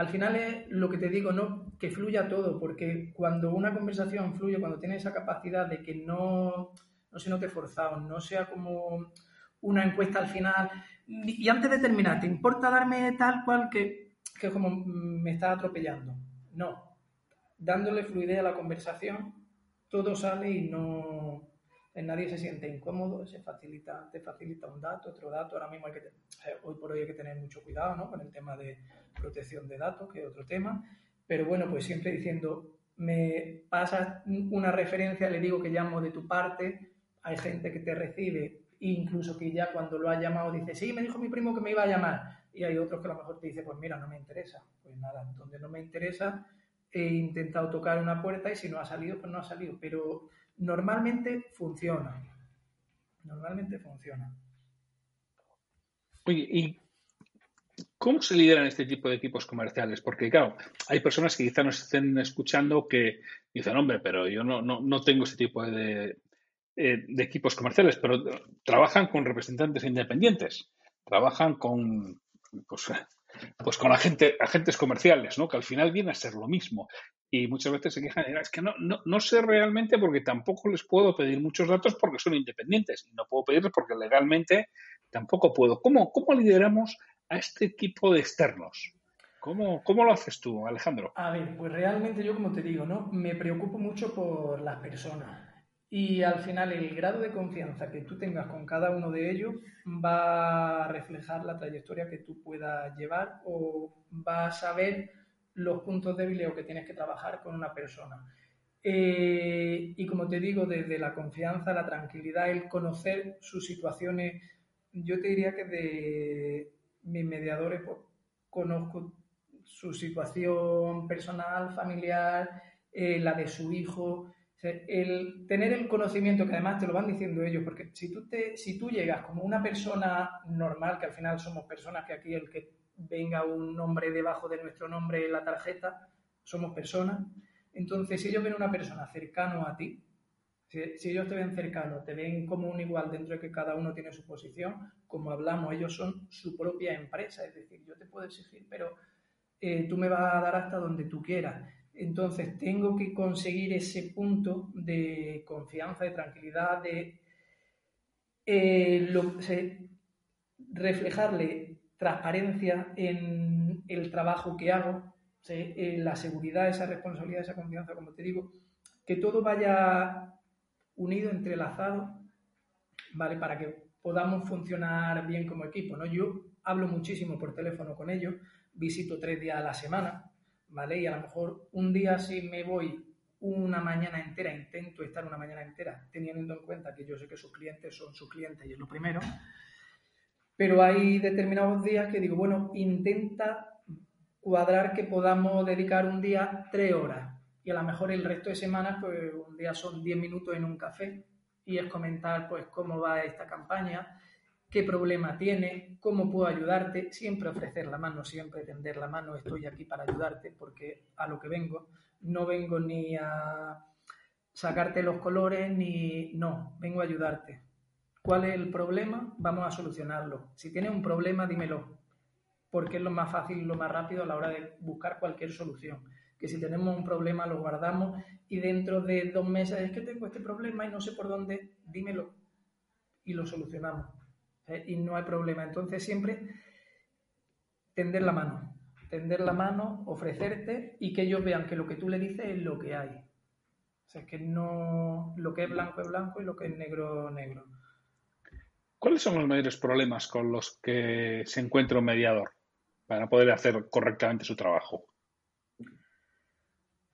al 0.00 0.08
final 0.08 0.34
es 0.34 0.66
lo 0.70 0.88
que 0.88 0.96
te 0.96 1.10
digo, 1.10 1.30
no 1.30 1.76
que 1.78 1.90
fluya 1.90 2.26
todo, 2.26 2.58
porque 2.58 3.12
cuando 3.12 3.54
una 3.54 3.74
conversación 3.74 4.34
fluye, 4.34 4.58
cuando 4.58 4.80
tienes 4.80 5.02
esa 5.02 5.12
capacidad 5.12 5.66
de 5.66 5.82
que 5.82 5.94
no, 5.94 6.72
no 7.12 7.18
se 7.18 7.28
note 7.28 7.50
forzado, 7.50 8.00
no 8.00 8.18
sea 8.18 8.48
como 8.48 9.12
una 9.60 9.84
encuesta 9.84 10.20
al 10.20 10.28
final, 10.28 10.70
y 11.06 11.46
antes 11.50 11.70
de 11.70 11.80
terminar, 11.80 12.18
¿te 12.18 12.26
importa 12.26 12.70
darme 12.70 13.12
tal 13.18 13.44
cual 13.44 13.68
que, 13.70 14.14
que 14.40 14.50
como 14.50 14.70
me 14.70 15.32
está 15.32 15.52
atropellando? 15.52 16.14
No, 16.54 16.96
dándole 17.58 18.04
fluidez 18.04 18.38
a 18.38 18.44
la 18.44 18.54
conversación, 18.54 19.34
todo 19.90 20.16
sale 20.16 20.50
y 20.50 20.70
no, 20.70 21.49
nadie 22.02 22.28
se 22.28 22.38
siente 22.38 22.68
incómodo, 22.68 23.26
se 23.26 23.40
facilita, 23.40 24.08
te 24.12 24.20
facilita 24.20 24.66
un 24.66 24.80
dato, 24.80 25.10
otro 25.10 25.30
dato. 25.30 25.56
Ahora 25.56 25.70
mismo 25.70 25.86
hay 25.86 25.92
que, 25.94 26.02
hoy 26.62 26.74
por 26.74 26.92
hoy 26.92 27.00
hay 27.00 27.06
que 27.06 27.14
tener 27.14 27.36
mucho 27.38 27.62
cuidado 27.62 27.96
¿no? 27.96 28.10
con 28.10 28.20
el 28.20 28.30
tema 28.30 28.56
de 28.56 28.78
protección 29.14 29.68
de 29.68 29.78
datos, 29.78 30.12
que 30.12 30.20
es 30.20 30.26
otro 30.26 30.46
tema. 30.46 30.84
Pero 31.26 31.44
bueno, 31.44 31.68
pues 31.70 31.84
siempre 31.84 32.12
diciendo, 32.12 32.66
me 32.96 33.62
pasas 33.68 34.22
una 34.26 34.72
referencia, 34.72 35.30
le 35.30 35.40
digo 35.40 35.62
que 35.62 35.70
llamo 35.70 36.00
de 36.00 36.10
tu 36.10 36.26
parte, 36.26 36.92
hay 37.22 37.36
gente 37.36 37.72
que 37.72 37.80
te 37.80 37.94
recibe, 37.94 38.62
incluso 38.80 39.38
que 39.38 39.52
ya 39.52 39.72
cuando 39.72 39.98
lo 39.98 40.10
ha 40.10 40.20
llamado 40.20 40.52
dice, 40.52 40.74
sí, 40.74 40.92
me 40.92 41.02
dijo 41.02 41.18
mi 41.18 41.28
primo 41.28 41.54
que 41.54 41.60
me 41.60 41.70
iba 41.70 41.82
a 41.82 41.86
llamar. 41.86 42.40
Y 42.52 42.64
hay 42.64 42.76
otros 42.78 43.00
que 43.00 43.08
a 43.08 43.12
lo 43.12 43.18
mejor 43.18 43.38
te 43.38 43.46
dice, 43.46 43.62
pues 43.62 43.78
mira, 43.78 43.96
no 43.96 44.08
me 44.08 44.18
interesa. 44.18 44.62
Pues 44.82 44.96
nada, 44.96 45.24
donde 45.38 45.58
no 45.58 45.68
me 45.68 45.80
interesa, 45.80 46.46
he 46.92 47.06
intentado 47.06 47.70
tocar 47.70 48.02
una 48.02 48.20
puerta 48.20 48.50
y 48.50 48.56
si 48.56 48.68
no 48.68 48.78
ha 48.78 48.84
salido, 48.84 49.18
pues 49.18 49.30
no 49.30 49.38
ha 49.38 49.44
salido. 49.44 49.78
Pero 49.80 50.28
normalmente 50.60 51.46
funciona. 51.54 52.22
Normalmente 53.24 53.78
funciona. 53.78 54.32
Oye, 56.24 56.48
¿y 56.50 56.80
cómo 57.98 58.22
se 58.22 58.36
lideran 58.36 58.66
este 58.66 58.86
tipo 58.86 59.08
de 59.08 59.16
equipos 59.16 59.46
comerciales? 59.46 60.00
Porque, 60.00 60.30
claro, 60.30 60.56
hay 60.88 61.00
personas 61.00 61.36
que 61.36 61.44
quizá 61.44 61.62
nos 61.62 61.82
estén 61.82 62.16
escuchando 62.18 62.86
que 62.86 63.20
dicen, 63.52 63.76
hombre, 63.76 64.00
pero 64.00 64.28
yo 64.28 64.44
no, 64.44 64.62
no, 64.62 65.00
tengo 65.00 65.24
ese 65.24 65.36
tipo 65.36 65.64
de, 65.64 66.18
eh, 66.76 67.04
de 67.08 67.22
equipos 67.22 67.54
comerciales, 67.54 67.96
pero 67.96 68.22
trabajan 68.64 69.08
con 69.08 69.24
representantes 69.24 69.84
independientes, 69.84 70.70
trabajan 71.04 71.54
con, 71.54 72.20
pues, 72.66 72.92
pues 73.56 73.78
con 73.78 73.92
agentes 73.92 74.76
comerciales, 74.76 75.38
¿no? 75.38 75.48
Que 75.48 75.56
al 75.56 75.62
final 75.62 75.92
viene 75.92 76.10
a 76.10 76.14
ser 76.14 76.34
lo 76.34 76.48
mismo 76.48 76.88
y 77.30 77.46
muchas 77.46 77.72
veces 77.72 77.94
se 77.94 78.02
quejan, 78.02 78.24
es 78.36 78.50
que 78.50 78.60
no, 78.60 78.74
no, 78.78 79.00
no, 79.04 79.20
sé 79.20 79.40
realmente 79.40 79.98
porque 79.98 80.20
tampoco 80.20 80.68
les 80.68 80.82
puedo 80.82 81.16
pedir 81.16 81.40
muchos 81.40 81.68
datos 81.68 81.94
porque 81.94 82.18
son 82.18 82.34
independientes 82.34 83.06
y 83.08 83.14
no 83.14 83.24
puedo 83.28 83.44
pedirles 83.44 83.72
porque 83.72 83.94
legalmente 83.94 84.70
tampoco 85.10 85.52
puedo. 85.52 85.80
¿Cómo, 85.80 86.10
cómo 86.10 86.38
lideramos 86.38 86.96
a 87.28 87.38
este 87.38 87.70
tipo 87.70 88.12
de 88.12 88.20
externos? 88.20 88.94
¿Cómo, 89.38 89.82
¿Cómo 89.82 90.04
lo 90.04 90.12
haces 90.12 90.40
tú, 90.40 90.66
Alejandro? 90.66 91.12
A 91.16 91.30
ver, 91.30 91.56
pues 91.56 91.72
realmente 91.72 92.22
yo, 92.22 92.34
como 92.34 92.52
te 92.52 92.62
digo, 92.62 92.84
¿no? 92.84 93.08
Me 93.12 93.34
preocupo 93.34 93.78
mucho 93.78 94.14
por 94.14 94.60
las 94.60 94.80
personas. 94.80 95.49
Y 95.90 96.22
al 96.22 96.38
final 96.38 96.72
el 96.72 96.94
grado 96.94 97.20
de 97.20 97.32
confianza 97.32 97.90
que 97.90 98.02
tú 98.02 98.16
tengas 98.16 98.46
con 98.46 98.64
cada 98.64 98.90
uno 98.90 99.10
de 99.10 99.30
ellos 99.30 99.56
va 99.86 100.84
a 100.84 100.88
reflejar 100.88 101.44
la 101.44 101.58
trayectoria 101.58 102.08
que 102.08 102.18
tú 102.18 102.40
puedas 102.40 102.96
llevar 102.96 103.40
o 103.44 104.04
va 104.26 104.46
a 104.46 104.52
saber 104.52 105.10
los 105.54 105.82
puntos 105.82 106.16
débiles 106.16 106.48
o 106.48 106.54
que 106.54 106.62
tienes 106.62 106.86
que 106.86 106.94
trabajar 106.94 107.42
con 107.42 107.56
una 107.56 107.74
persona. 107.74 108.24
Eh, 108.82 109.94
y 109.96 110.06
como 110.06 110.28
te 110.28 110.40
digo, 110.40 110.64
desde 110.64 110.98
la 110.98 111.12
confianza, 111.12 111.72
la 111.72 111.84
tranquilidad, 111.84 112.50
el 112.50 112.68
conocer 112.68 113.36
sus 113.40 113.66
situaciones, 113.66 114.42
yo 114.92 115.20
te 115.20 115.28
diría 115.28 115.54
que 115.54 115.64
de 115.64 116.72
mis 117.02 117.24
mediadores 117.24 117.82
pues, 117.84 117.98
conozco 118.48 119.12
su 119.64 119.92
situación 119.92 121.06
personal, 121.06 121.74
familiar, 121.74 122.62
eh, 122.92 123.18
la 123.20 123.34
de 123.34 123.46
su 123.46 123.72
hijo, 123.72 124.32
el 124.62 125.46
tener 125.46 125.72
el 125.72 125.88
conocimiento, 125.88 126.46
que 126.46 126.52
además 126.52 126.80
te 126.80 126.86
lo 126.86 126.92
van 126.92 127.06
diciendo 127.06 127.42
ellos, 127.42 127.62
porque 127.64 127.90
si 127.94 128.12
tú, 128.12 128.28
te, 128.28 128.56
si 128.56 128.78
tú 128.78 128.90
llegas 128.90 129.24
como 129.24 129.42
una 129.42 129.62
persona 129.62 130.40
normal, 130.48 130.98
que 130.98 131.06
al 131.06 131.12
final 131.12 131.38
somos 131.38 131.64
personas 131.64 132.04
que 132.04 132.12
aquí 132.12 132.34
el 132.34 132.50
que 132.50 132.72
venga 132.96 133.44
un 133.44 133.74
nombre 133.74 134.10
debajo 134.10 134.48
de 134.48 134.62
nuestro 134.62 134.88
nombre 134.88 135.24
en 135.24 135.32
la 135.32 135.44
tarjeta, 135.44 136.08
somos 136.42 136.74
personas. 136.74 137.20
Entonces, 137.72 138.20
si 138.20 138.28
ellos 138.28 138.44
ven 138.44 138.54
una 138.54 138.70
persona 138.70 139.06
cercano 139.06 139.66
a 139.66 139.76
ti, 139.76 140.04
si, 140.66 141.10
ellos 141.10 141.28
te 141.28 141.34
ven 141.34 141.54
cercano, 141.54 142.04
te 142.04 142.14
ven 142.14 142.46
como 142.46 142.68
un 142.68 142.80
igual 142.80 143.10
dentro 143.10 143.34
de 143.34 143.40
que 143.40 143.50
cada 143.50 143.74
uno 143.74 143.92
tiene 143.92 144.12
su 144.12 144.24
posición, 144.24 144.92
como 145.06 145.30
hablamos, 145.30 145.72
ellos 145.72 145.96
son 145.96 146.28
su 146.30 146.56
propia 146.56 146.94
empresa, 146.94 147.44
es 147.44 147.54
decir, 147.54 147.84
yo 147.84 147.96
te 147.96 148.06
puedo 148.06 148.26
exigir, 148.26 148.66
pero 148.68 148.94
eh, 149.60 149.88
tú 149.88 149.96
me 149.96 150.08
vas 150.08 150.34
a 150.34 150.40
dar 150.40 150.54
hasta 150.54 150.76
donde 150.76 151.04
tú 151.04 151.22
quieras. 151.22 151.68
Entonces, 152.00 152.58
tengo 152.58 152.96
que 152.96 153.12
conseguir 153.12 153.74
ese 153.74 154.14
punto 154.14 154.70
de 154.72 155.44
confianza, 155.46 156.04
de 156.04 156.12
tranquilidad, 156.12 156.82
de 156.82 157.20
eh, 158.46 159.14
reflejarle 160.72 161.76
transparencia 161.98 162.94
en 162.96 163.84
el 163.86 164.10
trabajo 164.10 164.56
que 164.56 164.72
hago, 164.72 165.14
en 165.46 166.02
la 166.02 166.16
seguridad, 166.16 166.70
esa 166.70 166.86
responsabilidad, 166.86 167.42
esa 167.42 167.54
confianza, 167.54 167.94
como 167.94 168.14
te 168.14 168.22
digo, 168.22 168.50
que 169.04 169.16
todo 169.16 169.42
vaya 169.42 170.32
unido, 170.96 171.30
entrelazado, 171.30 172.18
¿vale? 173.12 173.36
Para 173.36 173.58
que 173.58 173.90
podamos 174.00 174.48
funcionar 174.48 175.26
bien 175.26 175.46
como 175.46 175.66
equipo, 175.66 175.98
¿no? 175.98 176.06
Yo 176.06 176.46
hablo 176.64 176.88
muchísimo 176.88 177.38
por 177.38 177.54
teléfono 177.54 177.94
con 177.94 178.08
ellos, 178.08 178.36
visito 178.72 179.18
tres 179.18 179.38
días 179.38 179.58
a 179.58 179.64
la 179.64 179.74
semana, 179.74 180.29
¿vale? 180.70 180.98
Y 180.98 181.06
a 181.06 181.16
lo 181.16 181.22
mejor 181.22 181.68
un 181.72 181.92
día 181.92 182.18
si 182.18 182.42
me 182.42 182.62
voy 182.62 183.04
una 183.40 183.80
mañana 183.80 184.20
entera, 184.20 184.54
intento 184.54 185.02
estar 185.02 185.24
una 185.24 185.38
mañana 185.38 185.62
entera, 185.62 186.06
teniendo 186.12 186.54
en 186.54 186.60
cuenta 186.66 186.94
que 186.94 187.06
yo 187.06 187.16
sé 187.16 187.26
que 187.26 187.36
sus 187.36 187.50
clientes 187.52 187.96
son 187.96 188.14
sus 188.14 188.28
clientes 188.28 188.66
y 188.66 188.72
es 188.72 188.78
lo 188.78 188.86
primero, 188.86 189.20
pero 190.56 190.82
hay 190.82 191.18
determinados 191.18 191.82
días 191.82 192.12
que 192.12 192.20
digo, 192.20 192.36
bueno, 192.36 192.70
intenta 192.74 193.80
cuadrar 194.40 194.92
que 194.92 195.04
podamos 195.04 195.64
dedicar 195.64 196.06
un 196.06 196.20
día 196.20 196.66
tres 196.70 196.92
horas 196.92 197.34
y 197.64 197.70
a 197.70 197.74
lo 197.74 197.82
mejor 197.82 198.12
el 198.12 198.24
resto 198.24 198.50
de 198.50 198.56
semanas, 198.56 198.98
pues 199.00 199.32
un 199.32 199.56
día 199.56 199.74
son 199.74 200.02
diez 200.02 200.18
minutos 200.18 200.54
en 200.54 200.64
un 200.64 200.76
café 200.76 201.24
y 201.64 201.78
es 201.78 201.86
comentar 201.86 202.48
pues 202.48 202.66
cómo 202.66 202.98
va 203.00 203.22
esta 203.22 203.46
campaña, 203.46 204.20
qué 204.70 204.84
problema 204.84 205.36
tiene, 205.36 205.96
cómo 206.00 206.30
puedo 206.30 206.46
ayudarte, 206.46 207.12
siempre 207.12 207.48
ofrecer 207.48 207.86
la 207.88 207.98
mano, 207.98 208.24
siempre 208.24 208.64
tender 208.64 208.96
la 208.96 209.08
mano, 209.08 209.34
estoy 209.34 209.66
aquí 209.66 209.84
para 209.84 210.04
ayudarte 210.04 210.52
porque 210.52 211.06
a 211.16 211.26
lo 211.26 211.40
que 211.40 211.48
vengo, 211.48 211.88
no 212.20 212.46
vengo 212.46 212.78
ni 212.78 213.16
a 213.16 213.84
sacarte 214.52 215.02
los 215.02 215.20
colores 215.20 215.76
ni 215.76 216.32
no, 216.34 216.76
vengo 216.78 217.00
a 217.00 217.04
ayudarte. 217.04 217.62
¿Cuál 218.22 218.44
es 218.44 218.54
el 218.54 218.70
problema? 218.70 219.34
Vamos 219.38 219.66
a 219.66 219.70
solucionarlo. 219.70 220.50
Si 220.54 220.70
tienes 220.70 220.90
un 220.90 221.02
problema, 221.02 221.46
dímelo, 221.46 221.98
porque 222.70 222.98
es 222.98 223.02
lo 223.02 223.10
más 223.10 223.32
fácil 223.32 223.58
y 223.58 223.64
lo 223.64 223.74
más 223.74 223.90
rápido 223.90 224.22
a 224.22 224.26
la 224.26 224.36
hora 224.36 224.50
de 224.50 224.76
buscar 224.80 225.18
cualquier 225.18 225.52
solución. 225.52 226.04
Que 226.38 226.46
si 226.46 226.60
tenemos 226.60 226.96
un 226.96 227.04
problema, 227.04 227.46
lo 227.46 227.58
guardamos 227.58 228.22
y 228.48 228.60
dentro 228.60 229.00
de 229.00 229.30
dos 229.32 229.48
meses 229.48 229.80
es 229.80 229.92
que 229.92 230.02
tengo 230.02 230.26
este 230.26 230.40
problema 230.40 230.84
y 230.84 230.90
no 230.90 231.00
sé 231.00 231.12
por 231.12 231.28
dónde, 231.28 231.74
dímelo 231.86 232.34
y 233.24 233.32
lo 233.32 233.46
solucionamos. 233.46 234.19
¿Eh? 234.70 234.84
Y 234.86 234.96
no 234.96 235.16
hay 235.16 235.24
problema. 235.24 235.64
Entonces 235.64 236.04
siempre 236.04 236.40
tender 237.94 238.22
la 238.22 238.32
mano, 238.32 238.74
tender 239.08 239.40
la 239.40 239.52
mano, 239.52 240.04
ofrecerte 240.06 240.96
y 241.00 241.12
que 241.12 241.22
ellos 241.22 241.44
vean 241.44 241.66
que 241.66 241.76
lo 241.76 241.86
que 241.86 241.96
tú 241.96 242.08
le 242.08 242.18
dices 242.18 242.46
es 242.46 242.58
lo 242.58 242.78
que 242.78 242.94
hay. 242.94 243.08
O 243.08 244.08
sea, 244.10 244.26
que 244.26 244.38
no 244.38 245.34
lo 245.36 245.54
que 245.54 245.64
es 245.64 245.70
blanco 245.70 246.00
es 246.00 246.08
blanco 246.08 246.40
y 246.40 246.44
lo 246.44 246.56
que 246.56 246.66
es 246.66 246.76
negro 246.76 247.28
es 247.28 247.34
negro. 247.34 247.64
¿Cuáles 248.98 249.22
son 249.22 249.38
los 249.38 249.48
mayores 249.48 249.76
problemas 249.76 250.26
con 250.28 250.52
los 250.52 250.78
que 250.82 251.42
se 251.46 251.60
encuentra 251.60 251.98
un 251.98 252.04
mediador 252.04 252.50
para 253.06 253.28
poder 253.28 253.50
hacer 253.50 253.88
correctamente 253.88 254.44
su 254.44 254.56
trabajo? 254.56 255.06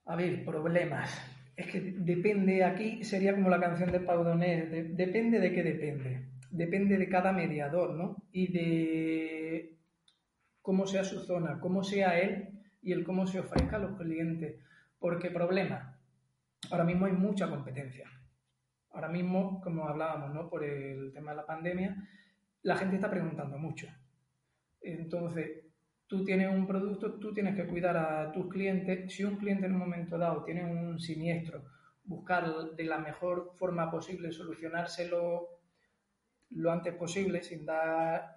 A 0.07 0.17
ver, 0.17 0.45
problemas. 0.45 1.21
Es 1.57 1.67
que 1.67 1.81
depende, 1.81 2.65
aquí 2.65 3.03
sería 3.03 3.35
como 3.35 3.49
la 3.49 3.61
canción 3.61 3.91
de 3.91 4.01
Paudoné, 4.01 4.67
depende 4.67 5.39
de 5.41 5.53
qué 5.53 5.63
depende. 5.63 6.36
Depende 6.51 6.99
de 6.99 7.09
cada 7.09 7.33
mediador, 7.33 7.95
¿no? 7.95 8.17
Y 8.33 8.53
de 8.53 9.77
cómo 10.63 10.87
sea 10.87 11.05
su 11.05 11.21
zona, 11.21 11.61
cómo 11.61 11.83
sea 11.83 12.19
él 12.19 12.49
y 12.83 12.93
el 12.93 13.05
cómo 13.05 13.27
se 13.27 13.41
ofrezca 13.41 13.77
a 13.77 13.81
los 13.81 13.99
clientes. 13.99 14.61
Porque 14.99 15.31
problema, 15.31 15.99
ahora 16.71 16.85
mismo 16.85 17.07
hay 17.07 17.13
mucha 17.13 17.49
competencia. 17.49 18.11
Ahora 18.91 19.09
mismo, 19.09 19.61
como 19.61 19.87
hablábamos, 19.87 20.33
¿no? 20.35 20.49
Por 20.49 20.65
el 20.65 21.13
tema 21.13 21.33
de 21.33 21.37
la 21.37 21.47
pandemia, 21.47 21.97
la 22.63 22.77
gente 22.77 22.97
está 22.97 23.11
preguntando 23.11 23.59
mucho. 23.59 23.89
Entonces, 24.81 25.67
tú 26.07 26.25
tienes 26.25 26.53
un 26.53 26.67
producto, 26.67 27.15
tú 27.15 27.35
tienes 27.35 27.55
que 27.55 27.67
cuidar 27.67 27.97
a 27.97 28.33
tus 28.33 28.49
clientes. 28.49 29.13
Si 29.13 29.25
un 29.25 29.37
cliente 29.37 29.67
en 29.67 29.73
un 29.73 29.81
momento 29.81 30.17
dado 30.17 30.45
tiene 30.45 30.65
un 30.65 30.99
siniestro, 30.99 31.65
buscar 32.05 32.75
de 32.75 32.85
la 32.85 32.99
mejor 32.99 33.53
forma 33.57 33.91
posible 33.91 34.33
solucionárselo 34.33 35.49
lo 36.51 36.73
antes 36.73 36.95
posible 36.95 37.43
sin 37.43 37.67
dar 37.67 38.37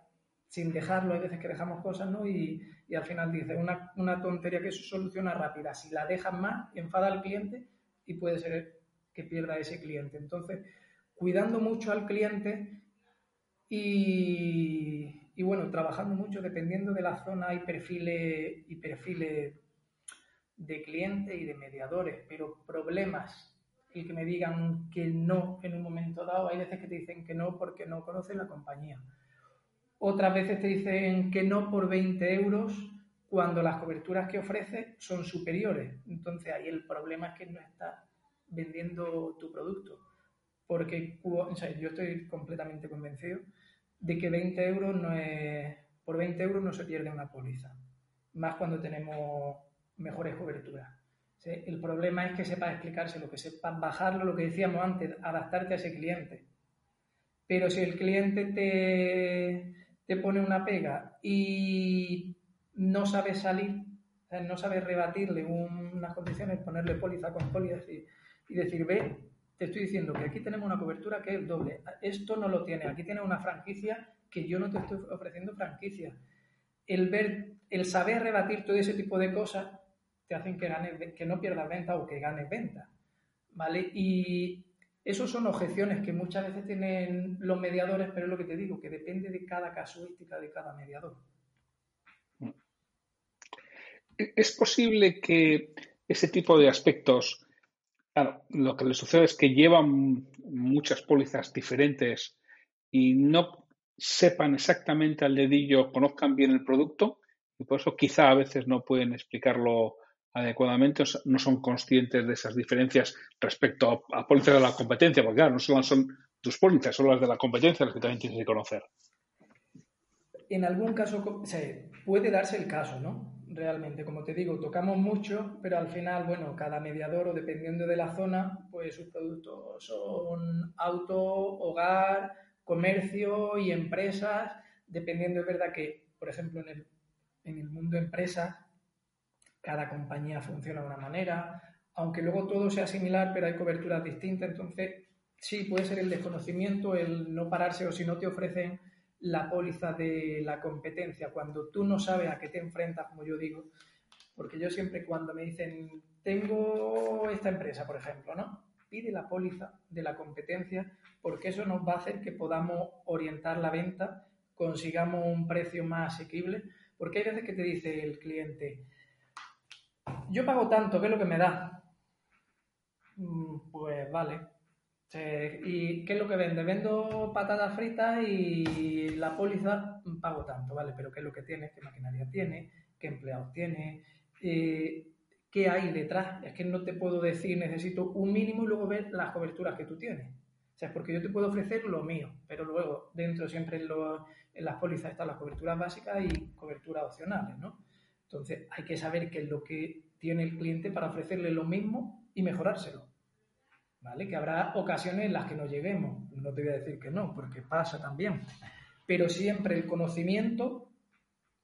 sin 0.49 0.73
dejarlo, 0.73 1.13
hay 1.13 1.19
veces 1.19 1.39
que 1.39 1.47
dejamos 1.47 1.81
cosas, 1.81 2.09
¿no? 2.09 2.27
Y, 2.27 2.67
al 2.95 3.05
final 3.05 3.31
dice 3.31 3.55
una, 3.55 3.91
una, 3.97 4.19
tontería 4.19 4.61
que 4.61 4.71
se 4.71 4.81
soluciona 4.81 5.35
rápida. 5.35 5.75
Si 5.75 5.91
la 5.91 6.07
dejas 6.07 6.33
más, 6.33 6.75
enfada 6.75 7.05
al 7.05 7.21
cliente 7.21 7.67
y 8.07 8.15
puede 8.15 8.39
ser 8.39 8.79
que 9.13 9.23
pierda 9.23 9.59
ese 9.59 9.79
cliente. 9.79 10.17
Entonces, 10.17 10.65
cuidando 11.13 11.59
mucho 11.59 11.91
al 11.91 12.07
cliente 12.07 12.81
y, 13.69 15.21
y 15.35 15.43
bueno, 15.43 15.69
trabajando 15.69 16.15
mucho 16.15 16.41
dependiendo 16.41 16.91
de 16.91 17.03
la 17.03 17.23
zona 17.23 17.49
hay 17.49 17.59
perfiles 17.59 18.63
y 18.67 18.75
perfiles 18.77 19.53
de 20.57 20.81
clientes 20.81 21.39
y 21.39 21.45
de 21.45 21.53
mediadores, 21.53 22.23
pero 22.27 22.57
problemas 22.65 23.48
y 23.93 24.05
que 24.05 24.13
me 24.13 24.25
digan 24.25 24.89
que 24.89 25.05
no 25.05 25.59
en 25.63 25.73
un 25.73 25.81
momento 25.81 26.25
dado, 26.25 26.49
hay 26.49 26.57
veces 26.57 26.79
que 26.79 26.87
te 26.87 26.95
dicen 26.95 27.25
que 27.25 27.33
no 27.33 27.57
porque 27.57 27.85
no 27.85 28.05
conocen 28.05 28.37
la 28.37 28.47
compañía. 28.47 28.99
Otras 29.97 30.33
veces 30.33 30.61
te 30.61 30.67
dicen 30.67 31.31
que 31.31 31.43
no 31.43 31.69
por 31.69 31.89
20 31.89 32.33
euros 32.33 32.73
cuando 33.27 33.61
las 33.61 33.77
coberturas 33.77 34.29
que 34.29 34.39
ofrece 34.39 34.95
son 34.97 35.23
superiores. 35.25 35.93
Entonces 36.07 36.53
ahí 36.53 36.67
el 36.67 36.85
problema 36.85 37.27
es 37.27 37.33
que 37.37 37.45
no 37.47 37.59
estás 37.59 37.95
vendiendo 38.47 39.37
tu 39.39 39.51
producto. 39.51 39.99
Porque 40.67 41.19
yo 41.79 41.89
estoy 41.89 42.27
completamente 42.27 42.89
convencido 42.89 43.39
de 43.99 44.17
que 44.17 44.29
20 44.29 44.67
euros 44.67 44.95
no 44.95 45.13
es, 45.13 45.75
por 46.05 46.17
20 46.17 46.41
euros 46.43 46.63
no 46.63 46.71
se 46.71 46.85
pierde 46.85 47.09
una 47.09 47.31
póliza, 47.31 47.75
más 48.33 48.55
cuando 48.55 48.79
tenemos 48.79 49.57
mejores 49.97 50.35
coberturas. 50.35 50.98
El 51.45 51.79
problema 51.79 52.25
es 52.25 52.35
que 52.35 52.45
sepas 52.45 52.71
explicárselo, 52.71 53.29
que 53.29 53.37
sepas 53.37 53.79
bajarlo, 53.79 54.25
lo 54.25 54.35
que 54.35 54.43
decíamos 54.43 54.83
antes, 54.83 55.15
adaptarte 55.21 55.73
a 55.73 55.77
ese 55.77 55.95
cliente. 55.95 56.45
Pero 57.47 57.69
si 57.69 57.81
el 57.81 57.97
cliente 57.97 58.45
te, 58.45 59.87
te 60.05 60.17
pone 60.17 60.41
una 60.41 60.65
pega 60.65 61.17
y 61.23 62.35
no 62.75 63.05
sabes 63.05 63.39
salir, 63.39 63.83
no 64.47 64.57
sabes 64.57 64.83
rebatirle 64.83 65.45
unas 65.45 66.13
condiciones, 66.13 66.59
ponerle 66.59 66.95
póliza 66.95 67.33
con 67.33 67.49
póliza 67.49 67.77
y, 67.89 68.05
y 68.49 68.55
decir, 68.55 68.85
ve, 68.85 69.17
te 69.57 69.65
estoy 69.65 69.83
diciendo 69.83 70.13
que 70.13 70.25
aquí 70.25 70.41
tenemos 70.41 70.65
una 70.65 70.79
cobertura 70.79 71.21
que 71.21 71.35
es 71.35 71.47
doble. 71.47 71.81
Esto 72.01 72.35
no 72.35 72.47
lo 72.47 72.63
tiene. 72.65 72.85
Aquí 72.85 73.03
tiene 73.03 73.21
una 73.21 73.39
franquicia 73.39 74.13
que 74.29 74.47
yo 74.47 74.59
no 74.59 74.71
te 74.71 74.77
estoy 74.77 74.99
ofreciendo 75.09 75.53
franquicia. 75.55 76.13
El 76.85 77.09
ver, 77.09 77.53
el 77.69 77.85
saber 77.85 78.21
rebatir 78.21 78.65
todo 78.65 78.75
ese 78.75 78.93
tipo 78.93 79.17
de 79.17 79.33
cosas 79.33 79.67
te 80.29 80.35
hacen 80.35 80.57
que 80.57 80.69
ganes, 80.69 81.13
que 81.13 81.25
no 81.25 81.41
pierdas 81.41 81.67
venta 81.67 81.97
o 81.97 82.07
que 82.07 82.19
ganes 82.19 82.49
venta. 82.49 82.87
¿Vale? 83.51 83.91
Y 83.93 84.63
esos 85.03 85.29
son 85.29 85.47
objeciones 85.47 86.05
que 86.05 86.13
muchas 86.13 86.47
veces 86.47 86.65
tienen 86.65 87.35
los 87.41 87.59
mediadores, 87.59 88.09
pero 88.13 88.27
es 88.27 88.29
lo 88.29 88.37
que 88.37 88.45
te 88.45 88.55
digo, 88.55 88.79
que 88.79 88.89
depende 88.89 89.29
de 89.29 89.45
cada 89.45 89.73
casuística 89.73 90.39
de 90.39 90.51
cada 90.51 90.73
mediador. 90.75 91.17
¿Es 94.17 94.55
posible 94.55 95.19
que 95.19 95.73
ese 96.07 96.27
tipo 96.29 96.57
de 96.57 96.69
aspectos 96.69 97.45
Claro, 98.13 98.43
lo 98.49 98.75
que 98.75 98.85
le 98.85 98.93
sucede 98.93 99.25
es 99.25 99.37
que 99.37 99.53
llevan 99.53 100.27
muchas 100.43 101.01
pólizas 101.03 101.53
diferentes 101.53 102.37
y 102.91 103.13
no 103.13 103.67
sepan 103.97 104.55
exactamente 104.55 105.25
al 105.25 105.35
dedillo, 105.35 105.91
conozcan 105.91 106.35
bien 106.35 106.51
el 106.51 106.63
producto 106.63 107.19
y 107.57 107.65
por 107.65 107.79
eso 107.79 107.95
quizá 107.95 108.29
a 108.29 108.35
veces 108.35 108.67
no 108.67 108.83
pueden 108.83 109.13
explicarlo 109.13 109.97
adecuadamente, 110.33 111.03
no 111.25 111.39
son 111.39 111.61
conscientes 111.61 112.25
de 112.25 112.33
esas 112.33 112.55
diferencias 112.55 113.15
respecto 113.39 114.03
a, 114.13 114.27
pólizas 114.27 114.55
de 114.55 114.61
la 114.61 114.73
competencia, 114.73 115.23
porque 115.23 115.37
claro, 115.37 115.53
no 115.53 115.59
solo 115.59 115.83
son 115.83 116.07
tus 116.41 116.57
pólizas, 116.57 116.95
son 116.95 117.07
las 117.07 117.19
de 117.19 117.27
la 117.27 117.37
competencia 117.37 117.85
las 117.85 117.93
que 117.93 118.01
también 118.01 118.19
tienes 118.19 118.39
que 118.39 118.45
conocer. 118.45 118.83
En 120.49 120.65
algún 120.65 120.93
caso, 120.93 121.23
puede 122.05 122.31
darse 122.31 122.57
el 122.57 122.67
caso, 122.67 122.99
¿no? 122.99 123.39
realmente. 123.51 124.05
Como 124.05 124.23
te 124.23 124.33
digo, 124.33 124.59
tocamos 124.59 124.97
mucho, 124.97 125.59
pero 125.61 125.77
al 125.77 125.89
final, 125.89 126.25
bueno, 126.25 126.55
cada 126.55 126.79
mediador 126.79 127.27
o 127.27 127.33
dependiendo 127.33 127.87
de 127.87 127.97
la 127.97 128.15
zona, 128.15 128.67
pues 128.71 128.95
sus 128.95 129.09
productos 129.09 129.83
son 129.83 130.73
auto, 130.77 131.17
hogar, 131.17 132.33
comercio 132.63 133.57
y 133.57 133.71
empresas, 133.71 134.51
dependiendo, 134.87 135.41
es 135.41 135.47
verdad 135.47 135.73
que, 135.73 136.05
por 136.19 136.29
ejemplo, 136.29 136.61
en 136.61 136.69
el, 136.69 136.87
en 137.43 137.59
el 137.59 137.69
mundo 137.69 137.97
empresas, 137.97 138.55
cada 139.61 139.89
compañía 139.89 140.41
funciona 140.41 140.81
de 140.81 140.87
una 140.87 140.97
manera, 140.97 141.61
aunque 141.95 142.21
luego 142.21 142.47
todo 142.47 142.69
sea 142.69 142.87
similar, 142.87 143.31
pero 143.33 143.47
hay 143.47 143.55
coberturas 143.55 144.03
distintas, 144.03 144.51
entonces 144.51 145.03
sí, 145.37 145.65
puede 145.65 145.85
ser 145.85 145.99
el 145.99 146.09
desconocimiento, 146.09 146.95
el 146.95 147.33
no 147.33 147.49
pararse 147.49 147.87
o 147.87 147.91
si 147.91 148.05
no 148.05 148.17
te 148.17 148.27
ofrecen 148.27 148.79
la 149.21 149.49
póliza 149.49 149.93
de 149.93 150.41
la 150.43 150.61
competencia, 150.61 151.31
cuando 151.31 151.69
tú 151.69 151.83
no 151.83 151.99
sabes 151.99 152.29
a 152.29 152.39
qué 152.39 152.47
te 152.49 152.59
enfrentas, 152.59 153.07
como 153.07 153.25
yo 153.25 153.37
digo, 153.37 153.65
porque 154.35 154.57
yo 154.57 154.69
siempre 154.69 155.05
cuando 155.05 155.33
me 155.33 155.43
dicen, 155.43 156.01
tengo 156.23 157.29
esta 157.29 157.49
empresa, 157.49 157.85
por 157.85 157.97
ejemplo, 157.97 158.35
¿no? 158.35 158.63
Pide 158.89 159.11
la 159.11 159.27
póliza 159.27 159.73
de 159.89 160.01
la 160.01 160.15
competencia 160.15 160.97
porque 161.21 161.49
eso 161.49 161.65
nos 161.65 161.85
va 161.85 161.93
a 161.93 161.97
hacer 161.97 162.21
que 162.21 162.31
podamos 162.31 162.89
orientar 163.05 163.57
la 163.57 163.69
venta, 163.69 164.27
consigamos 164.55 165.25
un 165.25 165.47
precio 165.47 165.83
más 165.83 166.15
asequible, 166.15 166.63
porque 166.97 167.19
hay 167.19 167.25
veces 167.25 167.43
que 167.43 167.53
te 167.53 167.63
dice 167.63 168.01
el 168.01 168.19
cliente, 168.19 168.85
yo 170.31 170.45
pago 170.45 170.69
tanto, 170.69 170.99
¿qué 170.99 171.07
es 171.07 171.11
lo 171.11 171.19
que 171.19 171.25
me 171.25 171.37
da? 171.37 171.83
Mm, 173.17 173.71
pues 173.71 174.11
vale, 174.11 174.39
¿Y 175.11 176.05
qué 176.05 176.13
es 176.13 176.19
lo 176.19 176.27
que 176.27 176.35
vende? 176.35 176.63
Vendo 176.63 177.31
patatas 177.33 177.75
fritas 177.75 178.23
y 178.27 179.09
la 179.15 179.35
póliza 179.35 180.01
pago 180.21 180.45
tanto, 180.45 180.75
¿vale? 180.75 180.93
Pero 180.95 181.11
¿qué 181.11 181.19
es 181.19 181.23
lo 181.23 181.33
que 181.33 181.41
tiene? 181.41 181.71
¿Qué 181.73 181.81
maquinaria 181.81 182.29
tiene? 182.29 182.71
¿Qué 182.99 183.07
empleados 183.07 183.51
tiene? 183.51 184.03
Eh, 184.41 185.07
¿Qué 185.49 185.67
hay 185.67 185.91
detrás? 185.91 186.43
Es 186.43 186.53
que 186.53 186.63
no 186.63 186.83
te 186.83 186.93
puedo 186.93 187.19
decir, 187.21 187.57
necesito 187.57 188.11
un 188.11 188.31
mínimo 188.31 188.63
y 188.63 188.67
luego 188.67 188.87
ver 188.87 189.11
las 189.11 189.31
coberturas 189.31 189.75
que 189.75 189.85
tú 189.85 189.97
tienes. 189.97 190.27
O 190.27 190.77
sea, 190.77 190.89
es 190.89 190.93
porque 190.93 191.13
yo 191.13 191.21
te 191.21 191.29
puedo 191.29 191.47
ofrecer 191.47 191.83
lo 191.85 192.03
mío, 192.03 192.31
pero 192.47 192.63
luego 192.63 193.11
dentro 193.15 193.49
siempre 193.49 193.77
en, 193.77 193.89
en 194.53 194.65
las 194.65 194.75
pólizas 194.75 195.11
están 195.11 195.27
las 195.27 195.37
coberturas 195.37 195.77
básicas 195.77 196.23
y 196.23 196.51
coberturas 196.51 197.05
opcionales, 197.05 197.57
¿no? 197.57 197.79
Entonces 198.25 198.67
hay 198.69 198.85
que 198.85 198.95
saber 198.95 199.31
qué 199.31 199.39
es 199.39 199.49
lo 199.49 199.63
que 199.63 200.03
tiene 200.19 200.43
el 200.43 200.57
cliente 200.57 200.91
para 200.91 201.09
ofrecerle 201.09 201.51
lo 201.51 201.63
mismo 201.63 202.29
y 202.33 202.43
mejorárselo. 202.43 203.09
¿vale? 204.01 204.27
Que 204.27 204.35
habrá 204.35 204.73
ocasiones 204.75 205.25
en 205.25 205.33
las 205.33 205.47
que 205.47 205.55
no 205.55 205.65
lleguemos. 205.65 206.29
No 206.31 206.53
te 206.53 206.63
voy 206.63 206.71
a 206.71 206.77
decir 206.77 206.99
que 206.99 207.11
no, 207.11 207.33
porque 207.33 207.61
pasa 207.61 208.01
también. 208.01 208.45
Pero 209.05 209.29
siempre 209.29 209.75
el 209.75 209.85
conocimiento, 209.85 210.89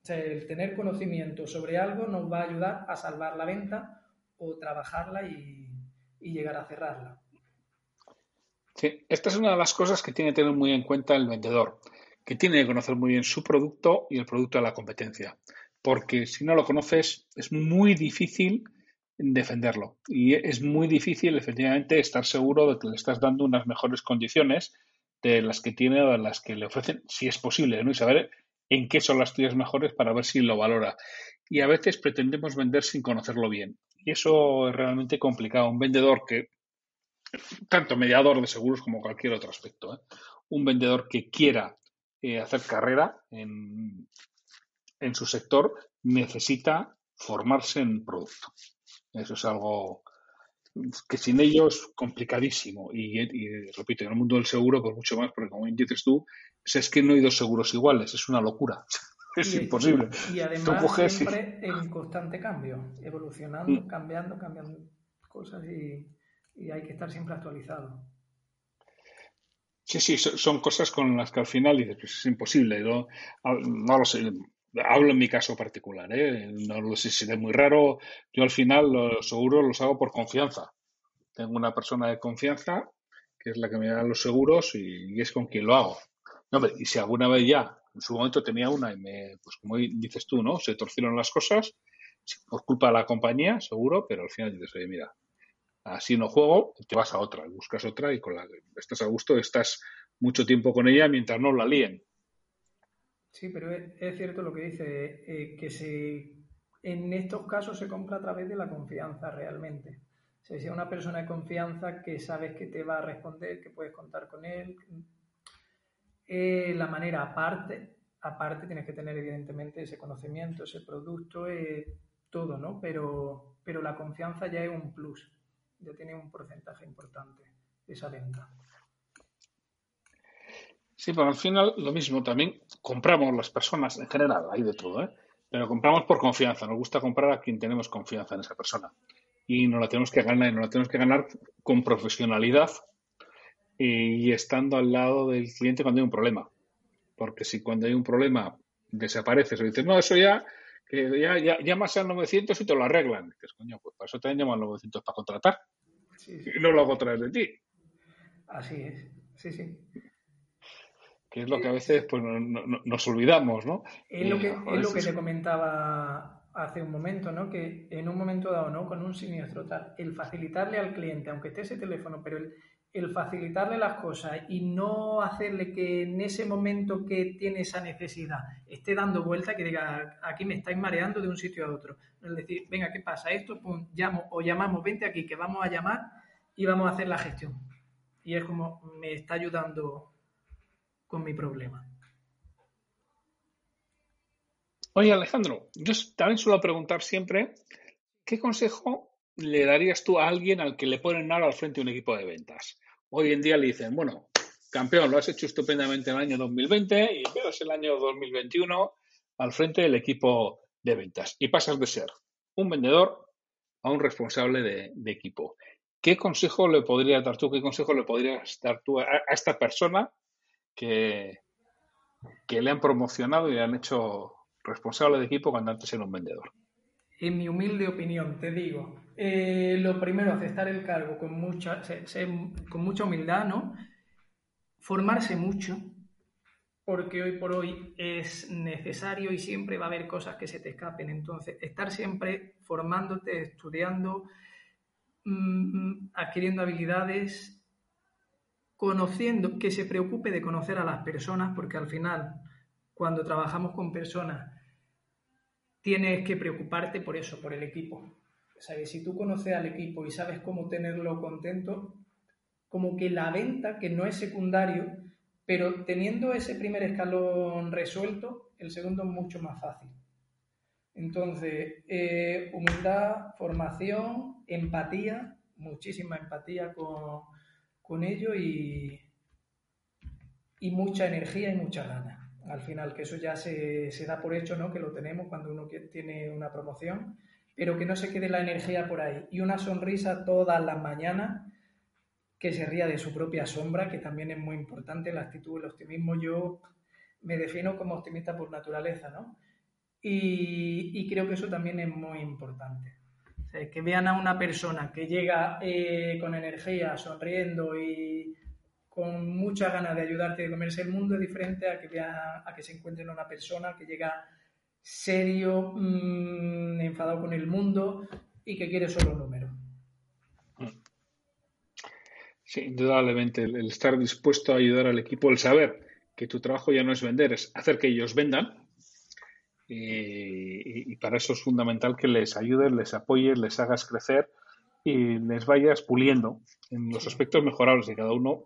el 0.07 0.47
tener 0.47 0.75
conocimiento 0.75 1.47
sobre 1.47 1.77
algo 1.77 2.07
nos 2.07 2.31
va 2.31 2.41
a 2.41 2.49
ayudar 2.49 2.85
a 2.87 2.95
salvar 2.95 3.37
la 3.37 3.45
venta 3.45 4.01
o 4.37 4.57
trabajarla 4.57 5.23
y, 5.27 5.61
llegar 6.19 6.57
a 6.57 6.65
cerrarla. 6.65 7.21
Sí, 8.73 9.05
esta 9.07 9.29
es 9.29 9.37
una 9.37 9.51
de 9.51 9.57
las 9.57 9.75
cosas 9.75 10.01
que 10.01 10.11
tiene 10.11 10.31
que 10.31 10.41
tener 10.41 10.53
muy 10.53 10.71
en 10.71 10.81
cuenta 10.81 11.15
el 11.15 11.27
vendedor, 11.27 11.79
que 12.25 12.35
tiene 12.35 12.59
que 12.59 12.65
conocer 12.65 12.95
muy 12.95 13.11
bien 13.11 13.23
su 13.23 13.43
producto 13.43 14.07
y 14.09 14.17
el 14.17 14.25
producto 14.25 14.57
de 14.57 14.63
la 14.63 14.73
competencia. 14.73 15.37
Porque 15.85 16.25
si 16.25 16.43
no 16.45 16.55
lo 16.55 16.63
conoces, 16.63 17.27
es 17.35 17.51
muy 17.51 17.93
difícil 17.93 18.63
defenderlo. 19.19 19.99
Y 20.07 20.33
es 20.33 20.63
muy 20.63 20.87
difícil, 20.87 21.37
efectivamente, 21.37 21.99
estar 21.99 22.25
seguro 22.25 22.67
de 22.67 22.79
que 22.79 22.87
le 22.87 22.95
estás 22.95 23.19
dando 23.19 23.45
unas 23.45 23.67
mejores 23.67 24.01
condiciones 24.01 24.73
de 25.21 25.43
las 25.43 25.61
que 25.61 25.73
tiene 25.73 26.01
o 26.01 26.13
de 26.13 26.17
las 26.17 26.41
que 26.41 26.55
le 26.55 26.65
ofrecen, 26.65 27.03
si 27.07 27.27
es 27.27 27.37
posible, 27.37 27.83
¿no? 27.83 27.91
Y 27.91 27.93
saber 27.93 28.31
en 28.67 28.89
qué 28.89 28.99
son 28.99 29.19
las 29.19 29.35
tuyas 29.35 29.55
mejores 29.55 29.93
para 29.93 30.11
ver 30.11 30.25
si 30.25 30.39
lo 30.39 30.57
valora. 30.57 30.97
Y 31.51 31.61
a 31.61 31.67
veces 31.67 31.99
pretendemos 31.99 32.55
vender 32.55 32.81
sin 32.81 33.03
conocerlo 33.03 33.47
bien. 33.47 33.77
Y 34.03 34.09
eso 34.09 34.69
es 34.69 34.75
realmente 34.75 35.19
complicado. 35.19 35.69
Un 35.69 35.77
vendedor 35.77 36.23
que, 36.27 36.47
tanto 37.69 37.95
mediador 37.95 38.41
de 38.41 38.47
seguros 38.47 38.81
como 38.81 39.01
cualquier 39.01 39.33
otro 39.33 39.51
aspecto, 39.51 39.93
¿eh? 39.93 39.99
un 40.49 40.65
vendedor 40.65 41.07
que 41.07 41.29
quiera 41.29 41.77
eh, 42.23 42.39
hacer 42.39 42.61
carrera 42.61 43.17
en, 43.29 44.07
en 44.99 45.15
su 45.15 45.25
sector 45.25 45.73
necesita 46.03 46.95
formarse 47.15 47.81
en 47.81 48.05
producto. 48.05 48.53
Eso 49.13 49.33
es 49.33 49.45
algo 49.45 50.03
que 51.07 51.17
sin 51.17 51.39
ellos 51.39 51.91
complicadísimo. 51.95 52.89
Y, 52.93 53.25
repito, 53.77 54.03
en 54.03 54.11
el 54.11 54.17
mundo 54.17 54.35
del 54.35 54.45
seguro, 54.45 54.81
pues 54.81 54.95
mucho 54.95 55.17
más, 55.17 55.31
porque 55.33 55.49
como 55.49 55.65
dices 55.65 56.03
tú, 56.03 56.25
es 56.63 56.89
que 56.89 57.01
no 57.01 57.13
hay 57.13 57.21
dos 57.21 57.37
seguros 57.37 57.73
iguales, 57.73 58.13
es 58.13 58.29
una 58.29 58.41
locura. 58.41 58.85
Es 59.37 59.53
imposible. 59.53 60.07
Y, 60.33 60.39
además 60.39 61.11
siempre 61.11 61.59
en 61.61 61.89
constante 61.89 62.39
cambio, 62.39 62.95
evolucionando, 63.01 63.81
mm. 63.81 63.85
cambiando, 63.85 64.37
cambiando 64.37 64.79
cosas 65.27 65.61
y, 65.65 66.07
hay 66.71 66.83
que 66.83 66.93
estar 66.93 67.11
siempre 67.11 67.35
actualizado. 67.35 68.01
Sí, 69.83 69.99
sí, 69.99 70.17
son 70.17 70.61
cosas 70.61 70.89
con 70.89 71.17
las 71.17 71.33
que 71.33 71.41
al 71.41 71.45
final 71.47 71.75
dices, 71.75 71.97
pues 71.99 72.17
es 72.17 72.25
imposible. 72.27 72.79
No, 72.79 73.07
no 73.43 73.97
lo 73.97 74.05
sé 74.05 74.31
hablo 74.83 75.11
en 75.11 75.17
mi 75.17 75.29
caso 75.29 75.55
particular, 75.55 76.09
¿eh? 76.11 76.49
no 76.51 76.81
lo 76.81 76.95
sé 76.95 77.09
si 77.09 77.29
es 77.29 77.37
muy 77.37 77.53
raro. 77.53 77.99
Yo 78.33 78.43
al 78.43 78.49
final 78.49 78.91
los 78.91 79.29
seguros 79.29 79.63
los 79.65 79.81
hago 79.81 79.97
por 79.97 80.11
confianza. 80.11 80.71
Tengo 81.33 81.55
una 81.55 81.73
persona 81.73 82.09
de 82.09 82.19
confianza 82.19 82.89
que 83.45 83.51
es 83.51 83.57
la 83.57 83.69
que 83.69 83.77
me 83.77 83.87
da 83.87 84.01
los 84.01 84.23
seguros 84.23 84.73
y, 84.73 85.21
es 85.21 85.31
con 85.31 85.45
quien 85.45 85.67
lo 85.67 85.75
hago. 85.75 85.97
y 86.79 86.85
si 86.85 86.97
alguna 86.97 87.27
vez 87.27 87.47
ya, 87.47 87.77
en 87.93 88.01
su 88.01 88.15
momento 88.15 88.41
tenía 88.41 88.71
una 88.71 88.91
y 88.91 88.97
me, 88.97 89.37
pues 89.43 89.57
como 89.61 89.77
dices 89.77 90.25
tú, 90.25 90.41
¿no? 90.41 90.57
Se 90.57 90.73
torcieron 90.73 91.15
las 91.15 91.29
cosas 91.29 91.71
por 92.47 92.65
culpa 92.65 92.87
de 92.87 92.93
la 92.93 93.05
compañía, 93.05 93.61
seguro, 93.61 94.07
pero 94.09 94.23
al 94.23 94.31
final 94.31 94.51
dices, 94.51 94.75
oye, 94.75 94.87
mira, 94.87 95.13
así 95.83 96.17
no 96.17 96.27
juego, 96.27 96.73
te 96.87 96.95
vas 96.95 97.13
a 97.13 97.19
otra, 97.19 97.45
buscas 97.47 97.85
otra 97.85 98.11
y 98.11 98.19
con 98.19 98.35
la 98.35 98.47
estás 98.75 99.03
a 99.03 99.05
gusto, 99.05 99.37
estás 99.37 99.79
mucho 100.19 100.43
tiempo 100.43 100.73
con 100.73 100.87
ella 100.87 101.07
mientras 101.07 101.39
no 101.39 101.53
la 101.53 101.67
líen. 101.67 102.01
Sí, 103.35 103.49
pero 103.49 103.69
es, 103.69 104.15
cierto 104.15 104.41
lo 104.41 104.53
que 104.53 104.61
dice, 104.61 105.23
eh, 105.27 105.57
que 105.57 105.69
se, 105.69 106.31
en 106.81 107.11
estos 107.11 107.45
casos 107.45 107.77
se 107.77 107.89
compra 107.89 108.15
a 108.15 108.21
través 108.21 108.47
de 108.47 108.55
la 108.55 108.69
confianza 108.69 109.29
realmente. 109.29 109.99
O 110.41 110.45
sea, 110.45 110.57
si 110.57 110.67
es 110.67 110.71
una 110.71 110.87
persona 110.87 111.21
de 111.21 111.27
confianza 111.27 112.01
que 112.01 112.17
sabes 112.17 112.55
que 112.55 112.67
te 112.67 112.81
va 112.83 112.99
a 112.99 113.01
responder, 113.01 113.59
que 113.59 113.71
puedes 113.71 113.91
contar 113.91 114.29
con 114.29 114.45
él. 114.45 114.77
Eh, 116.25 116.73
la 116.77 116.87
manera 116.87 117.23
aparte, 117.23 117.97
aparte 118.21 118.67
tienes 118.67 118.85
que 118.85 118.93
tener 118.93 119.17
evidentemente 119.17 119.81
ese 119.81 119.97
conocimiento, 119.97 120.63
ese 120.63 120.79
producto, 120.79 121.49
eh, 121.49 121.93
todo, 122.29 122.57
¿no? 122.57 122.79
Pero, 122.79 123.57
pero 123.65 123.81
la 123.81 123.97
confianza 123.97 124.47
ya 124.47 124.63
es 124.63 124.69
un 124.69 124.93
plus, 124.93 125.29
ya 125.79 125.91
tiene 125.93 126.15
un 126.15 126.31
porcentaje 126.31 126.85
importante 126.85 127.43
esa 127.85 128.07
venta. 128.07 128.49
Sí, 130.95 131.11
pero 131.11 131.27
al 131.27 131.35
final 131.35 131.73
lo 131.77 131.91
mismo, 131.91 132.23
también 132.23 132.61
compramos 132.85 133.35
las 133.35 133.49
personas 133.49 133.97
en 133.97 134.07
general, 134.07 134.45
hay 134.51 134.61
de 134.61 134.73
todo, 134.73 135.01
¿eh? 135.01 135.09
pero 135.49 135.67
compramos 135.67 136.03
por 136.03 136.19
confianza, 136.19 136.67
nos 136.67 136.77
gusta 136.77 136.99
comprar 136.99 137.31
a 137.31 137.41
quien 137.41 137.57
tenemos 137.57 137.89
confianza 137.89 138.35
en 138.35 138.41
esa 138.41 138.53
persona 138.53 138.91
y 139.47 139.67
no 139.67 139.79
la 139.79 139.89
tenemos 139.89 140.11
que 140.11 140.21
ganar 140.21 140.49
y 140.49 140.53
no 140.53 140.61
la 140.61 140.69
tenemos 140.69 140.87
que 140.87 140.99
ganar 140.99 141.25
con 141.63 141.83
profesionalidad 141.83 142.69
y 143.79 144.31
estando 144.31 144.77
al 144.77 144.91
lado 144.91 145.31
del 145.31 145.51
cliente 145.51 145.81
cuando 145.81 145.99
hay 145.99 146.03
un 146.03 146.11
problema. 146.11 146.47
Porque 147.15 147.43
si 147.43 147.63
cuando 147.63 147.87
hay 147.87 147.93
un 147.95 148.03
problema 148.03 148.55
desapareces 148.91 149.59
o 149.59 149.63
dices, 149.63 149.83
no, 149.83 149.97
eso 149.97 150.15
ya, 150.15 150.45
que 150.87 151.19
ya, 151.19 151.39
ya 151.39 151.57
llamas 151.61 151.97
al 151.97 152.07
900 152.07 152.61
y 152.61 152.65
te 152.65 152.75
lo 152.75 152.83
arreglan. 152.83 153.31
Dices, 153.31 153.53
coño, 153.53 153.79
pues 153.81 153.95
para 153.97 154.05
eso 154.05 154.19
te 154.19 154.29
han 154.29 154.37
llamado 154.37 154.61
al 154.61 154.67
900 154.67 155.03
para 155.03 155.15
contratar. 155.15 155.57
Y 156.27 156.59
no 156.59 156.71
lo 156.71 156.81
hago 156.81 156.93
a 156.93 156.97
través 156.99 157.19
de 157.19 157.31
ti. 157.31 157.49
Así 158.47 158.75
es, 158.75 159.11
sí, 159.37 159.51
sí 159.51 159.75
que 161.35 161.41
es 161.41 161.49
lo 161.49 161.59
que 161.59 161.67
a 161.67 161.73
veces 161.73 162.05
pues, 162.09 162.23
nos 162.23 163.07
olvidamos, 163.09 163.65
¿no? 163.65 163.83
Es 164.07 164.25
lo 164.29 164.39
que, 164.39 164.51
es 164.51 164.81
lo 164.81 164.93
que 164.93 165.01
te 165.01 165.13
comentaba 165.13 166.47
hace 166.53 166.81
un 166.81 166.89
momento, 166.89 167.29
¿no? 167.33 167.49
Que 167.49 167.89
en 167.91 168.07
un 168.07 168.17
momento 168.17 168.53
dado, 168.53 168.69
¿no? 168.69 168.87
Con 168.87 169.03
un 169.03 169.13
siniestro 169.13 169.65
tal, 169.67 169.95
el 169.97 170.15
facilitarle 170.15 170.77
al 170.77 170.93
cliente, 170.93 171.29
aunque 171.29 171.49
esté 171.49 171.63
ese 171.63 171.75
teléfono, 171.75 172.21
pero 172.23 172.37
el, 172.37 173.11
facilitarle 173.11 173.77
las 173.77 173.95
cosas 173.99 174.43
y 174.47 174.61
no 174.61 175.21
hacerle 175.21 175.73
que 175.73 176.03
en 176.03 176.21
ese 176.21 176.45
momento 176.45 177.05
que 177.05 177.35
tiene 177.37 177.59
esa 177.59 177.81
necesidad 177.81 178.39
esté 178.69 178.95
dando 178.95 179.21
vuelta, 179.21 179.57
que 179.57 179.65
diga, 179.65 180.17
aquí 180.23 180.45
me 180.45 180.55
estáis 180.55 180.77
mareando 180.77 181.19
de 181.19 181.27
un 181.27 181.35
sitio 181.35 181.65
a 181.65 181.75
otro. 181.75 181.97
Es 182.23 182.33
decir, 182.33 182.65
venga, 182.69 182.93
¿qué 182.93 183.01
pasa? 183.01 183.31
Esto, 183.31 183.59
pum, 183.59 183.89
llamo 183.93 184.23
o 184.31 184.39
llamamos, 184.39 184.81
vente 184.81 185.05
aquí, 185.05 185.25
que 185.25 185.35
vamos 185.35 185.65
a 185.65 185.69
llamar 185.69 185.99
y 186.55 186.65
vamos 186.65 186.87
a 186.87 186.91
hacer 186.91 187.09
la 187.09 187.17
gestión. 187.17 187.55
Y 188.23 188.35
es 188.35 188.45
como 188.45 188.81
me 189.01 189.11
está 189.11 189.33
ayudando 189.33 190.14
con 191.07 191.23
mi 191.23 191.33
problema. 191.33 191.85
Oye, 194.93 195.11
Alejandro, 195.11 195.69
yo 195.75 195.93
también 196.15 196.37
suelo 196.37 196.61
preguntar 196.61 197.01
siempre, 197.01 197.55
¿qué 198.23 198.39
consejo 198.39 199.11
le 199.35 199.65
darías 199.65 200.03
tú 200.05 200.19
a 200.19 200.27
alguien 200.27 200.61
al 200.61 200.77
que 200.77 200.85
le 200.85 200.99
ponen 200.99 201.31
ahora 201.31 201.47
al 201.47 201.53
frente 201.53 201.81
de 201.81 201.83
un 201.83 201.89
equipo 201.89 202.15
de 202.15 202.23
ventas? 202.23 202.79
Hoy 203.09 203.33
en 203.33 203.41
día 203.41 203.57
le 203.57 203.67
dicen, 203.67 203.93
bueno, 203.93 204.29
campeón, 204.71 205.11
lo 205.11 205.17
has 205.17 205.27
hecho 205.27 205.45
estupendamente 205.45 206.09
en 206.09 206.15
el 206.15 206.21
año 206.21 206.37
2020 206.37 207.09
y 207.13 207.23
veas 207.33 207.59
el 207.59 207.71
año 207.71 207.99
2021 207.99 208.93
al 209.37 209.51
frente 209.51 209.81
del 209.81 209.95
equipo 209.95 210.61
de 210.81 210.95
ventas 210.95 211.35
y 211.39 211.49
pasas 211.49 211.77
de 211.79 211.87
ser 211.87 212.07
un 212.55 212.69
vendedor 212.69 213.25
a 213.83 213.91
un 213.91 213.99
responsable 213.99 214.61
de, 214.61 215.11
equipo. 215.11 215.57
¿Qué 216.01 216.15
consejo 216.15 216.67
le 216.67 216.83
podrías 216.83 217.23
dar 217.23 217.37
tú? 217.37 217.51
¿Qué 217.51 217.61
consejo 217.61 217.93
le 217.93 218.03
podrías 218.03 218.59
dar 218.61 218.81
tú 218.83 218.99
a 218.99 219.05
esta 219.29 219.59
persona 219.59 220.09
que, 220.75 221.39
que 222.47 222.61
le 222.61 222.71
han 222.71 222.79
promocionado 222.79 223.49
y 223.49 223.53
le 223.53 223.61
han 223.61 223.75
hecho 223.75 224.33
responsable 224.63 225.19
de 225.19 225.25
equipo 225.25 225.51
cuando 225.51 225.71
antes 225.71 225.91
era 225.93 226.03
un 226.03 226.11
vendedor. 226.11 226.51
En 227.19 227.37
mi 227.37 227.47
humilde 227.47 227.87
opinión, 227.87 228.39
te 228.39 228.51
digo, 228.51 228.95
eh, 229.15 229.77
lo 229.79 229.99
primero, 229.99 230.33
aceptar 230.33 230.67
el 230.67 230.83
cargo 230.83 231.17
con 231.17 231.33
mucha, 231.39 231.81
con 232.69 232.83
mucha 232.83 233.05
humildad, 233.05 233.45
¿no? 233.45 233.73
Formarse 234.79 235.35
mucho, 235.37 235.77
porque 236.83 237.23
hoy 237.23 237.37
por 237.37 237.53
hoy 237.53 237.93
es 237.97 238.51
necesario 238.51 239.31
y 239.31 239.39
siempre 239.39 239.77
va 239.77 239.85
a 239.85 239.87
haber 239.87 240.07
cosas 240.07 240.35
que 240.35 240.47
se 240.47 240.59
te 240.59 240.69
escapen. 240.69 241.09
Entonces, 241.09 241.57
estar 241.61 241.89
siempre 241.91 242.55
formándote, 242.61 243.41
estudiando, 243.41 244.25
mm, 245.23 245.77
mm, 245.77 246.11
adquiriendo 246.13 246.61
habilidades 246.61 247.64
conociendo, 248.75 249.57
que 249.57 249.71
se 249.71 249.85
preocupe 249.85 250.31
de 250.31 250.41
conocer 250.41 250.77
a 250.77 250.83
las 250.83 251.03
personas, 251.03 251.53
porque 251.55 251.77
al 251.77 251.87
final, 251.87 252.41
cuando 252.93 253.23
trabajamos 253.23 253.73
con 253.73 253.91
personas, 253.91 254.51
tienes 255.81 256.25
que 256.25 256.35
preocuparte 256.35 256.99
por 257.01 257.15
eso, 257.15 257.39
por 257.41 257.53
el 257.53 257.63
equipo. 257.63 258.11
Sea, 258.59 258.83
si 258.85 259.03
tú 259.03 259.15
conoces 259.15 259.53
al 259.53 259.65
equipo 259.65 260.05
y 260.05 260.11
sabes 260.11 260.39
cómo 260.39 260.67
tenerlo 260.69 261.21
contento, 261.21 261.93
como 262.69 262.97
que 262.97 263.09
la 263.09 263.31
venta, 263.31 263.79
que 263.79 263.89
no 263.89 264.05
es 264.05 264.15
secundario, 264.15 264.97
pero 265.45 265.85
teniendo 265.85 266.33
ese 266.33 266.55
primer 266.55 266.83
escalón 266.83 267.71
resuelto, 267.71 268.51
el 268.57 268.71
segundo 268.71 269.03
es 269.03 269.09
mucho 269.09 269.41
más 269.41 269.61
fácil. 269.61 269.89
Entonces, 270.95 271.83
eh, 271.87 272.49
humildad, 272.53 273.35
formación, 273.37 274.43
empatía, 274.47 275.37
muchísima 275.57 276.15
empatía 276.15 276.73
con, 276.73 277.21
con 277.87 278.03
ello 278.03 278.33
y, 278.35 279.01
y 280.59 280.71
mucha 280.71 281.07
energía 281.07 281.51
y 281.51 281.55
mucha 281.55 281.85
ganas. 281.85 282.19
Al 282.47 282.61
final, 282.61 282.93
que 282.93 283.03
eso 283.03 283.15
ya 283.15 283.35
se, 283.35 283.91
se, 283.91 284.05
da 284.05 284.21
por 284.21 284.35
hecho, 284.35 284.55
¿no? 284.55 284.71
Que 284.71 284.79
lo 284.79 284.91
tenemos 284.91 285.27
cuando 285.27 285.51
uno 285.51 285.67
tiene 285.91 286.29
una 286.29 286.51
promoción, 286.51 287.17
pero 287.55 287.77
que 287.77 287.85
no 287.85 287.95
se 287.95 288.11
quede 288.11 288.29
la 288.29 288.41
energía 288.41 288.87
por 288.87 289.01
ahí. 289.01 289.27
Y 289.31 289.39
una 289.39 289.57
sonrisa 289.57 290.25
todas 290.25 290.63
las 290.63 290.81
mañanas, 290.81 291.41
que 292.37 292.53
se 292.53 292.65
ría 292.65 292.85
de 292.85 292.99
su 292.99 293.13
propia 293.13 293.45
sombra, 293.45 293.89
que 293.89 293.97
también 293.97 294.29
es 294.29 294.37
muy 294.37 294.55
importante, 294.55 295.11
la 295.11 295.21
actitud, 295.21 295.59
el 295.59 295.71
optimismo. 295.71 296.21
Yo 296.21 296.61
me 297.21 297.37
defino 297.37 297.77
como 297.77 297.95
optimista 297.95 298.37
por 298.37 298.51
naturaleza, 298.51 299.09
¿no? 299.09 299.37
Y, 300.01 300.91
y 300.93 301.09
creo 301.09 301.27
que 301.27 301.33
eso 301.33 301.49
también 301.49 301.79
es 301.79 301.87
muy 301.87 302.19
importante 302.19 302.94
que 303.71 303.81
vean 303.81 304.07
a 304.07 304.19
una 304.19 304.37
persona 304.37 304.91
que 304.91 305.07
llega 305.07 305.59
eh, 305.61 306.17
con 306.19 306.35
energía, 306.35 306.97
sonriendo 306.97 307.79
y 307.79 308.35
con 308.89 309.35
mucha 309.35 309.69
ganas 309.69 309.95
de 309.95 310.01
ayudarte 310.03 310.43
de 310.43 310.49
comerse 310.49 310.81
el 310.81 310.89
mundo 310.89 311.15
es 311.15 311.21
diferente 311.21 311.69
a 311.69 311.79
que, 311.79 311.87
vea, 311.87 312.43
a 312.45 312.53
que 312.55 312.63
se 312.63 312.73
encuentren 312.73 313.09
una 313.09 313.27
persona 313.27 313.75
que 313.77 313.85
llega 313.85 314.25
serio, 314.81 315.73
mm, 315.75 316.79
enfadado 316.81 317.21
con 317.21 317.33
el 317.33 317.47
mundo 317.47 318.07
y 318.45 318.57
que 318.57 318.69
quiere 318.69 318.87
solo 318.87 319.11
un 319.11 319.19
número. 319.19 319.49
Sí, 322.43 322.61
indudablemente, 322.61 323.43
el 323.43 323.67
estar 323.67 323.97
dispuesto 323.97 324.53
a 324.53 324.57
ayudar 324.57 324.85
al 324.85 324.99
equipo, 324.99 325.29
el 325.29 325.39
saber 325.39 325.85
que 326.15 326.27
tu 326.27 326.39
trabajo 326.39 326.71
ya 326.71 326.83
no 326.83 326.93
es 326.93 327.01
vender, 327.01 327.33
es 327.33 327.51
hacer 327.55 327.79
que 327.79 327.87
ellos 327.87 328.13
vendan, 328.13 328.64
y, 329.67 330.95
para 330.97 331.17
eso 331.17 331.33
es 331.33 331.41
fundamental 331.41 331.95
que 331.95 332.07
les 332.07 332.37
ayudes, 332.37 332.71
les 332.71 332.93
apoyes, 332.93 333.37
les 333.37 333.59
hagas 333.59 333.85
crecer 333.85 334.29
y 334.83 335.19
les 335.19 335.45
vayas 335.45 335.81
puliendo 335.81 336.39
en 336.69 336.89
los 336.89 337.07
aspectos 337.07 337.43
mejorables 337.43 337.87
de 337.87 337.95
cada 337.95 338.13
uno. 338.13 338.43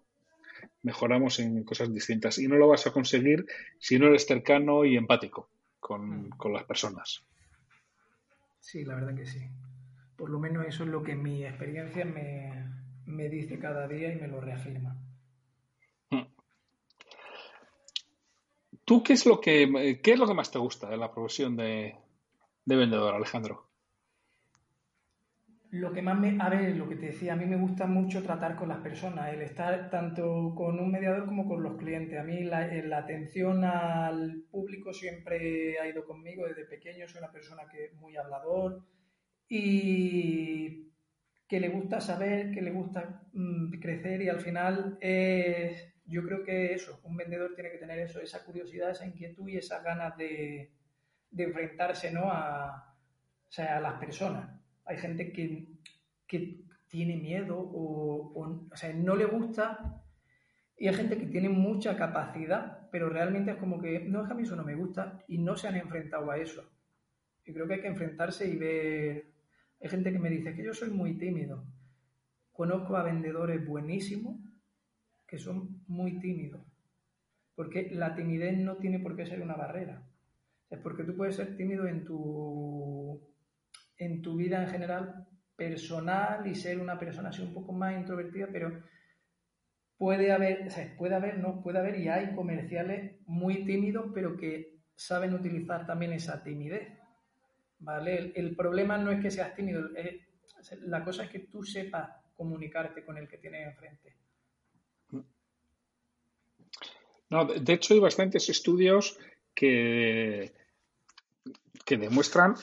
Mejoramos 0.82 1.40
en 1.40 1.64
cosas 1.64 1.94
distintas 1.94 2.40
y 2.40 2.48
no 2.48 2.56
lo 2.56 2.68
vas 2.70 2.88
a 2.88 2.92
conseguir 2.92 3.46
si 3.80 4.00
no 4.00 4.08
eres 4.08 4.26
cercano 4.26 4.86
y 4.86 4.96
empático 4.96 5.50
con, 5.80 6.30
mm. 6.30 6.54
las 6.54 6.64
personas. 6.64 7.26
Sí, 8.62 8.86
la 8.86 8.96
verdad 8.96 9.16
que 9.16 9.26
sí. 9.26 9.42
Por 10.16 10.30
lo 10.30 10.40
menos 10.40 10.66
eso 10.66 10.84
es 10.84 10.90
lo 10.90 11.04
que 11.04 11.16
mi 11.16 11.46
experiencia 11.46 12.06
me, 12.06 12.66
me 13.06 13.30
dice 13.30 13.60
cada 13.60 13.88
día 13.88 14.14
y 14.14 14.16
me 14.20 14.28
lo 14.28 14.40
reafirma. 14.40 14.96
¿Tú 18.90 19.04
qué 19.04 19.14
es 19.14 19.28
lo 19.28 19.40
que 19.40 20.00
qué 20.02 20.14
es 20.14 20.18
lo 20.18 20.26
que 20.26 20.34
más 20.34 20.50
te 20.50 20.58
gusta 20.58 20.90
de 20.90 20.98
la 20.98 21.12
profesión 21.12 21.56
de, 21.56 21.94
vendedor, 22.66 23.14
Alejandro? 23.14 23.70
Lo 25.70 25.94
que 25.94 26.02
más 26.02 26.18
me, 26.18 26.36
a 26.42 26.50
ver, 26.50 26.76
lo 26.76 26.90
que 26.90 26.96
te 26.96 27.06
decía, 27.06 27.34
a 27.34 27.36
mí 27.36 27.46
me 27.46 27.58
gusta 27.58 27.86
mucho 27.86 28.24
tratar 28.24 28.56
con 28.56 28.68
las 28.68 28.80
personas, 28.80 29.32
el 29.32 29.44
estar 29.44 29.92
tanto 29.92 30.56
con 30.56 30.80
un 30.80 30.92
mediador 30.92 31.28
como 31.28 31.48
con 31.48 31.62
los 31.62 31.78
clientes. 31.78 32.20
A 32.20 32.24
mí 32.24 32.42
la, 32.42 32.66
la 32.66 32.98
atención 32.98 33.64
al 33.64 34.46
público 34.50 34.92
siempre 34.92 35.78
ha 35.80 35.88
ido 35.88 36.04
conmigo 36.04 36.48
desde 36.48 36.66
pequeño, 36.66 37.08
soy 37.08 37.20
una 37.20 37.32
persona 37.32 37.68
que 37.72 37.86
es 37.86 37.94
muy 37.94 38.18
hablador 38.18 38.82
y 39.48 40.90
que 41.48 41.60
le 41.60 41.70
gusta 41.70 42.02
saber, 42.02 42.50
que 42.50 42.64
le 42.64 42.72
gusta 42.72 43.22
mm, 43.34 43.74
crecer 43.80 44.24
y 44.24 44.30
al 44.30 44.42
final 44.42 44.98
es, 45.00 45.89
yo 46.10 46.24
creo 46.24 46.44
que 46.44 46.74
eso, 46.74 47.00
un 47.04 47.16
vendedor 47.16 47.54
tiene 47.56 47.72
que 47.72 47.78
tener 47.78 48.00
eso, 48.00 48.20
esa 48.20 48.44
curiosidad, 48.44 48.92
esa 48.92 49.06
inquietud 49.06 49.48
y 49.48 49.58
esas 49.58 49.84
ganas 49.84 50.18
de, 50.18 50.72
de 51.32 51.44
enfrentarse 51.44 52.12
¿no? 52.12 52.32
a, 52.32 52.96
o 53.48 53.52
sea, 53.52 53.78
a 53.78 53.80
las 53.80 53.94
personas 53.94 54.60
hay 54.90 54.98
gente 54.98 55.32
que, 55.32 55.78
tiene 56.88 57.18
miedo 57.18 57.56
o, 57.60 58.34
o, 58.34 58.76
sea, 58.76 58.92
no 58.92 59.16
le 59.16 59.26
gusta 59.26 60.04
y 60.76 60.88
hay 60.88 60.96
gente 60.96 61.20
que 61.20 61.28
tiene 61.28 61.48
mucha 61.48 61.96
capacidad, 61.96 62.90
pero 62.90 63.10
realmente 63.10 63.52
es 63.52 63.58
como 63.58 63.80
que, 63.80 64.00
no, 64.00 64.22
es 64.22 64.28
que 64.28 64.34
a 64.34 64.36
mí 64.36 64.42
eso 64.42 64.56
no 64.56 64.64
me 64.64 64.74
gusta 64.74 65.24
y 65.28 65.38
no 65.38 65.56
se 65.56 65.68
han 65.68 65.76
enfrentado 65.76 66.32
a 66.32 66.38
eso. 66.38 66.68
Y 67.46 67.54
creo 67.54 67.68
que 67.68 67.76
hay 67.76 67.82
que 67.82 67.88
enfrentarse 67.88 68.48
y 68.48 68.56
ver... 68.56 69.26
Hay 69.82 69.90
gente 69.90 70.12
que 70.12 70.18
me 70.18 70.32
dice 70.32 70.56
que 70.56 70.64
yo 70.64 70.74
soy 70.74 70.90
muy 70.90 71.16
tímido. 71.20 71.64
Conozco 72.52 72.98
a 72.98 73.04
vendedores 73.04 73.64
buenísimos 73.68 74.38
que 75.30 75.38
son 75.38 75.84
muy 75.88 76.20
tímidos. 76.20 76.62
Porque 77.56 77.90
la 77.92 78.16
timidez 78.16 78.58
no 78.58 78.78
tiene 78.78 79.00
por 79.00 79.16
qué 79.16 79.26
ser 79.26 79.42
una 79.42 79.56
barrera. 79.56 80.02
Es 80.70 80.80
porque 80.80 81.04
tú 81.04 81.16
puedes 81.16 81.36
ser 81.36 81.56
tímido 81.58 81.88
en 81.88 82.06
tu 82.06 83.22
en 83.98 84.22
tu 84.22 84.38
vida 84.38 84.64
en 84.64 84.70
general 84.70 85.28
personal 85.56 86.48
y 86.48 86.56
ser 86.56 86.80
una 86.80 86.98
persona 86.98 87.30
así 87.30 87.42
un 87.42 87.54
poco 87.54 87.74
más 87.74 87.98
introvertida, 87.98 88.48
pero 88.52 88.82
puede 89.98 90.32
haber, 90.32 90.68
o 90.68 90.70
sea, 90.70 90.96
puede 90.98 91.16
haber, 91.16 91.38
no, 91.38 91.62
puede 91.62 91.80
haber 91.80 92.00
y 92.00 92.08
hay 92.08 92.34
comerciales 92.34 93.18
muy 93.28 93.66
tímidos, 93.66 94.12
pero 94.14 94.38
que 94.38 94.80
saben 94.96 95.34
utilizar 95.34 95.86
también 95.86 96.14
esa 96.14 96.42
timidez. 96.42 96.98
¿Vale? 97.80 98.34
El, 98.36 98.56
problema 98.56 98.98
no 98.98 99.12
es 99.12 99.22
que 99.22 99.32
seas 99.32 99.56
tímido, 99.56 99.82
la 100.82 101.04
cosa 101.04 101.24
es 101.24 101.30
que 101.30 101.40
tú 101.40 101.64
sepas 101.64 102.10
comunicarte 102.36 103.06
con 103.06 103.18
el 103.18 103.28
que 103.28 103.38
tienes 103.38 103.68
enfrente. 103.68 104.16
No, 107.30 107.46
de 107.46 107.74
hecho 107.74 107.94
hay 107.94 108.00
bastantes 108.00 108.50
estudios 108.50 109.18
que, 109.54 110.54
que 111.86 111.98
demuestran 111.98 112.56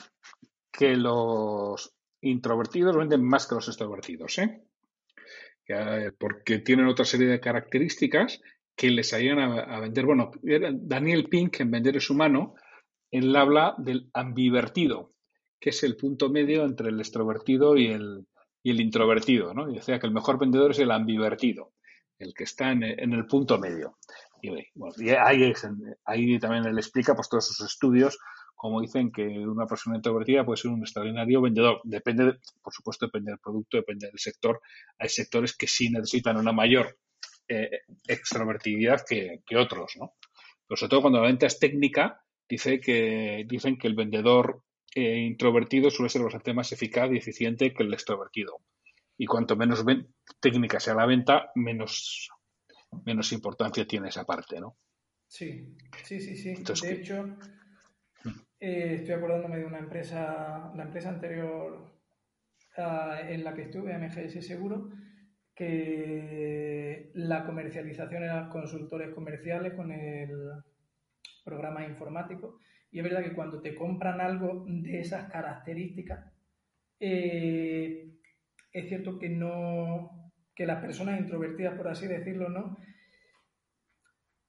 que 0.71 0.95
los 0.95 1.93
introvertidos 2.21 2.97
venden 2.97 3.23
más 3.23 3.47
que 3.47 3.55
los 3.55 3.67
extrovertidos, 3.67 4.37
¿eh? 4.39 4.61
¿eh? 5.67 6.11
porque 6.17 6.59
tienen 6.59 6.87
otra 6.87 7.05
serie 7.05 7.27
de 7.27 7.39
características 7.39 8.41
que 8.75 8.91
les 8.91 9.13
ayudan 9.13 9.57
a, 9.57 9.79
vender. 9.79 10.05
Bueno, 10.05 10.31
Daniel 10.41 11.29
Pink 11.29 11.61
en 11.61 11.71
Vender 11.71 11.97
es 11.97 12.09
humano, 12.09 12.53
él 13.09 13.35
habla 13.35 13.73
del 13.77 14.09
ambivertido, 14.13 15.13
que 15.59 15.71
es 15.71 15.83
el 15.83 15.95
punto 15.95 16.29
medio 16.29 16.63
entre 16.63 16.89
el 16.89 16.99
extrovertido 16.99 17.75
y 17.75 17.87
el, 17.87 18.27
el 18.69 18.81
introvertido, 18.81 19.53
¿no? 19.53 19.69
Y 19.69 19.75
decía 19.75 19.99
que 19.99 20.07
el 20.07 20.13
mejor 20.13 20.39
vendedor 20.39 20.71
es 20.71 20.79
el 20.79 20.91
ambivertido, 20.91 21.73
el 22.19 22.33
que 22.33 22.43
está 22.43 22.71
en, 22.71 22.83
el 22.83 23.25
punto 23.25 23.57
medio. 23.57 23.97
Y, 24.41 24.49
bueno, 24.75 24.95
ahí, 25.23 25.53
ahí, 26.05 26.39
también 26.39 26.65
él 26.65 26.77
explica 26.77 27.15
pues, 27.15 27.29
todos 27.29 27.47
sus 27.47 27.65
estudios 27.65 28.17
como 28.57 28.81
dicen 28.81 29.11
que 29.11 29.21
una 29.21 29.67
persona 29.67 29.97
introvertida 29.97 30.43
puede 30.43 30.57
ser 30.57 30.71
un 30.71 30.81
extraordinario 30.81 31.41
vendedor. 31.41 31.79
Depende, 31.83 32.39
por 32.63 32.73
supuesto, 32.73 33.05
depende 33.05 33.31
del 33.31 33.39
producto, 33.39 33.77
depende 33.77 34.07
del 34.07 34.17
sector. 34.17 34.59
Hay 34.97 35.09
sectores 35.09 35.55
que 35.55 35.67
sí 35.67 35.91
necesitan 35.91 36.37
una 36.37 36.51
mayor 36.51 36.97
eh, 37.47 37.69
extrovertividad 38.07 39.05
que, 39.07 39.41
otros, 39.55 39.93
¿no? 39.99 40.15
Pero 40.67 40.75
sobre 40.75 40.89
todo 40.89 41.01
cuando 41.01 41.21
la 41.21 41.27
venta 41.27 41.45
es 41.45 41.59
técnica, 41.59 42.19
dice 42.49 42.79
que, 42.79 43.45
dicen 43.47 43.77
que 43.77 43.87
el 43.87 43.93
vendedor 43.93 44.63
eh, 44.95 45.19
introvertido 45.19 45.91
suele 45.91 46.09
ser 46.09 46.23
bastante 46.23 46.55
más 46.55 46.71
eficaz 46.71 47.11
y 47.11 47.17
eficiente 47.17 47.75
que 47.75 47.83
el 47.83 47.93
extrovertido. 47.93 48.61
Y 49.19 49.27
cuanto 49.27 49.55
menos 49.55 49.85
técnica 50.39 50.79
sea 50.79 50.95
la 50.95 51.05
venta, 51.05 51.51
menos, 51.53 52.31
menos 53.05 53.31
importancia 53.31 53.85
tiene 53.85 54.09
esa 54.09 54.25
parte, 54.25 54.59
¿no? 54.59 54.77
Sí, 55.27 55.75
sí, 56.03 56.19
sí, 56.21 56.35
sí. 56.35 56.63
de 56.63 56.91
hecho, 56.93 57.37
eh, 58.59 58.95
estoy 58.99 59.15
acordándome 59.15 59.57
de 59.57 59.65
una 59.65 59.79
empresa, 59.79 60.71
la 60.75 60.83
empresa 60.83 61.09
anterior 61.09 61.93
en 62.77 63.43
la 63.43 63.53
que 63.53 63.63
estuve, 63.63 63.97
MGS 63.97 64.45
Seguro, 64.45 64.89
que 65.55 67.11
la 67.15 67.45
comercialización 67.45 68.23
era 68.23 68.49
consultores 68.49 69.13
comerciales 69.13 69.73
con 69.73 69.91
el 69.91 70.29
programa 71.43 71.85
informático. 71.85 72.59
Y 72.91 72.99
es 72.99 73.03
verdad 73.03 73.23
que 73.23 73.33
cuando 73.33 73.61
te 73.61 73.75
compran 73.75 74.21
algo 74.21 74.63
de 74.67 74.99
esas 74.99 75.29
características, 75.31 76.31
eh, 76.99 78.11
es 78.71 78.87
cierto 78.87 79.17
que 79.17 79.29
no 79.29 80.26
que 80.57 80.65
las 80.65 80.81
personas 80.81 81.19
introvertidas, 81.19 81.77
por 81.77 81.87
así 81.87 82.07
decirlo, 82.07 82.49
¿no? 82.49 82.77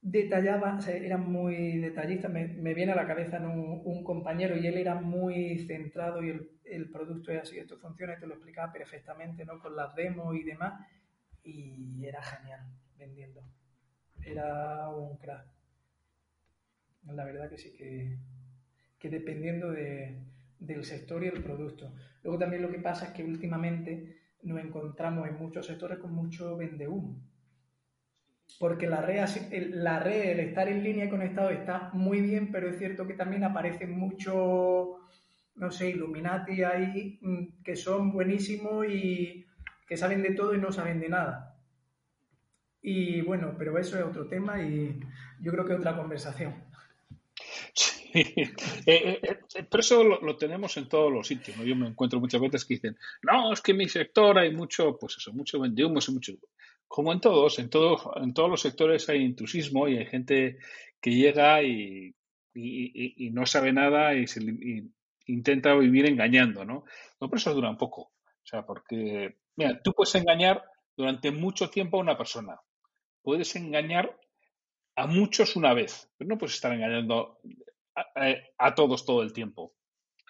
detallaba, 0.01 0.79
era 0.89 1.19
muy 1.19 1.79
detallista, 1.79 2.29
me, 2.29 2.47
viene 2.73 2.93
a 2.93 2.97
la 2.97 3.07
cabeza 3.07 3.39
un, 3.41 4.03
compañero 4.05 4.57
y 4.57 4.67
él 4.67 4.79
era 4.79 4.95
muy 4.95 5.59
centrado 5.67 6.23
y 6.25 6.31
el, 6.65 6.91
producto 6.91 7.31
es 7.31 7.43
así, 7.43 7.59
esto 7.59 7.77
funciona 7.79 8.15
y 8.15 8.21
te 8.21 8.27
lo 8.27 8.35
explicaba 8.35 8.73
perfectamente, 8.73 9.45
¿no? 9.45 9.59
Con 9.59 9.77
las 9.77 9.95
demos 9.95 10.35
y 10.35 10.45
demás, 10.45 10.81
y 11.45 12.07
era 12.07 12.23
genial 12.23 12.61
vendiendo. 12.97 13.43
Era 14.23 14.89
un 14.89 15.19
crack. 15.19 15.47
La 17.13 17.25
verdad 17.25 17.51
que 17.51 17.59
sí 17.59 17.73
que, 17.75 18.17
que 18.99 19.11
dependiendo 19.11 19.73
de, 19.73 20.19
del 20.59 20.85
sector 20.85 21.23
y 21.23 21.29
el 21.29 21.43
producto. 21.43 21.93
Luego 22.23 22.39
también 22.39 22.63
lo 22.63 22.71
que 22.71 22.79
pasa 22.79 23.07
es 23.07 23.13
que 23.13 23.25
últimamente 23.25 24.18
nos 24.43 24.61
encontramos 24.61 25.29
en 25.29 25.37
muchos 25.37 25.67
sectores 25.67 25.99
con 25.99 26.13
mucho 26.13 26.57
vende 26.57 26.89
humo 26.89 27.21
porque 28.59 28.87
la 28.89 29.03
red, 29.03 29.25
la 29.71 30.01
red, 30.01 30.31
el 30.31 30.41
estar 30.41 30.69
en 30.69 30.83
línea 30.83 31.09
conectado 31.09 31.51
está 31.51 31.91
muy 31.93 32.21
bien, 32.21 32.51
pero 32.51 32.69
es 32.69 32.79
cierto 32.79 33.07
que 33.07 33.15
también 33.15 33.45
aparecen 33.45 33.97
muchos, 33.97 34.89
no 35.55 35.71
sé, 35.71 35.91
Illuminati 35.91 36.63
ahí 36.63 37.19
mm, 37.23 37.63
que 37.63 37.77
son 37.77 38.13
buenísimos 38.13 38.87
y 38.89 39.47
que 39.87 39.97
saben 39.97 40.23
de 40.23 40.35
todo 40.35 40.55
y 40.55 40.59
no 40.59 40.73
saben 40.73 41.01
de 41.01 41.09
nada. 41.09 41.57
Y 42.83 43.21
bueno, 43.23 43.55
pero 43.59 43.79
eso 43.79 43.99
es 43.99 44.05
otro 44.05 44.29
tema 44.29 44.61
y 44.63 44.99
yo 45.41 45.53
creo 45.53 45.65
que 45.65 45.75
otra 45.75 45.97
conversación. 45.97 46.68
Eh, 48.87 49.21
eh, 49.21 49.21
eh, 49.23 49.67
eso 49.79 50.03
lo, 50.03 50.37
tenemos 50.37 50.77
en 50.77 50.89
todos 50.89 51.13
los 51.13 51.27
sitios. 51.27 51.57
Yo 51.59 51.77
me 51.77 51.89
encuentro 51.89 52.21
muchas 52.21 52.41
veces 52.41 52.65
que 52.65 52.75
dicen, 52.75 52.97
no, 53.23 53.53
es 53.53 53.61
que 53.61 53.73
en 53.73 53.79
mi 53.79 53.89
sector 53.89 54.39
hay 54.39 54.55
mucho, 54.55 54.97
pues 54.99 55.17
eso, 55.19 55.33
mucho 55.33 55.61
vendehumos 55.61 56.09
y 56.09 56.13
mucho 56.13 56.33
como 56.87 57.13
en 57.13 57.21
todos, 57.21 57.59
en, 57.59 57.69
todo, 57.69 58.15
en 58.17 58.33
todos 58.33 58.49
los 58.49 58.63
sectores 58.63 59.09
hay 59.11 59.23
intrusismo 59.23 59.89
y 59.89 59.99
hay 59.99 60.07
gente 60.07 60.59
que 61.01 61.11
llega 61.11 61.63
y, 61.63 62.15
no 63.31 63.47
sabe 63.47 63.73
nada 63.73 64.15
y, 64.15 64.27
se, 64.27 64.41
intenta 65.27 65.75
vivir 65.75 66.07
engañando, 66.07 66.65
¿no? 66.65 66.85
No, 67.21 67.29
pero 67.29 67.37
eso 67.37 67.55
dura 67.55 67.71
un 67.71 67.77
poco. 67.77 68.01
O 68.01 68.47
sea, 68.51 68.65
porque, 68.65 69.37
mira, 69.57 69.81
tú 69.83 69.93
puedes 69.93 70.15
engañar 70.15 70.65
durante 70.97 71.31
mucho 71.31 71.69
tiempo 71.69 71.99
a 71.99 72.01
una 72.01 72.17
persona. 72.17 72.59
Puedes 73.23 73.55
engañar 73.55 74.19
a 74.97 75.07
muchos 75.07 75.55
una 75.55 75.75
vez, 75.75 76.11
pero 76.17 76.29
no 76.29 76.39
puedes 76.39 76.55
estar 76.55 76.73
engañando 76.73 77.39
a, 78.59 78.75
todos 78.75 79.05
todo 79.05 79.23
el 79.23 79.33
tiempo. 79.33 79.73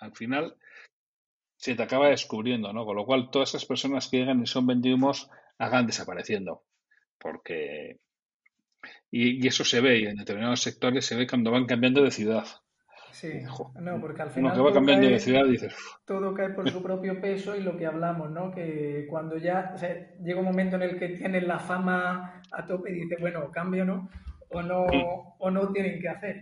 Al 0.01 0.13
final 0.15 0.57
se 1.57 1.75
te 1.75 1.83
acaba 1.83 2.09
descubriendo, 2.09 2.73
¿no? 2.73 2.85
Con 2.85 2.97
lo 2.97 3.05
cual, 3.05 3.31
todas 3.31 3.51
esas 3.51 3.65
personas 3.65 4.09
que 4.09 4.19
llegan 4.19 4.43
y 4.43 4.47
son 4.47 4.67
vendidos 4.67 5.31
hagan 5.59 5.87
desapareciendo. 5.87 6.63
Porque. 7.19 7.99
Y, 9.11 9.47
eso 9.47 9.65
se 9.65 9.81
ve, 9.81 9.99
y 9.99 10.07
en 10.07 10.17
determinados 10.17 10.61
sectores 10.61 11.05
se 11.05 11.17
ve 11.17 11.27
cuando 11.27 11.51
van 11.51 11.67
cambiando 11.67 12.03
de 12.03 12.11
ciudad. 12.11 12.47
Sí, 13.11 13.41
no, 13.81 14.01
porque 14.01 14.23
al 14.23 14.31
final. 14.31 14.65
va 14.65 14.73
cambiando 14.73 15.09
de 15.09 15.19
ciudad 15.19 15.45
dices. 15.47 15.75
Todo 16.05 16.33
cae 16.35 16.51
por 16.51 16.71
su 16.71 16.83
propio 16.83 17.21
peso 17.21 17.57
y 17.57 17.63
lo 17.63 17.77
que 17.77 17.87
hablamos, 17.87 18.31
¿no? 18.31 18.53
Que 18.53 19.07
cuando 19.09 19.39
ya 19.39 19.75
llega 20.23 20.39
un 20.39 20.47
momento 20.47 20.77
en 20.77 20.83
el 20.83 20.99
que 20.99 21.09
tienes 21.09 21.43
la 21.43 21.59
fama 21.59 22.43
a 22.53 22.67
tope 22.67 22.91
y 22.91 23.01
dices, 23.01 23.19
bueno, 23.19 23.51
cambio, 23.51 23.85
¿no? 23.85 24.09
O 24.51 24.63
no, 24.63 24.87
o 25.39 25.51
no 25.51 25.73
tienen 25.73 26.01
que 26.01 26.09
hacer. 26.09 26.41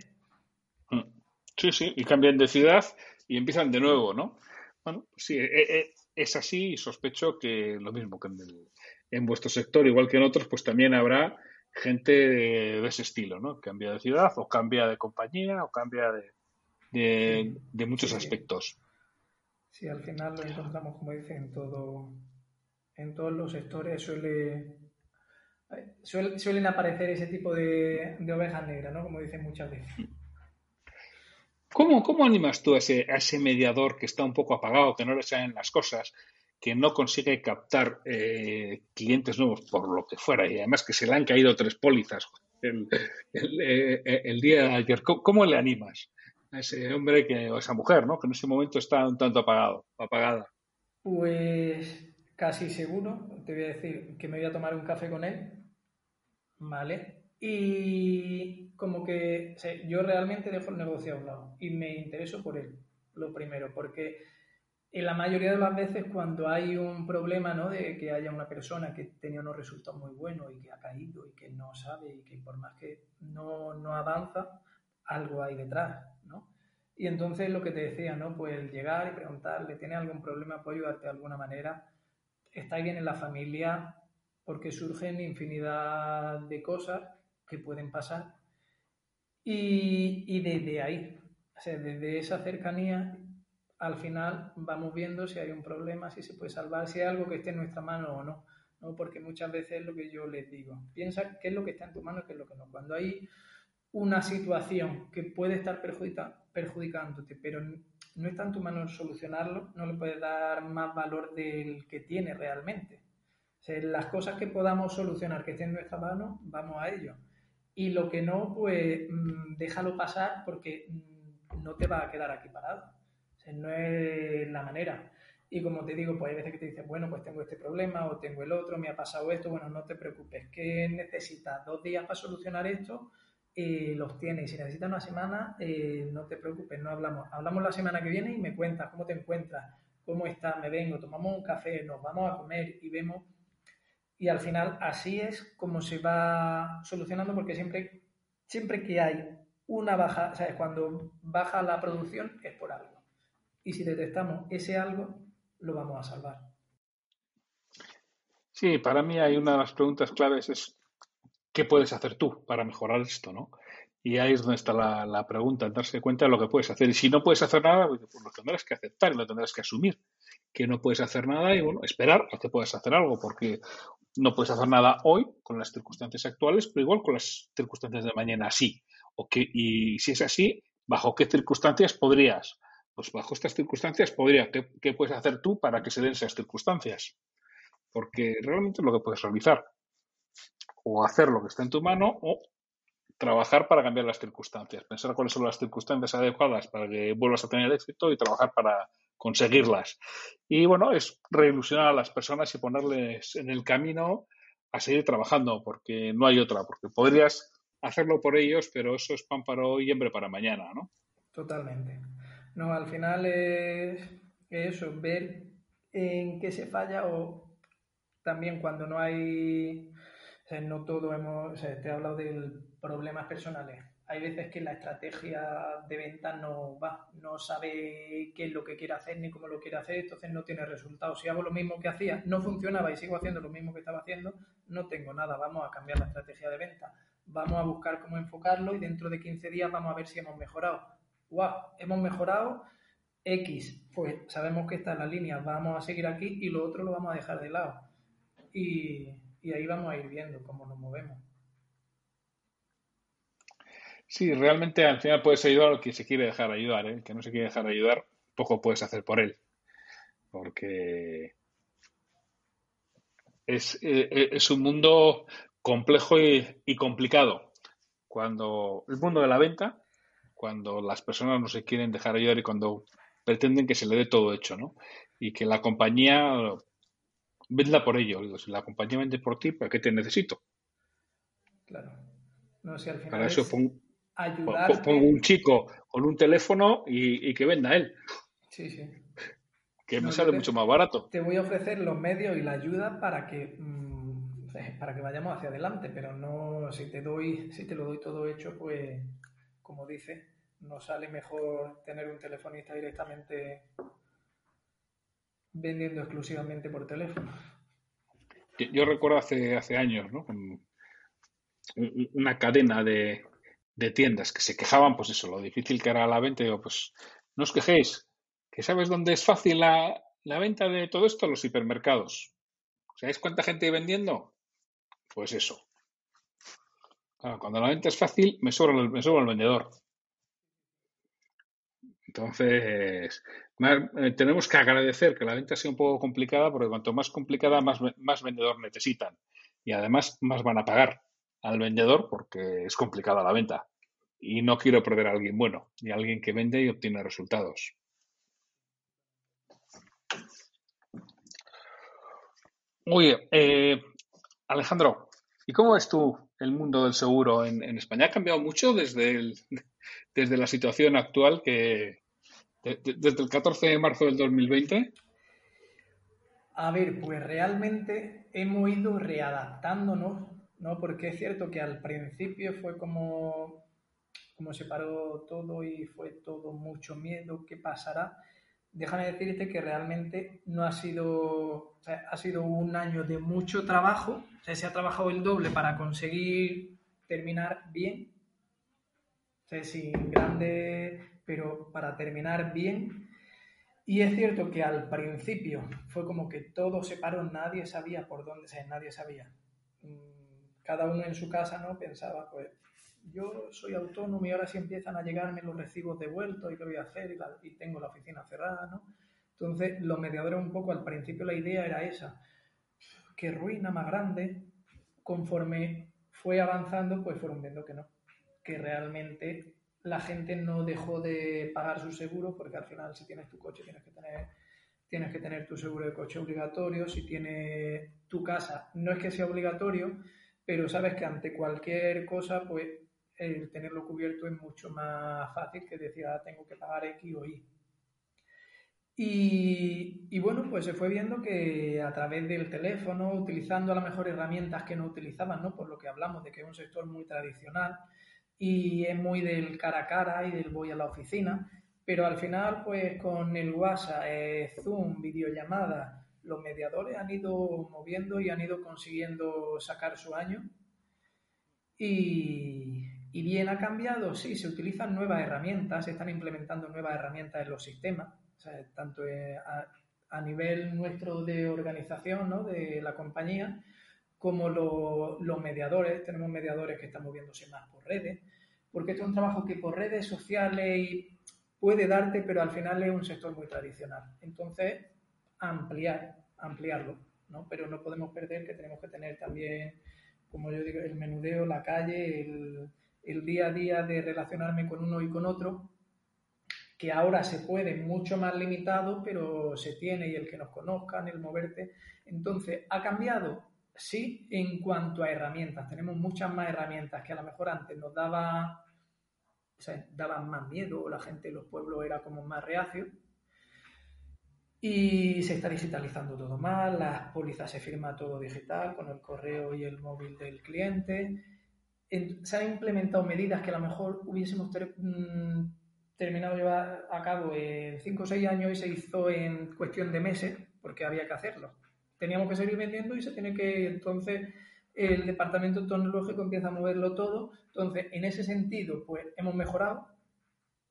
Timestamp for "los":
23.32-23.52, 133.94-134.18, 291.78-291.98, 321.26-321.44, 405.42-405.56, 409.82-409.98, 456.26-456.42, 467.50-467.62, 474.48-475.42, 511.34-511.46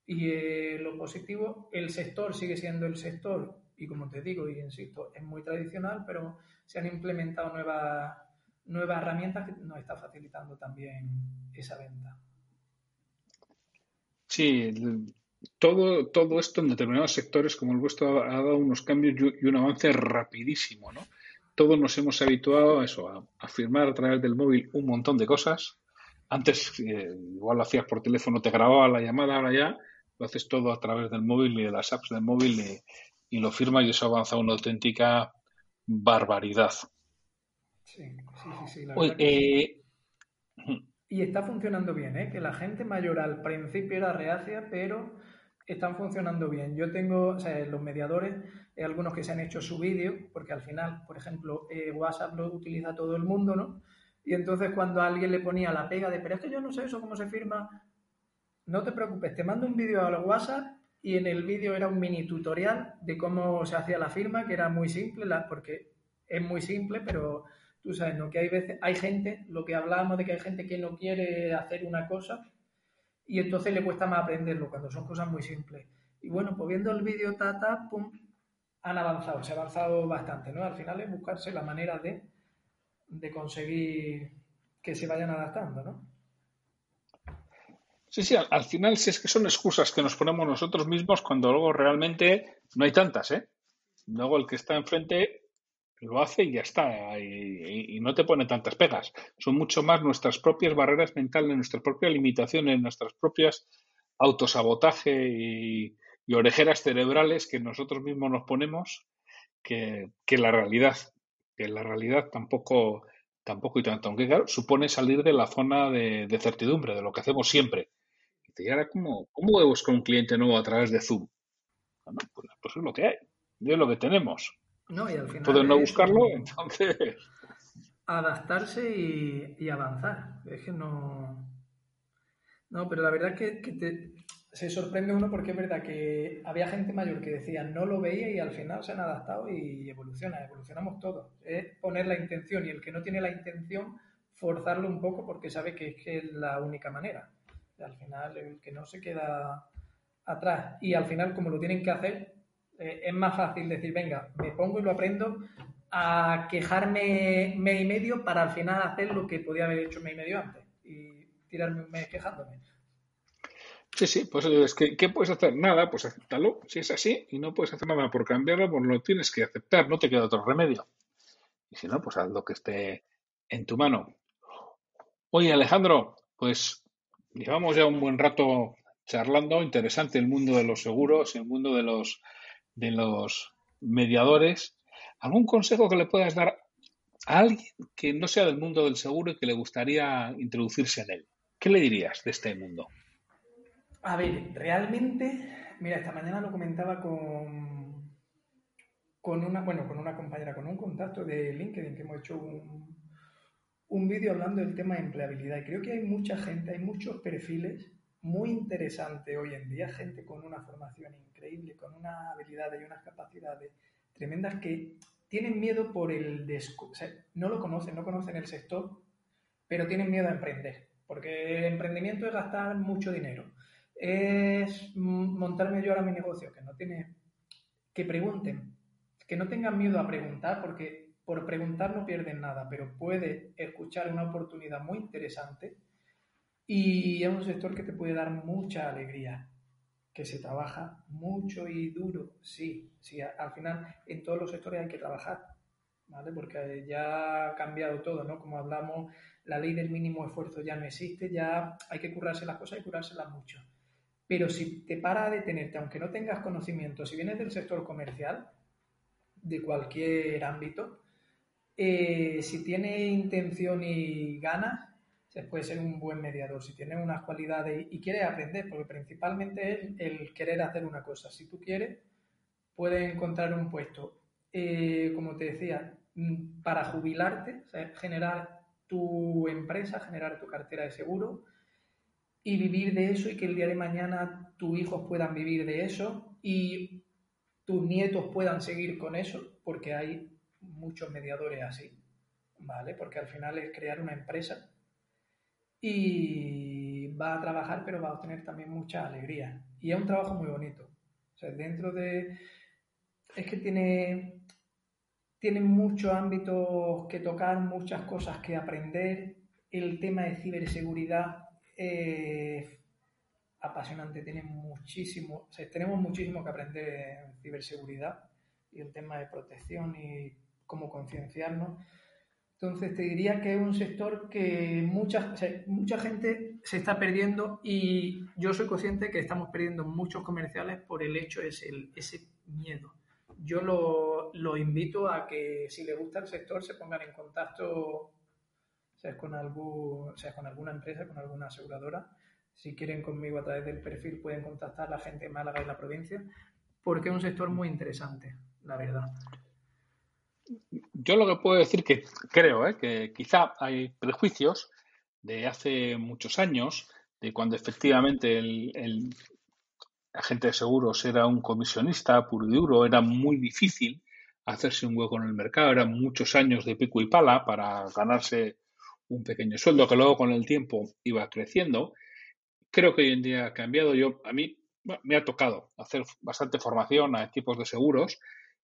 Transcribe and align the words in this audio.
y 0.06 0.30
eh, 0.30 0.78
lo 0.80 0.98
positivo, 0.98 1.70
el 1.72 1.90
sector 1.90 2.36
sigue 2.36 2.58
siendo 2.58 2.86
el 2.86 2.98
sector 2.98 3.58
y 3.78 3.88
como 3.88 4.10
te 4.10 4.22
digo 4.22 4.48
y 4.50 4.60
insisto, 4.60 5.12
es 5.14 5.24
muy 5.24 5.44
tradicional, 5.44 6.04
pero 6.06 6.38
se 6.66 6.80
han 6.80 6.88
implementado 6.88 7.54
nuevas 7.54 8.18
nuevas 8.66 9.02
herramientas 9.02 9.46
que 9.46 9.54
nos 9.64 9.78
está 9.78 9.96
facilitando 9.96 10.58
también 10.58 11.10
esa 11.54 11.78
venta. 11.78 12.18
Sí, 14.28 14.74
todo, 15.60 16.08
todo 16.08 16.40
esto 16.40 16.62
en 16.62 16.70
determinados 16.70 17.14
sectores 17.14 17.56
como 17.56 17.74
el 17.74 17.78
vuestro 17.78 18.24
ha, 18.24 18.34
dado 18.34 18.58
unos 18.58 18.82
cambios 18.82 19.34
y 19.42 19.46
un 19.46 19.58
avance 19.58 19.92
rapidísimo, 19.94 20.92
¿no? 20.92 21.02
Todos 21.54 21.80
nos 21.80 21.98
hemos 21.98 22.22
habituado 22.22 22.80
a 22.80 22.86
eso, 22.86 23.28
a, 23.40 23.48
firmar 23.48 23.88
a 23.88 23.94
través 23.94 24.22
del 24.22 24.36
móvil 24.36 24.70
un 24.74 24.88
montón 24.88 25.18
de 25.18 25.26
cosas. 25.26 25.78
Antes 26.28 26.78
eh, 26.80 27.16
igual 27.36 27.58
lo 27.58 27.64
hacías 27.64 27.86
por 27.86 28.02
teléfono, 28.02 28.42
te 28.42 28.50
grababa 28.50 28.90
la 28.90 29.00
llamada, 29.00 29.36
ahora 29.36 29.54
ya 29.54 29.78
lo 30.18 30.26
haces 30.26 30.48
todo 30.50 30.74
a 30.74 30.80
través 30.80 31.12
del 31.12 31.22
móvil 31.22 31.58
y 31.60 31.64
de 31.64 31.72
las 31.72 31.94
apps 31.94 32.10
del 32.10 32.22
móvil 32.22 32.60
y, 32.60 32.82
y 33.36 33.40
lo 33.40 33.52
firmas 33.52 33.84
y 33.84 33.90
eso 33.90 34.06
avanza 34.06 34.38
una 34.38 34.54
auténtica 34.54 35.34
barbaridad. 35.86 36.72
Sí, 37.84 38.16
sí, 38.42 38.50
sí, 38.66 38.88
eh, 39.20 39.82
Y 41.10 41.22
está 41.22 41.44
funcionando 41.44 41.94
bien, 41.94 42.16
¿eh? 42.16 42.30
Que 42.32 42.40
la 42.40 42.54
gente 42.54 42.86
mayor 42.86 43.20
al 43.20 43.42
principio 43.42 43.98
era 43.98 44.14
reacia, 44.14 44.70
pero 44.72 45.20
están 45.68 45.98
funcionando 45.98 46.48
bien. 46.50 46.78
Yo 46.78 46.94
tengo, 46.94 47.28
o 47.36 47.40
sea, 47.40 47.60
los 47.66 47.82
mediadores, 47.82 48.36
hay 48.78 48.84
algunos 48.86 49.14
que 49.14 49.24
se 49.26 49.34
han 49.34 49.42
hecho 49.42 49.60
su 49.60 49.80
vídeo, 49.80 50.14
porque 50.32 50.54
al 50.54 50.62
final, 50.62 51.04
por 51.06 51.18
ejemplo, 51.18 51.68
eh, 51.70 51.92
WhatsApp 51.92 52.36
lo 52.36 52.54
utiliza 52.54 52.96
todo 52.96 53.18
el 53.18 53.24
mundo, 53.24 53.54
¿no? 53.54 53.82
Y 54.24 54.34
entonces 54.34 54.72
cuando 54.74 55.02
alguien 55.02 55.30
le 55.32 55.42
ponía 55.42 55.74
la 55.74 55.90
pega 55.90 56.10
de, 56.10 56.22
pero 56.22 56.36
es 56.36 56.42
que 56.42 56.50
yo 56.50 56.62
no 56.62 56.72
sé 56.72 56.86
eso, 56.86 57.02
cómo 57.02 57.18
se 57.18 57.28
firma, 57.28 57.70
no 58.68 58.82
te 58.82 58.94
preocupes, 58.94 59.36
te 59.36 59.44
mando 59.44 59.68
un 59.68 59.76
vídeo 59.76 60.02
al 60.06 60.24
WhatsApp 60.24 60.75
y 61.06 61.18
en 61.18 61.28
el 61.28 61.44
vídeo 61.44 61.76
era 61.76 61.88
un 61.88 62.00
mini 62.00 62.26
tutorial 62.26 62.96
de 63.02 63.16
cómo 63.16 63.64
se 63.68 63.76
hacía 63.76 64.00
la 64.00 64.10
firma, 64.10 64.48
que 64.48 64.54
era 64.54 64.70
muy 64.70 64.90
simple, 64.90 65.28
porque 65.48 65.92
es 66.28 66.42
muy 66.42 66.64
simple, 66.64 67.00
pero 67.00 67.46
tú 67.84 67.94
sabes, 67.94 68.16
¿no? 68.16 68.32
Que 68.32 68.40
hay 68.40 68.50
veces, 68.50 68.80
hay 68.82 68.96
gente, 68.96 69.46
lo 69.48 69.64
que 69.66 69.76
hablábamos 69.76 70.18
de 70.18 70.26
que 70.26 70.32
hay 70.32 70.40
gente 70.40 70.66
que 70.66 70.80
no 70.80 70.98
quiere 70.98 71.54
hacer 71.54 71.86
una 71.86 72.08
cosa 72.08 72.52
y 73.28 73.40
entonces 73.40 73.72
le 73.72 73.84
cuesta 73.84 74.08
más 74.08 74.24
aprenderlo 74.24 74.68
cuando 74.68 74.90
son 74.90 75.06
cosas 75.06 75.28
muy 75.28 75.44
simples. 75.44 75.86
Y 76.22 76.30
bueno, 76.30 76.58
pues 76.58 76.70
viendo 76.70 76.90
el 76.90 77.04
vídeo 77.04 77.36
Tata, 77.36 77.88
pum, 77.88 78.12
han 78.82 78.98
avanzado, 78.98 79.44
se 79.44 79.54
ha 79.54 79.58
avanzado 79.58 80.08
bastante, 80.08 80.52
¿no? 80.52 80.64
Al 80.64 80.74
final 80.74 81.00
es 81.02 81.12
buscarse 81.12 81.52
la 81.52 81.62
manera 81.62 82.00
de, 82.00 82.24
de 83.10 83.30
conseguir 83.30 84.32
que 84.82 84.96
se 84.96 85.06
vayan 85.06 85.30
adaptando, 85.30 85.84
¿no? 85.84 86.15
Sí, 88.16 88.24
sí, 88.24 88.38
al, 88.38 88.64
final 88.64 88.96
sí 88.96 89.10
es 89.10 89.20
que 89.20 89.28
son 89.28 89.44
excusas 89.44 89.92
que 89.92 90.02
nos 90.02 90.16
ponemos 90.16 90.48
nosotros 90.48 90.88
mismos 90.88 91.22
cuando 91.22 91.52
luego 91.52 91.74
realmente 91.74 92.46
no 92.76 92.86
hay 92.86 92.94
tantas, 92.94 93.32
¿eh? 93.32 93.50
Luego 94.08 94.38
el 94.38 94.48
que 94.48 94.56
está 94.56 94.78
enfrente 94.78 95.42
lo 96.00 96.22
hace 96.22 96.44
y 96.44 96.54
ya 96.54 96.62
está, 96.62 97.20
y, 97.20 98.00
no 98.00 98.14
te 98.14 98.24
pone 98.24 98.46
tantas 98.46 98.76
pegas. 98.76 99.12
Son 99.38 99.58
mucho 99.58 99.84
más 99.84 100.02
nuestras 100.02 100.40
propias 100.40 100.74
barreras 100.76 101.14
mentales, 101.14 101.58
nuestras 101.58 101.84
propias 101.84 102.14
limitaciones, 102.14 102.80
nuestras 102.80 103.14
propias 103.20 103.68
autosabotaje 104.18 105.28
y, 105.30 105.98
orejeras 106.34 106.84
cerebrales 106.84 107.48
que 107.48 107.60
nosotros 107.60 108.02
mismos 108.02 108.32
nos 108.32 108.44
ponemos 108.44 109.06
que, 109.62 110.08
la 110.30 110.52
realidad. 110.52 110.96
Que 111.58 111.68
la 111.68 111.84
realidad 111.84 112.30
tampoco, 112.32 113.06
tampoco 113.44 113.80
y 113.80 113.84
tanto. 113.84 114.08
Aunque 114.08 114.28
claro, 114.28 114.48
supone 114.48 114.88
salir 114.88 115.22
de 115.22 115.34
la 115.34 115.48
zona 115.48 115.90
de, 115.92 116.40
certidumbre, 116.40 116.96
de 116.96 117.02
lo 117.02 117.12
que 117.12 117.20
hacemos 117.20 117.50
siempre. 117.50 117.90
Y 118.58 118.70
ahora, 118.70 118.88
¿cómo, 118.88 119.28
¿cómo 119.32 119.74
con 119.86 119.96
un 119.96 120.02
cliente 120.02 120.38
nuevo 120.38 120.58
a 120.58 120.64
través 120.64 120.92
de 120.92 121.02
Zoom? 121.02 121.28
Bueno, 122.06 122.20
pues, 122.34 122.50
pues 122.62 122.78
es 122.78 122.84
lo 122.84 122.94
que 122.94 123.06
hay, 123.08 123.16
es 123.60 123.78
lo 123.78 123.88
que 123.88 123.98
tenemos. 123.98 124.58
No, 124.90 125.10
y 125.10 125.14
al 125.14 125.28
final. 125.28 125.44
Puedes 125.44 125.66
no 125.66 125.80
buscarlo, 125.80 126.30
entonces. 126.30 126.98
Adaptarse 128.06 129.56
y, 129.58 129.70
avanzar. 129.70 130.42
Es 130.46 130.64
que 130.64 130.72
no. 130.72 131.50
No, 132.70 132.90
pero 132.90 133.02
la 133.02 133.10
verdad 133.10 133.42
es 133.42 133.62
que, 133.62 134.26
se 134.52 134.70
sorprende 134.70 135.14
uno 135.14 135.30
porque 135.30 135.52
es 135.52 135.58
verdad 135.58 135.84
que 135.84 136.42
había 136.46 136.70
gente 136.70 136.94
mayor 136.94 137.20
que 137.20 137.32
decía 137.32 137.64
no 137.64 137.86
lo 137.86 138.00
veía 138.00 138.30
y 138.30 138.40
al 138.40 138.52
final 138.52 138.82
se 138.82 138.94
han 138.94 139.02
adaptado 139.02 139.50
y 139.50 139.90
evoluciona, 139.90 140.46
evolucionamos 140.46 141.00
todos. 141.02 141.34
Es 141.44 141.78
poner 141.80 142.08
la 142.08 142.18
intención 142.18 142.66
y 142.66 142.70
el 142.70 142.80
que 142.80 142.94
no 142.94 143.04
tiene 143.04 143.20
la 143.20 143.32
intención, 143.32 143.98
forzarlo 144.34 144.88
un 144.88 145.02
poco 145.02 145.26
porque 145.26 145.50
sabe 145.50 145.76
que 145.76 145.90
es, 145.90 145.96
que 146.02 146.18
es 146.20 146.32
la 146.32 146.62
única 146.62 146.90
manera. 146.90 147.35
Al 147.84 147.96
final, 147.96 148.38
el 148.38 148.60
que 148.62 148.72
no 148.72 148.86
se 148.86 149.02
queda 149.02 149.70
atrás 150.26 150.78
y 150.82 150.94
al 150.94 151.06
final, 151.06 151.34
como 151.34 151.50
lo 151.50 151.60
tienen 151.60 151.84
que 151.84 151.92
hacer, 151.92 152.34
eh, 152.80 153.02
es 153.06 153.14
más 153.14 153.36
fácil 153.36 153.70
decir, 153.70 153.94
venga, 153.94 154.30
me 154.38 154.52
pongo 154.52 154.80
y 154.80 154.84
lo 154.84 154.92
aprendo, 154.92 155.38
a 155.92 156.48
quejarme 156.50 157.56
mes 157.58 157.82
y 157.82 157.86
medio 157.86 158.24
para 158.24 158.44
al 158.44 158.52
final 158.52 158.82
hacer 158.82 159.14
lo 159.14 159.28
que 159.28 159.40
podía 159.40 159.66
haber 159.66 159.80
hecho 159.80 160.02
mes 160.02 160.14
y 160.14 160.18
medio 160.18 160.40
antes 160.40 160.64
y 160.84 161.26
tirarme 161.48 161.84
un 161.84 161.92
mes 161.92 162.08
quejándome. 162.08 162.60
Sí, 163.96 164.08
sí, 164.08 164.26
pues 164.26 164.46
es 164.46 164.76
que, 164.76 164.98
¿qué 164.98 165.08
puedes 165.08 165.30
hacer? 165.30 165.56
Nada, 165.56 165.90
pues 165.90 166.04
acéptalo, 166.04 166.60
si 166.68 166.80
es 166.80 166.92
así, 166.92 167.28
y 167.30 167.40
no 167.40 167.54
puedes 167.54 167.74
hacer 167.74 167.88
nada 167.88 168.12
por 168.12 168.26
cambiarlo, 168.26 168.70
pues 168.70 168.84
lo 168.84 169.02
tienes 169.02 169.32
que 169.32 169.44
aceptar, 169.44 169.88
no 169.88 169.98
te 169.98 170.10
queda 170.10 170.26
otro 170.26 170.44
remedio. 170.44 170.86
Y 171.72 171.78
si 171.78 171.88
no, 171.88 172.02
pues 172.02 172.18
haz 172.18 172.30
lo 172.30 172.44
que 172.44 172.54
esté 172.54 173.06
en 173.48 173.66
tu 173.66 173.78
mano. 173.78 174.14
Oye, 175.30 175.54
Alejandro, 175.54 176.18
pues 176.36 176.85
llevamos 177.36 177.76
ya 177.76 177.86
un 177.86 178.00
buen 178.00 178.18
rato 178.18 178.76
charlando, 179.06 179.62
interesante 179.62 180.18
el 180.18 180.28
mundo 180.28 180.58
de 180.58 180.64
los 180.64 180.82
seguros, 180.82 181.36
el 181.36 181.46
mundo 181.46 181.76
de 181.76 181.84
los 181.84 182.22
de 182.76 182.92
los 182.92 183.54
mediadores, 183.82 184.78
¿algún 185.20 185.46
consejo 185.46 185.88
que 185.88 185.96
le 185.96 186.08
puedas 186.08 186.36
dar 186.36 186.58
a 187.28 187.40
alguien 187.40 187.68
que 187.96 188.14
no 188.14 188.28
sea 188.28 188.46
del 188.46 188.58
mundo 188.58 188.84
del 188.84 188.96
seguro 188.96 189.32
y 189.32 189.38
que 189.38 189.46
le 189.46 189.54
gustaría 189.54 190.34
introducirse 190.38 191.02
en 191.02 191.12
él? 191.12 191.28
¿Qué 191.58 191.70
le 191.70 191.80
dirías 191.80 192.22
de 192.24 192.32
este 192.32 192.56
mundo? 192.56 192.88
A 194.04 194.18
ver, 194.18 194.52
realmente, 194.54 195.76
mira, 195.80 195.98
esta 195.98 196.12
mañana 196.12 196.42
lo 196.42 196.52
comentaba 196.52 197.02
con, 197.02 198.14
con 199.22 199.46
una, 199.46 199.62
bueno, 199.62 199.88
con 199.88 199.98
una 199.98 200.16
compañera, 200.16 200.54
con 200.54 200.68
un 200.68 200.78
contacto 200.78 201.24
de 201.24 201.54
LinkedIn 201.54 201.96
que 201.96 202.02
hemos 202.02 202.20
hecho 202.20 202.38
un, 202.38 202.96
un 203.88 204.08
vídeo 204.08 204.32
hablando 204.32 204.62
del 204.62 204.76
tema 204.76 204.96
de 204.96 205.02
empleabilidad. 205.02 205.58
Y 205.58 205.64
creo 205.64 205.82
que 205.82 205.94
hay 205.94 206.04
mucha 206.04 206.38
gente, 206.38 206.72
hay 206.72 206.80
muchos 206.80 207.22
perfiles 207.22 207.92
muy 208.22 208.50
interesantes 208.50 209.38
hoy 209.38 209.54
en 209.54 209.70
día, 209.70 209.88
gente 209.90 210.26
con 210.26 210.44
una 210.44 210.62
formación 210.62 211.14
increíble, 211.28 211.76
con 211.76 211.94
una 211.94 212.32
habilidad 212.32 212.72
y 212.74 212.84
unas 212.84 213.04
capacidades 213.04 213.72
tremendas 214.14 214.60
que 214.60 214.96
tienen 215.28 215.60
miedo 215.60 215.92
por 215.92 216.12
el 216.12 216.48
no 217.34 217.50
lo 217.50 217.60
conocen, 217.60 217.96
no 217.96 218.04
conocen 218.04 218.36
el 218.36 218.46
sector, 218.46 218.90
pero 219.68 219.88
tienen 219.88 220.10
miedo 220.10 220.28
a 220.28 220.32
emprender, 220.32 220.90
porque 221.06 221.58
el 221.58 221.66
emprendimiento 221.66 222.26
es 222.26 222.34
gastar 222.34 222.76
mucho 222.78 223.12
dinero, 223.12 223.52
es 223.96 224.96
montarme 224.96 225.84
yo 225.84 225.92
ahora 225.92 226.04
mi 226.04 226.12
negocio, 226.12 226.52
que 226.52 226.62
no 226.62 226.76
tiene, 226.76 227.16
que 227.94 228.06
pregunten, 228.06 228.76
que 229.28 229.36
no 229.36 229.48
tengan 229.48 229.78
miedo 229.78 230.00
a 230.00 230.08
preguntar, 230.08 230.62
porque 230.62 231.05
por 231.26 231.46
preguntar 231.46 231.96
no 231.96 232.06
pierden 232.06 232.40
nada, 232.42 232.68
pero 232.70 232.98
puede 232.98 233.54
escuchar 233.58 234.12
una 234.12 234.30
oportunidad 234.30 234.82
muy 234.82 235.00
interesante 235.00 235.76
y 236.68 237.24
es 237.24 237.30
un 237.30 237.44
sector 237.44 237.76
que 237.76 237.84
te 237.84 237.94
puede 237.94 238.14
dar 238.14 238.30
mucha 238.30 238.90
alegría 238.90 239.50
que 240.14 240.26
se 240.26 240.40
trabaja 240.40 241.04
mucho 241.10 241.68
y 241.68 241.90
duro, 241.90 242.38
sí, 242.42 242.94
sí, 243.02 243.20
al 243.20 243.52
final 243.52 243.96
en 244.08 244.24
todos 244.24 244.40
los 244.40 244.52
sectores 244.52 244.82
hay 244.82 244.88
que 244.88 244.98
trabajar, 244.98 245.46
¿vale? 246.08 246.32
Porque 246.32 246.86
ya 246.88 247.48
ha 247.48 247.56
cambiado 247.56 248.02
todo, 248.02 248.24
¿no? 248.24 248.40
Como 248.40 248.58
hablamos, 248.58 249.14
la 249.44 249.60
ley 249.60 249.74
del 249.74 249.90
mínimo 249.90 250.26
esfuerzo 250.26 250.62
ya 250.62 250.78
no 250.78 250.86
existe, 250.86 251.30
ya 251.30 251.78
hay 251.90 252.00
que 252.00 252.14
curarse 252.14 252.46
las 252.46 252.58
cosas 252.58 252.80
y 252.80 252.84
curárselas 252.84 253.30
mucho. 253.30 253.60
Pero 254.26 254.50
si 254.50 254.86
te 254.86 254.98
para 254.98 255.26
a 255.26 255.30
detenerte, 255.30 255.78
aunque 255.78 256.00
no 256.00 256.10
tengas 256.10 256.40
conocimiento, 256.40 257.06
si 257.06 257.18
vienes 257.18 257.38
del 257.38 257.52
sector 257.52 257.84
comercial, 257.84 258.50
de 259.36 259.62
cualquier 259.62 260.44
ámbito, 260.46 261.05
eh, 261.78 262.40
si 262.42 262.64
tienes 262.64 263.00
intención 263.12 263.84
y 263.84 264.40
ganas, 264.40 264.96
puede 265.44 265.64
ser 265.64 265.80
un 265.80 266.00
buen 266.00 266.22
mediador. 266.22 266.62
Si 266.64 266.76
tiene 266.76 266.96
unas 266.96 267.24
cualidades 267.24 267.88
y 267.92 268.00
quiere 268.00 268.24
aprender, 268.24 268.70
porque 268.70 268.86
principalmente 268.86 269.74
es 269.74 270.00
el 270.00 270.34
querer 270.34 270.62
hacer 270.62 270.86
una 270.86 271.04
cosa. 271.04 271.30
Si 271.30 271.48
tú 271.48 271.60
quieres, 271.60 272.00
puedes 272.76 273.14
encontrar 273.14 273.54
un 273.54 273.70
puesto, 273.70 274.18
eh, 274.54 275.12
como 275.14 275.36
te 275.36 275.46
decía, 275.52 275.94
mm, 276.16 276.62
para 276.62 276.86
jubilarte, 276.86 277.64
generar 277.96 278.62
tu 278.88 279.48
empresa, 279.48 280.00
generar 280.00 280.40
tu 280.40 280.48
cartera 280.48 280.84
de 280.84 280.92
seguro 280.92 281.44
y 282.44 282.58
vivir 282.58 282.94
de 282.94 283.12
eso 283.12 283.30
y 283.30 283.36
que 283.36 283.46
el 283.46 283.56
día 283.56 283.68
de 283.68 283.76
mañana 283.76 284.54
tus 284.58 284.80
hijos 284.80 285.06
puedan 285.08 285.34
vivir 285.34 285.66
de 285.66 285.84
eso 285.84 286.38
y 286.42 287.04
tus 287.66 287.82
nietos 287.82 288.28
puedan 288.32 288.62
seguir 288.62 288.98
con 289.00 289.16
eso, 289.16 289.42
porque 289.64 289.96
hay 289.96 290.35
muchos 290.74 291.12
mediadores 291.12 291.64
así, 291.64 291.92
¿vale? 292.60 292.94
Porque 292.94 293.20
al 293.20 293.28
final 293.28 293.58
es 293.58 293.72
crear 293.74 294.02
una 294.02 294.14
empresa 294.14 294.70
y 295.82 297.08
va 297.16 297.36
a 297.36 297.42
trabajar, 297.42 297.84
pero 297.86 298.02
va 298.02 298.10
a 298.10 298.14
obtener 298.14 298.44
también 298.44 298.70
mucha 298.70 299.08
alegría. 299.08 299.64
Y 299.80 299.92
es 299.92 299.98
un 299.98 300.08
trabajo 300.08 300.34
muy 300.34 300.48
bonito. 300.48 300.84
O 301.34 301.38
sea, 301.38 301.52
dentro 301.52 301.92
de... 301.92 302.38
Es 303.36 303.46
que 303.46 303.58
tiene, 303.58 304.42
tiene 305.40 305.60
muchos 305.60 306.14
ámbitos 306.14 307.08
que 307.08 307.20
tocar, 307.20 307.60
muchas 307.60 308.02
cosas 308.04 308.38
que 308.38 308.56
aprender. 308.56 309.36
El 309.70 310.00
tema 310.00 310.24
de 310.24 310.38
ciberseguridad 310.38 311.50
es 311.76 312.66
apasionante, 313.60 314.22
tiene 314.22 314.44
muchísimo, 314.44 315.50
tenemos 315.72 316.00
muchísimo 316.00 316.44
que 316.44 316.50
aprender 316.50 317.18
en 317.26 317.38
ciberseguridad 317.42 318.30
y 318.72 318.82
el 318.82 318.92
tema 318.92 319.18
de 319.18 319.26
protección 319.28 319.96
y 319.96 320.38
cómo 320.66 320.90
concienciarnos. 320.90 321.80
Entonces 322.54 322.96
te 322.96 323.02
diría 323.02 323.42
que 323.42 323.56
es 323.56 323.62
un 323.62 323.74
sector 323.74 324.30
que 324.30 324.82
mucha, 324.86 325.36
mucha 325.68 326.00
gente 326.00 326.60
se 326.64 326.78
está 326.78 326.98
perdiendo 326.98 327.60
y 327.64 328.26
yo 328.38 328.54
soy 328.54 328.66
consciente 328.66 329.12
que 329.12 329.20
estamos 329.20 329.50
perdiendo 329.50 329.84
muchos 329.84 330.24
comerciales 330.24 330.82
por 330.82 331.04
el 331.04 331.18
hecho 331.18 331.42
de 331.42 331.50
ese, 331.50 331.70
ese 331.96 332.22
miedo. 332.46 332.94
Yo 333.44 333.62
lo, 333.62 334.58
invito 334.58 335.10
a 335.10 335.28
que 335.28 335.68
si 335.70 335.84
le 335.84 335.96
gusta 335.96 336.20
el 336.20 336.28
sector 336.28 336.64
se 336.64 336.76
pongan 336.76 337.02
en 337.02 337.12
contacto 337.12 338.12
sea 338.96 339.18
con, 339.18 339.32
con 339.32 340.48
alguna 340.48 340.72
empresa, 340.72 341.06
con 341.06 341.18
alguna 341.18 341.48
aseguradora. 341.48 342.10
Si 342.54 342.74
quieren 342.74 343.02
conmigo 343.02 343.38
a 343.40 343.44
través 343.44 343.66
del 343.66 343.82
perfil 343.82 344.22
pueden 344.22 344.42
contactar 344.42 344.88
a 344.88 344.92
la 344.92 345.00
gente 345.00 345.26
de 345.26 345.32
Málaga 345.32 345.62
y 345.62 345.66
la 345.66 345.78
provincia 345.78 346.24
porque 346.86 347.10
es 347.10 347.16
un 347.16 347.22
sector 347.22 347.50
muy 347.50 347.68
interesante, 347.68 348.38
la 348.64 348.78
verdad. 348.78 349.08
Yo 350.94 351.16
lo 351.16 351.26
que 351.28 351.42
puedo 351.42 351.58
decir 351.58 351.84
que 351.84 352.04
creo 352.32 352.68
¿eh? 352.68 352.78
que 352.78 353.14
quizá 353.14 353.56
hay 353.60 353.90
prejuicios 353.90 354.70
de 355.22 355.48
hace 355.48 355.98
muchos 355.98 356.38
años, 356.40 356.88
de 357.20 357.34
cuando 357.34 357.56
efectivamente 357.56 358.38
el, 358.38 359.16
agente 360.14 360.48
de 360.48 360.54
seguros 360.54 361.04
era 361.04 361.26
un 361.26 361.42
comisionista 361.42 362.28
puro 362.30 362.48
y 362.48 362.52
duro, 362.52 362.86
era 362.86 363.02
muy 363.02 363.38
difícil 363.38 364.02
hacerse 364.46 364.86
un 364.86 364.96
hueco 364.96 365.18
en 365.18 365.24
el 365.24 365.34
mercado, 365.34 365.72
eran 365.72 366.00
muchos 366.00 366.36
años 366.36 366.64
de 366.64 366.76
pico 366.76 367.02
y 367.02 367.08
pala 367.08 367.44
para 367.44 367.86
ganarse 367.94 368.58
un 369.10 369.24
pequeño 369.24 369.58
sueldo 369.58 369.88
que 369.88 369.96
luego 369.96 370.16
con 370.16 370.32
el 370.32 370.46
tiempo 370.46 370.90
iba 371.04 371.30
creciendo. 371.30 371.94
Creo 372.72 372.96
que 372.96 373.02
hoy 373.02 373.12
en 373.12 373.22
día 373.22 373.48
ha 373.48 373.54
cambiado. 373.54 373.94
Yo, 373.96 374.22
a 374.24 374.32
mí, 374.32 374.58
me 375.04 375.16
ha 375.16 375.26
tocado 375.26 375.72
hacer 375.78 376.04
bastante 376.22 376.60
formación 376.60 377.16
a 377.16 377.24
equipos 377.24 377.58
de 377.58 377.66
seguros 377.66 378.20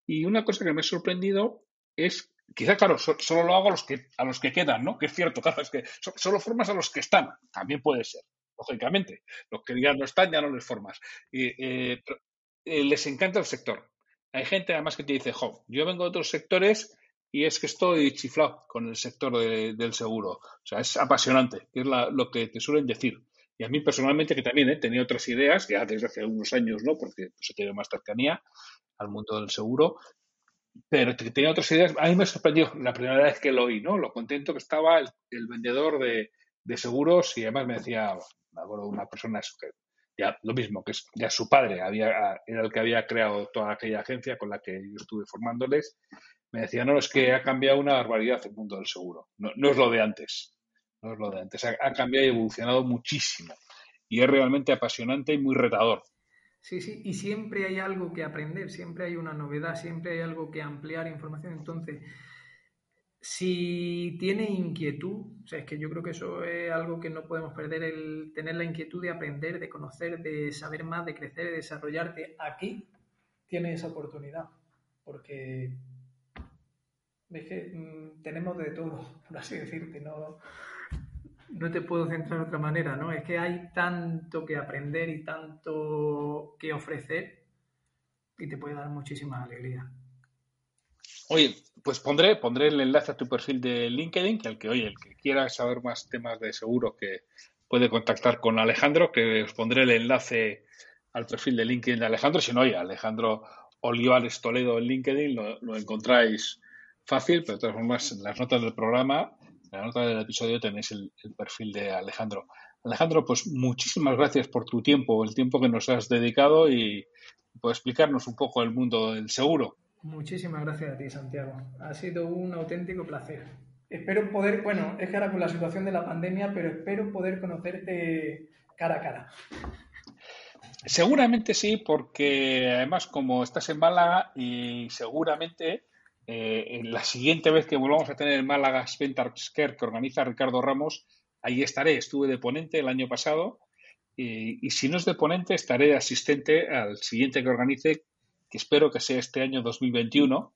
y 0.06 0.26
una 0.26 0.46
cosa 0.46 0.64
que 0.64 0.74
me 0.74 0.82
ha 0.82 0.84
sorprendido 0.84 1.64
es, 2.06 2.34
quizá, 2.56 2.76
claro, 2.78 2.98
solo 2.98 3.44
lo 3.44 3.56
hago 3.56 3.68
a 3.68 3.72
los 3.72 3.84
que, 3.84 4.08
a 4.18 4.24
los 4.24 4.40
que 4.40 4.52
quedan, 4.52 4.84
¿no? 4.84 4.98
Que 4.98 5.08
es 5.08 5.14
cierto, 5.14 5.42
claro, 5.42 5.62
es 5.62 5.70
que 5.70 5.84
solo 6.16 6.40
formas 6.40 6.70
a 6.70 6.74
los 6.74 6.90
que 6.90 7.00
están, 7.00 7.30
también 7.52 7.82
puede 7.82 8.04
ser, 8.04 8.22
lógicamente. 8.58 9.24
Los 9.50 9.64
que 9.64 9.80
ya 9.82 9.94
no 9.94 10.06
están 10.06 10.32
ya 10.32 10.42
no 10.42 10.50
les 10.50 10.66
formas. 10.66 11.00
Eh, 11.32 12.02
les 12.66 13.08
encanta 13.08 13.40
el 13.40 13.46
sector. 13.46 13.90
Hay 14.34 14.46
gente 14.46 14.74
además 14.74 14.96
que 14.96 15.04
te 15.04 15.14
dice, 15.14 15.34
jo, 15.34 15.66
yo 15.68 15.86
vengo 15.86 16.04
de 16.04 16.10
otros 16.10 16.30
sectores 16.30 16.96
y 17.32 17.46
es 17.46 17.60
que 17.60 17.66
estoy 17.66 18.14
chiflado 18.14 18.66
con 18.68 18.88
el 18.88 18.96
sector 18.96 19.38
del 19.38 19.94
seguro. 19.94 20.32
O 20.32 20.66
sea, 20.66 20.80
es 20.80 20.98
apasionante, 20.98 21.68
que 21.74 21.82
es 21.82 21.86
lo 21.86 22.30
que 22.30 22.48
te 22.48 22.60
suelen 22.60 22.86
decir. 22.86 23.24
Y 23.58 23.64
a 23.64 23.70
mí 23.70 23.80
personalmente, 23.82 24.36
que 24.36 24.42
también 24.42 24.70
he 24.70 24.78
tenido 24.78 25.04
otras 25.04 25.28
ideas, 25.28 25.68
ya 25.68 25.86
desde 25.86 26.08
hace 26.08 26.26
unos 26.26 26.52
años, 26.54 26.82
¿no? 26.84 26.98
Porque 26.98 27.30
pues, 27.36 27.50
he 27.50 27.54
tenido 27.54 27.74
más 27.74 27.88
cercanía 27.90 28.42
al 28.98 29.10
mundo 29.10 29.40
del 29.40 29.50
seguro, 29.50 29.98
pero 30.90 31.16
tenía 31.16 31.52
otras 31.52 31.72
ideas. 31.72 31.94
A 31.98 32.08
mí 32.08 32.16
me 32.16 32.26
sorprendió 32.26 32.72
la 32.76 32.94
primera 32.94 33.24
vez 33.24 33.40
que 33.40 33.52
lo 33.52 33.66
oí, 33.66 33.82
¿no? 33.82 33.98
Lo 33.98 34.12
contento 34.12 34.54
que 34.54 34.60
estaba 34.60 35.00
el, 35.00 35.48
vendedor 35.48 36.00
de, 36.00 36.30
seguros 36.78 37.38
y 37.38 37.44
además 37.44 37.68
me 37.68 37.74
decía, 37.76 38.14
me 38.52 38.62
acuerdo 38.62 38.88
una 38.88 39.06
persona 39.06 39.42
que 39.60 39.70
ya 40.18 40.38
lo 40.44 40.54
mismo, 40.54 40.84
que 40.84 40.92
es, 40.92 41.08
ya 41.16 41.30
su 41.30 41.50
padre 41.50 41.82
había, 41.82 42.40
era 42.46 42.62
el 42.62 42.72
que 42.72 42.80
había 42.80 43.06
creado 43.06 43.48
toda 43.48 43.72
aquella 43.72 44.02
agencia 44.02 44.38
con 44.38 44.50
la 44.50 44.60
que 44.60 44.74
yo 44.74 44.98
estuve 44.98 45.26
formándoles 45.26 45.98
me 46.52 46.62
decía, 46.62 46.84
no, 46.84 46.98
es 46.98 47.08
que 47.10 47.34
ha 47.34 47.42
cambiado 47.42 47.80
una 47.80 47.94
barbaridad 47.94 48.46
el 48.46 48.54
mundo 48.54 48.76
del 48.76 48.86
seguro. 48.86 49.30
No, 49.38 49.70
es 49.70 49.78
lo 49.78 49.90
de 49.90 50.02
antes. 50.02 50.54
No 51.02 51.14
es 51.14 51.20
lo 51.20 51.30
de 51.30 51.40
antes. 51.40 51.64
Ha, 51.64 51.94
cambiado 51.94 52.26
y 52.26 52.30
evolucionado 52.30 52.84
muchísimo. 52.84 53.54
Y 54.10 54.22
es 54.22 54.30
realmente 54.30 54.74
apasionante 54.74 55.34
y 55.34 55.38
muy 55.38 55.56
retador. 55.56 56.04
Sí, 56.62 56.80
sí, 56.80 57.02
y 57.04 57.14
siempre 57.14 57.66
hay 57.66 57.80
algo 57.80 58.14
que 58.14 58.24
aprender, 58.24 58.70
siempre 58.70 59.06
hay 59.06 59.16
una 59.16 59.34
novedad, 59.34 59.76
siempre 59.76 60.14
hay 60.14 60.20
algo 60.20 60.52
que 60.52 60.62
ampliar 60.62 61.08
información. 61.08 61.54
Entonces, 61.54 62.04
si 63.20 64.18
tiene 64.20 64.50
inquietud, 64.50 65.44
o 65.44 65.48
sea, 65.48 65.60
es 65.60 65.66
que 65.66 65.80
yo 65.80 65.90
creo 65.90 66.04
que 66.04 66.12
eso 66.12 66.44
es 66.44 66.72
algo 66.72 67.00
que 67.00 67.10
no 67.10 67.28
podemos 67.28 67.54
perder, 67.54 67.84
el 67.84 68.32
tener 68.34 68.56
la 68.56 68.64
inquietud 68.64 69.02
de 69.02 69.10
aprender, 69.10 69.60
de 69.60 69.70
conocer, 69.70 70.22
de 70.22 70.52
saber 70.52 70.84
más, 70.84 71.06
de 71.06 71.16
crecer, 71.16 71.46
de 71.46 71.52
desarrollarte. 71.54 72.36
Aquí 72.40 72.88
tiene 73.48 73.74
esa 73.74 73.88
oportunidad, 73.88 74.46
porque 75.04 75.72
es 77.30 77.48
que 77.48 77.72
mm, 77.74 78.22
tenemos 78.24 78.58
de 78.58 78.72
todo, 78.72 79.22
por 79.28 79.38
así 79.38 79.58
decirte, 79.58 80.00
no, 80.00 80.40
no 81.52 81.72
te 81.72 81.82
puedo 81.82 82.08
centrar 82.08 82.40
de 82.40 82.46
otra 82.46 82.60
manera, 82.60 82.96
¿no? 82.96 83.12
Es 83.12 83.24
que 83.24 83.38
hay 83.38 83.70
tanto 83.74 84.46
que 84.46 84.56
aprender 84.56 85.10
y 85.10 85.24
tanto 85.24 86.56
que 86.60 86.74
ofrecer 86.74 87.44
y 88.38 88.50
te 88.50 88.58
puede 88.58 88.76
dar 88.76 88.90
muchísima 88.90 89.44
alegría. 89.44 89.90
Oye, 91.30 91.56
pues 91.84 92.00
pondré, 92.00 92.36
pondré 92.36 92.68
el 92.68 92.82
enlace 92.82 93.12
a 93.12 93.18
tu 93.18 93.28
perfil 93.28 93.62
de 93.62 93.90
LinkedIn, 93.90 94.40
que 94.40 94.50
el 94.50 94.58
que, 94.58 94.70
oye, 94.70 94.88
el 94.88 94.98
que 94.98 95.16
quiera 95.16 95.48
saber 95.50 95.82
más 95.82 96.10
temas 96.10 96.40
de 96.40 96.54
seguro 96.54 96.96
que 96.96 97.22
puede 97.68 97.90
contactar 97.90 98.40
con 98.40 98.60
Alejandro, 98.60 99.12
que 99.12 99.44
os 99.44 99.54
pondré 99.54 99.84
el 99.84 99.92
enlace 99.92 100.66
al 101.14 101.26
perfil 101.26 101.56
de 101.56 101.66
LinkedIn 101.66 102.00
de 102.00 102.06
Alejandro. 102.06 102.42
Si 102.42 102.52
no, 102.52 102.62
oye, 102.62 102.76
Alejandro 102.76 103.44
Olivares 103.82 104.42
Toledo 104.42 104.78
en 104.78 104.86
LinkedIn 104.86 105.36
lo, 105.36 105.76
encontráis 105.76 106.60
fácil, 107.06 107.44
pero 107.44 107.58
de 107.58 107.62
todas 107.62 107.76
formas, 107.76 108.12
en 108.12 108.24
las 108.24 108.40
notas 108.40 108.62
del 108.62 108.74
programa, 108.74 109.32
la 109.72 109.86
nota 109.86 110.06
del 110.06 110.20
episodio 110.20 110.60
tenéis 110.60 110.92
el, 110.92 111.12
perfil 111.38 111.72
de 111.72 111.92
Alejandro. 111.92 112.48
Alejandro, 112.84 113.24
pues 113.26 113.48
muchísimas 113.48 114.18
gracias 114.18 114.48
por 114.48 114.66
tu 114.66 114.82
tiempo, 114.82 115.24
el 115.24 115.34
tiempo 115.34 115.62
que 115.62 115.70
nos 115.70 115.88
has 115.90 116.10
dedicado 116.10 116.70
y 116.70 117.08
por 117.60 117.72
explicarnos 117.72 118.28
un 118.28 118.36
poco 118.36 118.64
el 118.64 118.72
mundo 118.72 119.14
del 119.14 119.30
seguro. 119.30 119.78
Muchísimas 120.04 120.64
gracias 120.66 120.94
a 120.94 120.98
ti, 120.98 121.10
Santiago. 121.10 121.54
Ha 121.80 121.94
sido 121.94 122.28
un 122.28 122.54
auténtico 122.54 123.06
placer. 123.06 123.46
Espero 123.90 124.32
poder, 124.32 124.62
bueno, 124.62 124.98
es 125.00 125.10
que 125.10 125.16
ahora 125.16 125.32
con 125.32 125.40
la 125.40 125.50
situación 125.50 125.86
de 125.86 125.92
la 125.92 126.06
pandemia, 126.06 126.52
pero 126.54 126.70
espero 126.70 127.12
poder 127.12 127.40
conocerte 127.40 128.50
cara 128.76 128.96
a 128.96 129.02
cara. 129.02 129.32
Seguramente 130.86 131.54
sí, 131.54 131.78
porque 131.78 132.72
además 132.76 133.06
como 133.06 133.44
estás 133.44 133.70
en 133.70 133.78
Málaga 133.78 134.32
y 134.36 134.88
seguramente 134.90 135.84
eh, 136.34 136.82
la 136.86 137.04
siguiente 137.04 137.52
vez 137.52 137.66
que 137.66 137.76
volvamos 137.76 138.10
a 138.10 138.16
tener 138.16 138.36
el 138.36 138.46
Málaga 138.46 138.84
Spentar 138.84 139.34
Scare 139.38 139.76
que 139.76 139.84
organiza 139.84 140.24
Ricardo 140.24 140.62
Ramos, 140.62 141.06
ahí 141.42 141.62
estaré. 141.62 141.98
Estuve 141.98 142.30
de 142.30 142.38
ponente 142.38 142.80
el 142.80 142.88
año 142.88 143.10
pasado 143.10 143.60
y, 144.16 144.70
si 144.70 144.88
no 144.88 144.96
es 144.96 145.04
de 145.04 145.16
ponente, 145.16 145.56
estaré 145.56 145.88
de 145.88 145.98
asistente 145.98 146.70
al 146.70 146.96
siguiente 146.98 147.44
que 147.44 147.50
organice, 147.50 148.06
que 148.50 148.58
espero 148.58 148.92
que 148.92 149.02
sea 149.02 149.20
este 149.20 149.42
año 149.42 149.62
2021, 149.62 150.54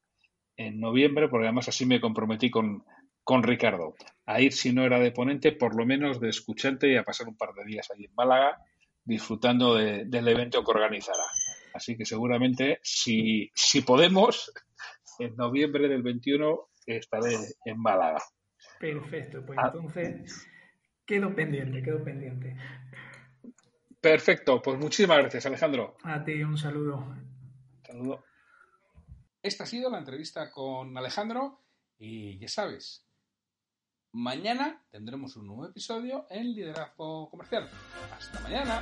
en 0.56 0.80
noviembre, 0.80 1.28
porque 1.28 1.48
además 1.48 1.68
así 1.68 1.86
me 1.86 2.00
comprometí 2.00 2.50
con, 2.50 2.86
con 3.26 3.44
Ricardo. 3.44 3.96
A 4.26 4.40
ir, 4.40 4.54
si 4.54 4.72
no 4.72 4.86
era 4.86 5.00
de 5.00 5.12
ponente, 5.12 5.52
por 5.52 5.76
lo 5.76 5.86
menos 5.86 6.22
de 6.22 6.30
escuchante 6.30 6.90
y 6.90 6.96
a 6.96 7.04
pasar 7.04 7.28
un 7.28 7.36
par 7.36 7.54
de 7.54 7.66
días 7.66 7.92
allí 7.92 8.06
en 8.06 8.16
Málaga 8.16 8.58
disfrutando 9.04 9.76
del 9.76 10.28
evento 10.28 10.64
que 10.64 10.72
organizará. 10.72 11.24
Así 11.74 11.98
que 11.98 12.06
seguramente, 12.06 12.80
si, 12.82 13.52
si 13.54 13.82
podemos, 13.82 14.52
en 15.20 15.36
noviembre 15.36 15.88
del 15.88 16.04
21 16.04 16.70
estaré 16.86 17.36
en 17.66 17.80
Málaga. 17.80 18.22
Perfecto, 18.80 19.46
pues 19.46 19.58
ah. 19.62 19.72
entonces 19.74 20.48
quedo 21.06 21.34
pendiente, 21.36 21.82
quedo 21.82 22.04
pendiente. 22.04 22.58
Perfecto, 24.02 24.62
pues 24.62 24.78
muchísimas 24.78 25.18
gracias, 25.18 25.46
Alejandro. 25.46 25.98
A 26.04 26.24
ti, 26.24 26.44
un 26.44 26.58
saludo. 26.58 27.16
Saludo. 27.84 28.24
Esta 29.42 29.64
ha 29.64 29.68
sido 29.68 29.90
la 29.90 30.00
entrevista 30.00 30.52
con 30.52 30.98
Alejandro 30.98 31.62
y 31.98 32.38
ya 32.40 32.48
sabes, 32.48 33.08
mañana 34.12 34.86
tendremos 34.92 35.36
un 35.38 35.48
nuevo 35.48 35.68
episodio 35.68 36.26
en 36.30 36.54
Liderazgo 36.54 37.30
Comercial. 37.30 37.70
Hasta 38.12 38.40
mañana. 38.42 38.82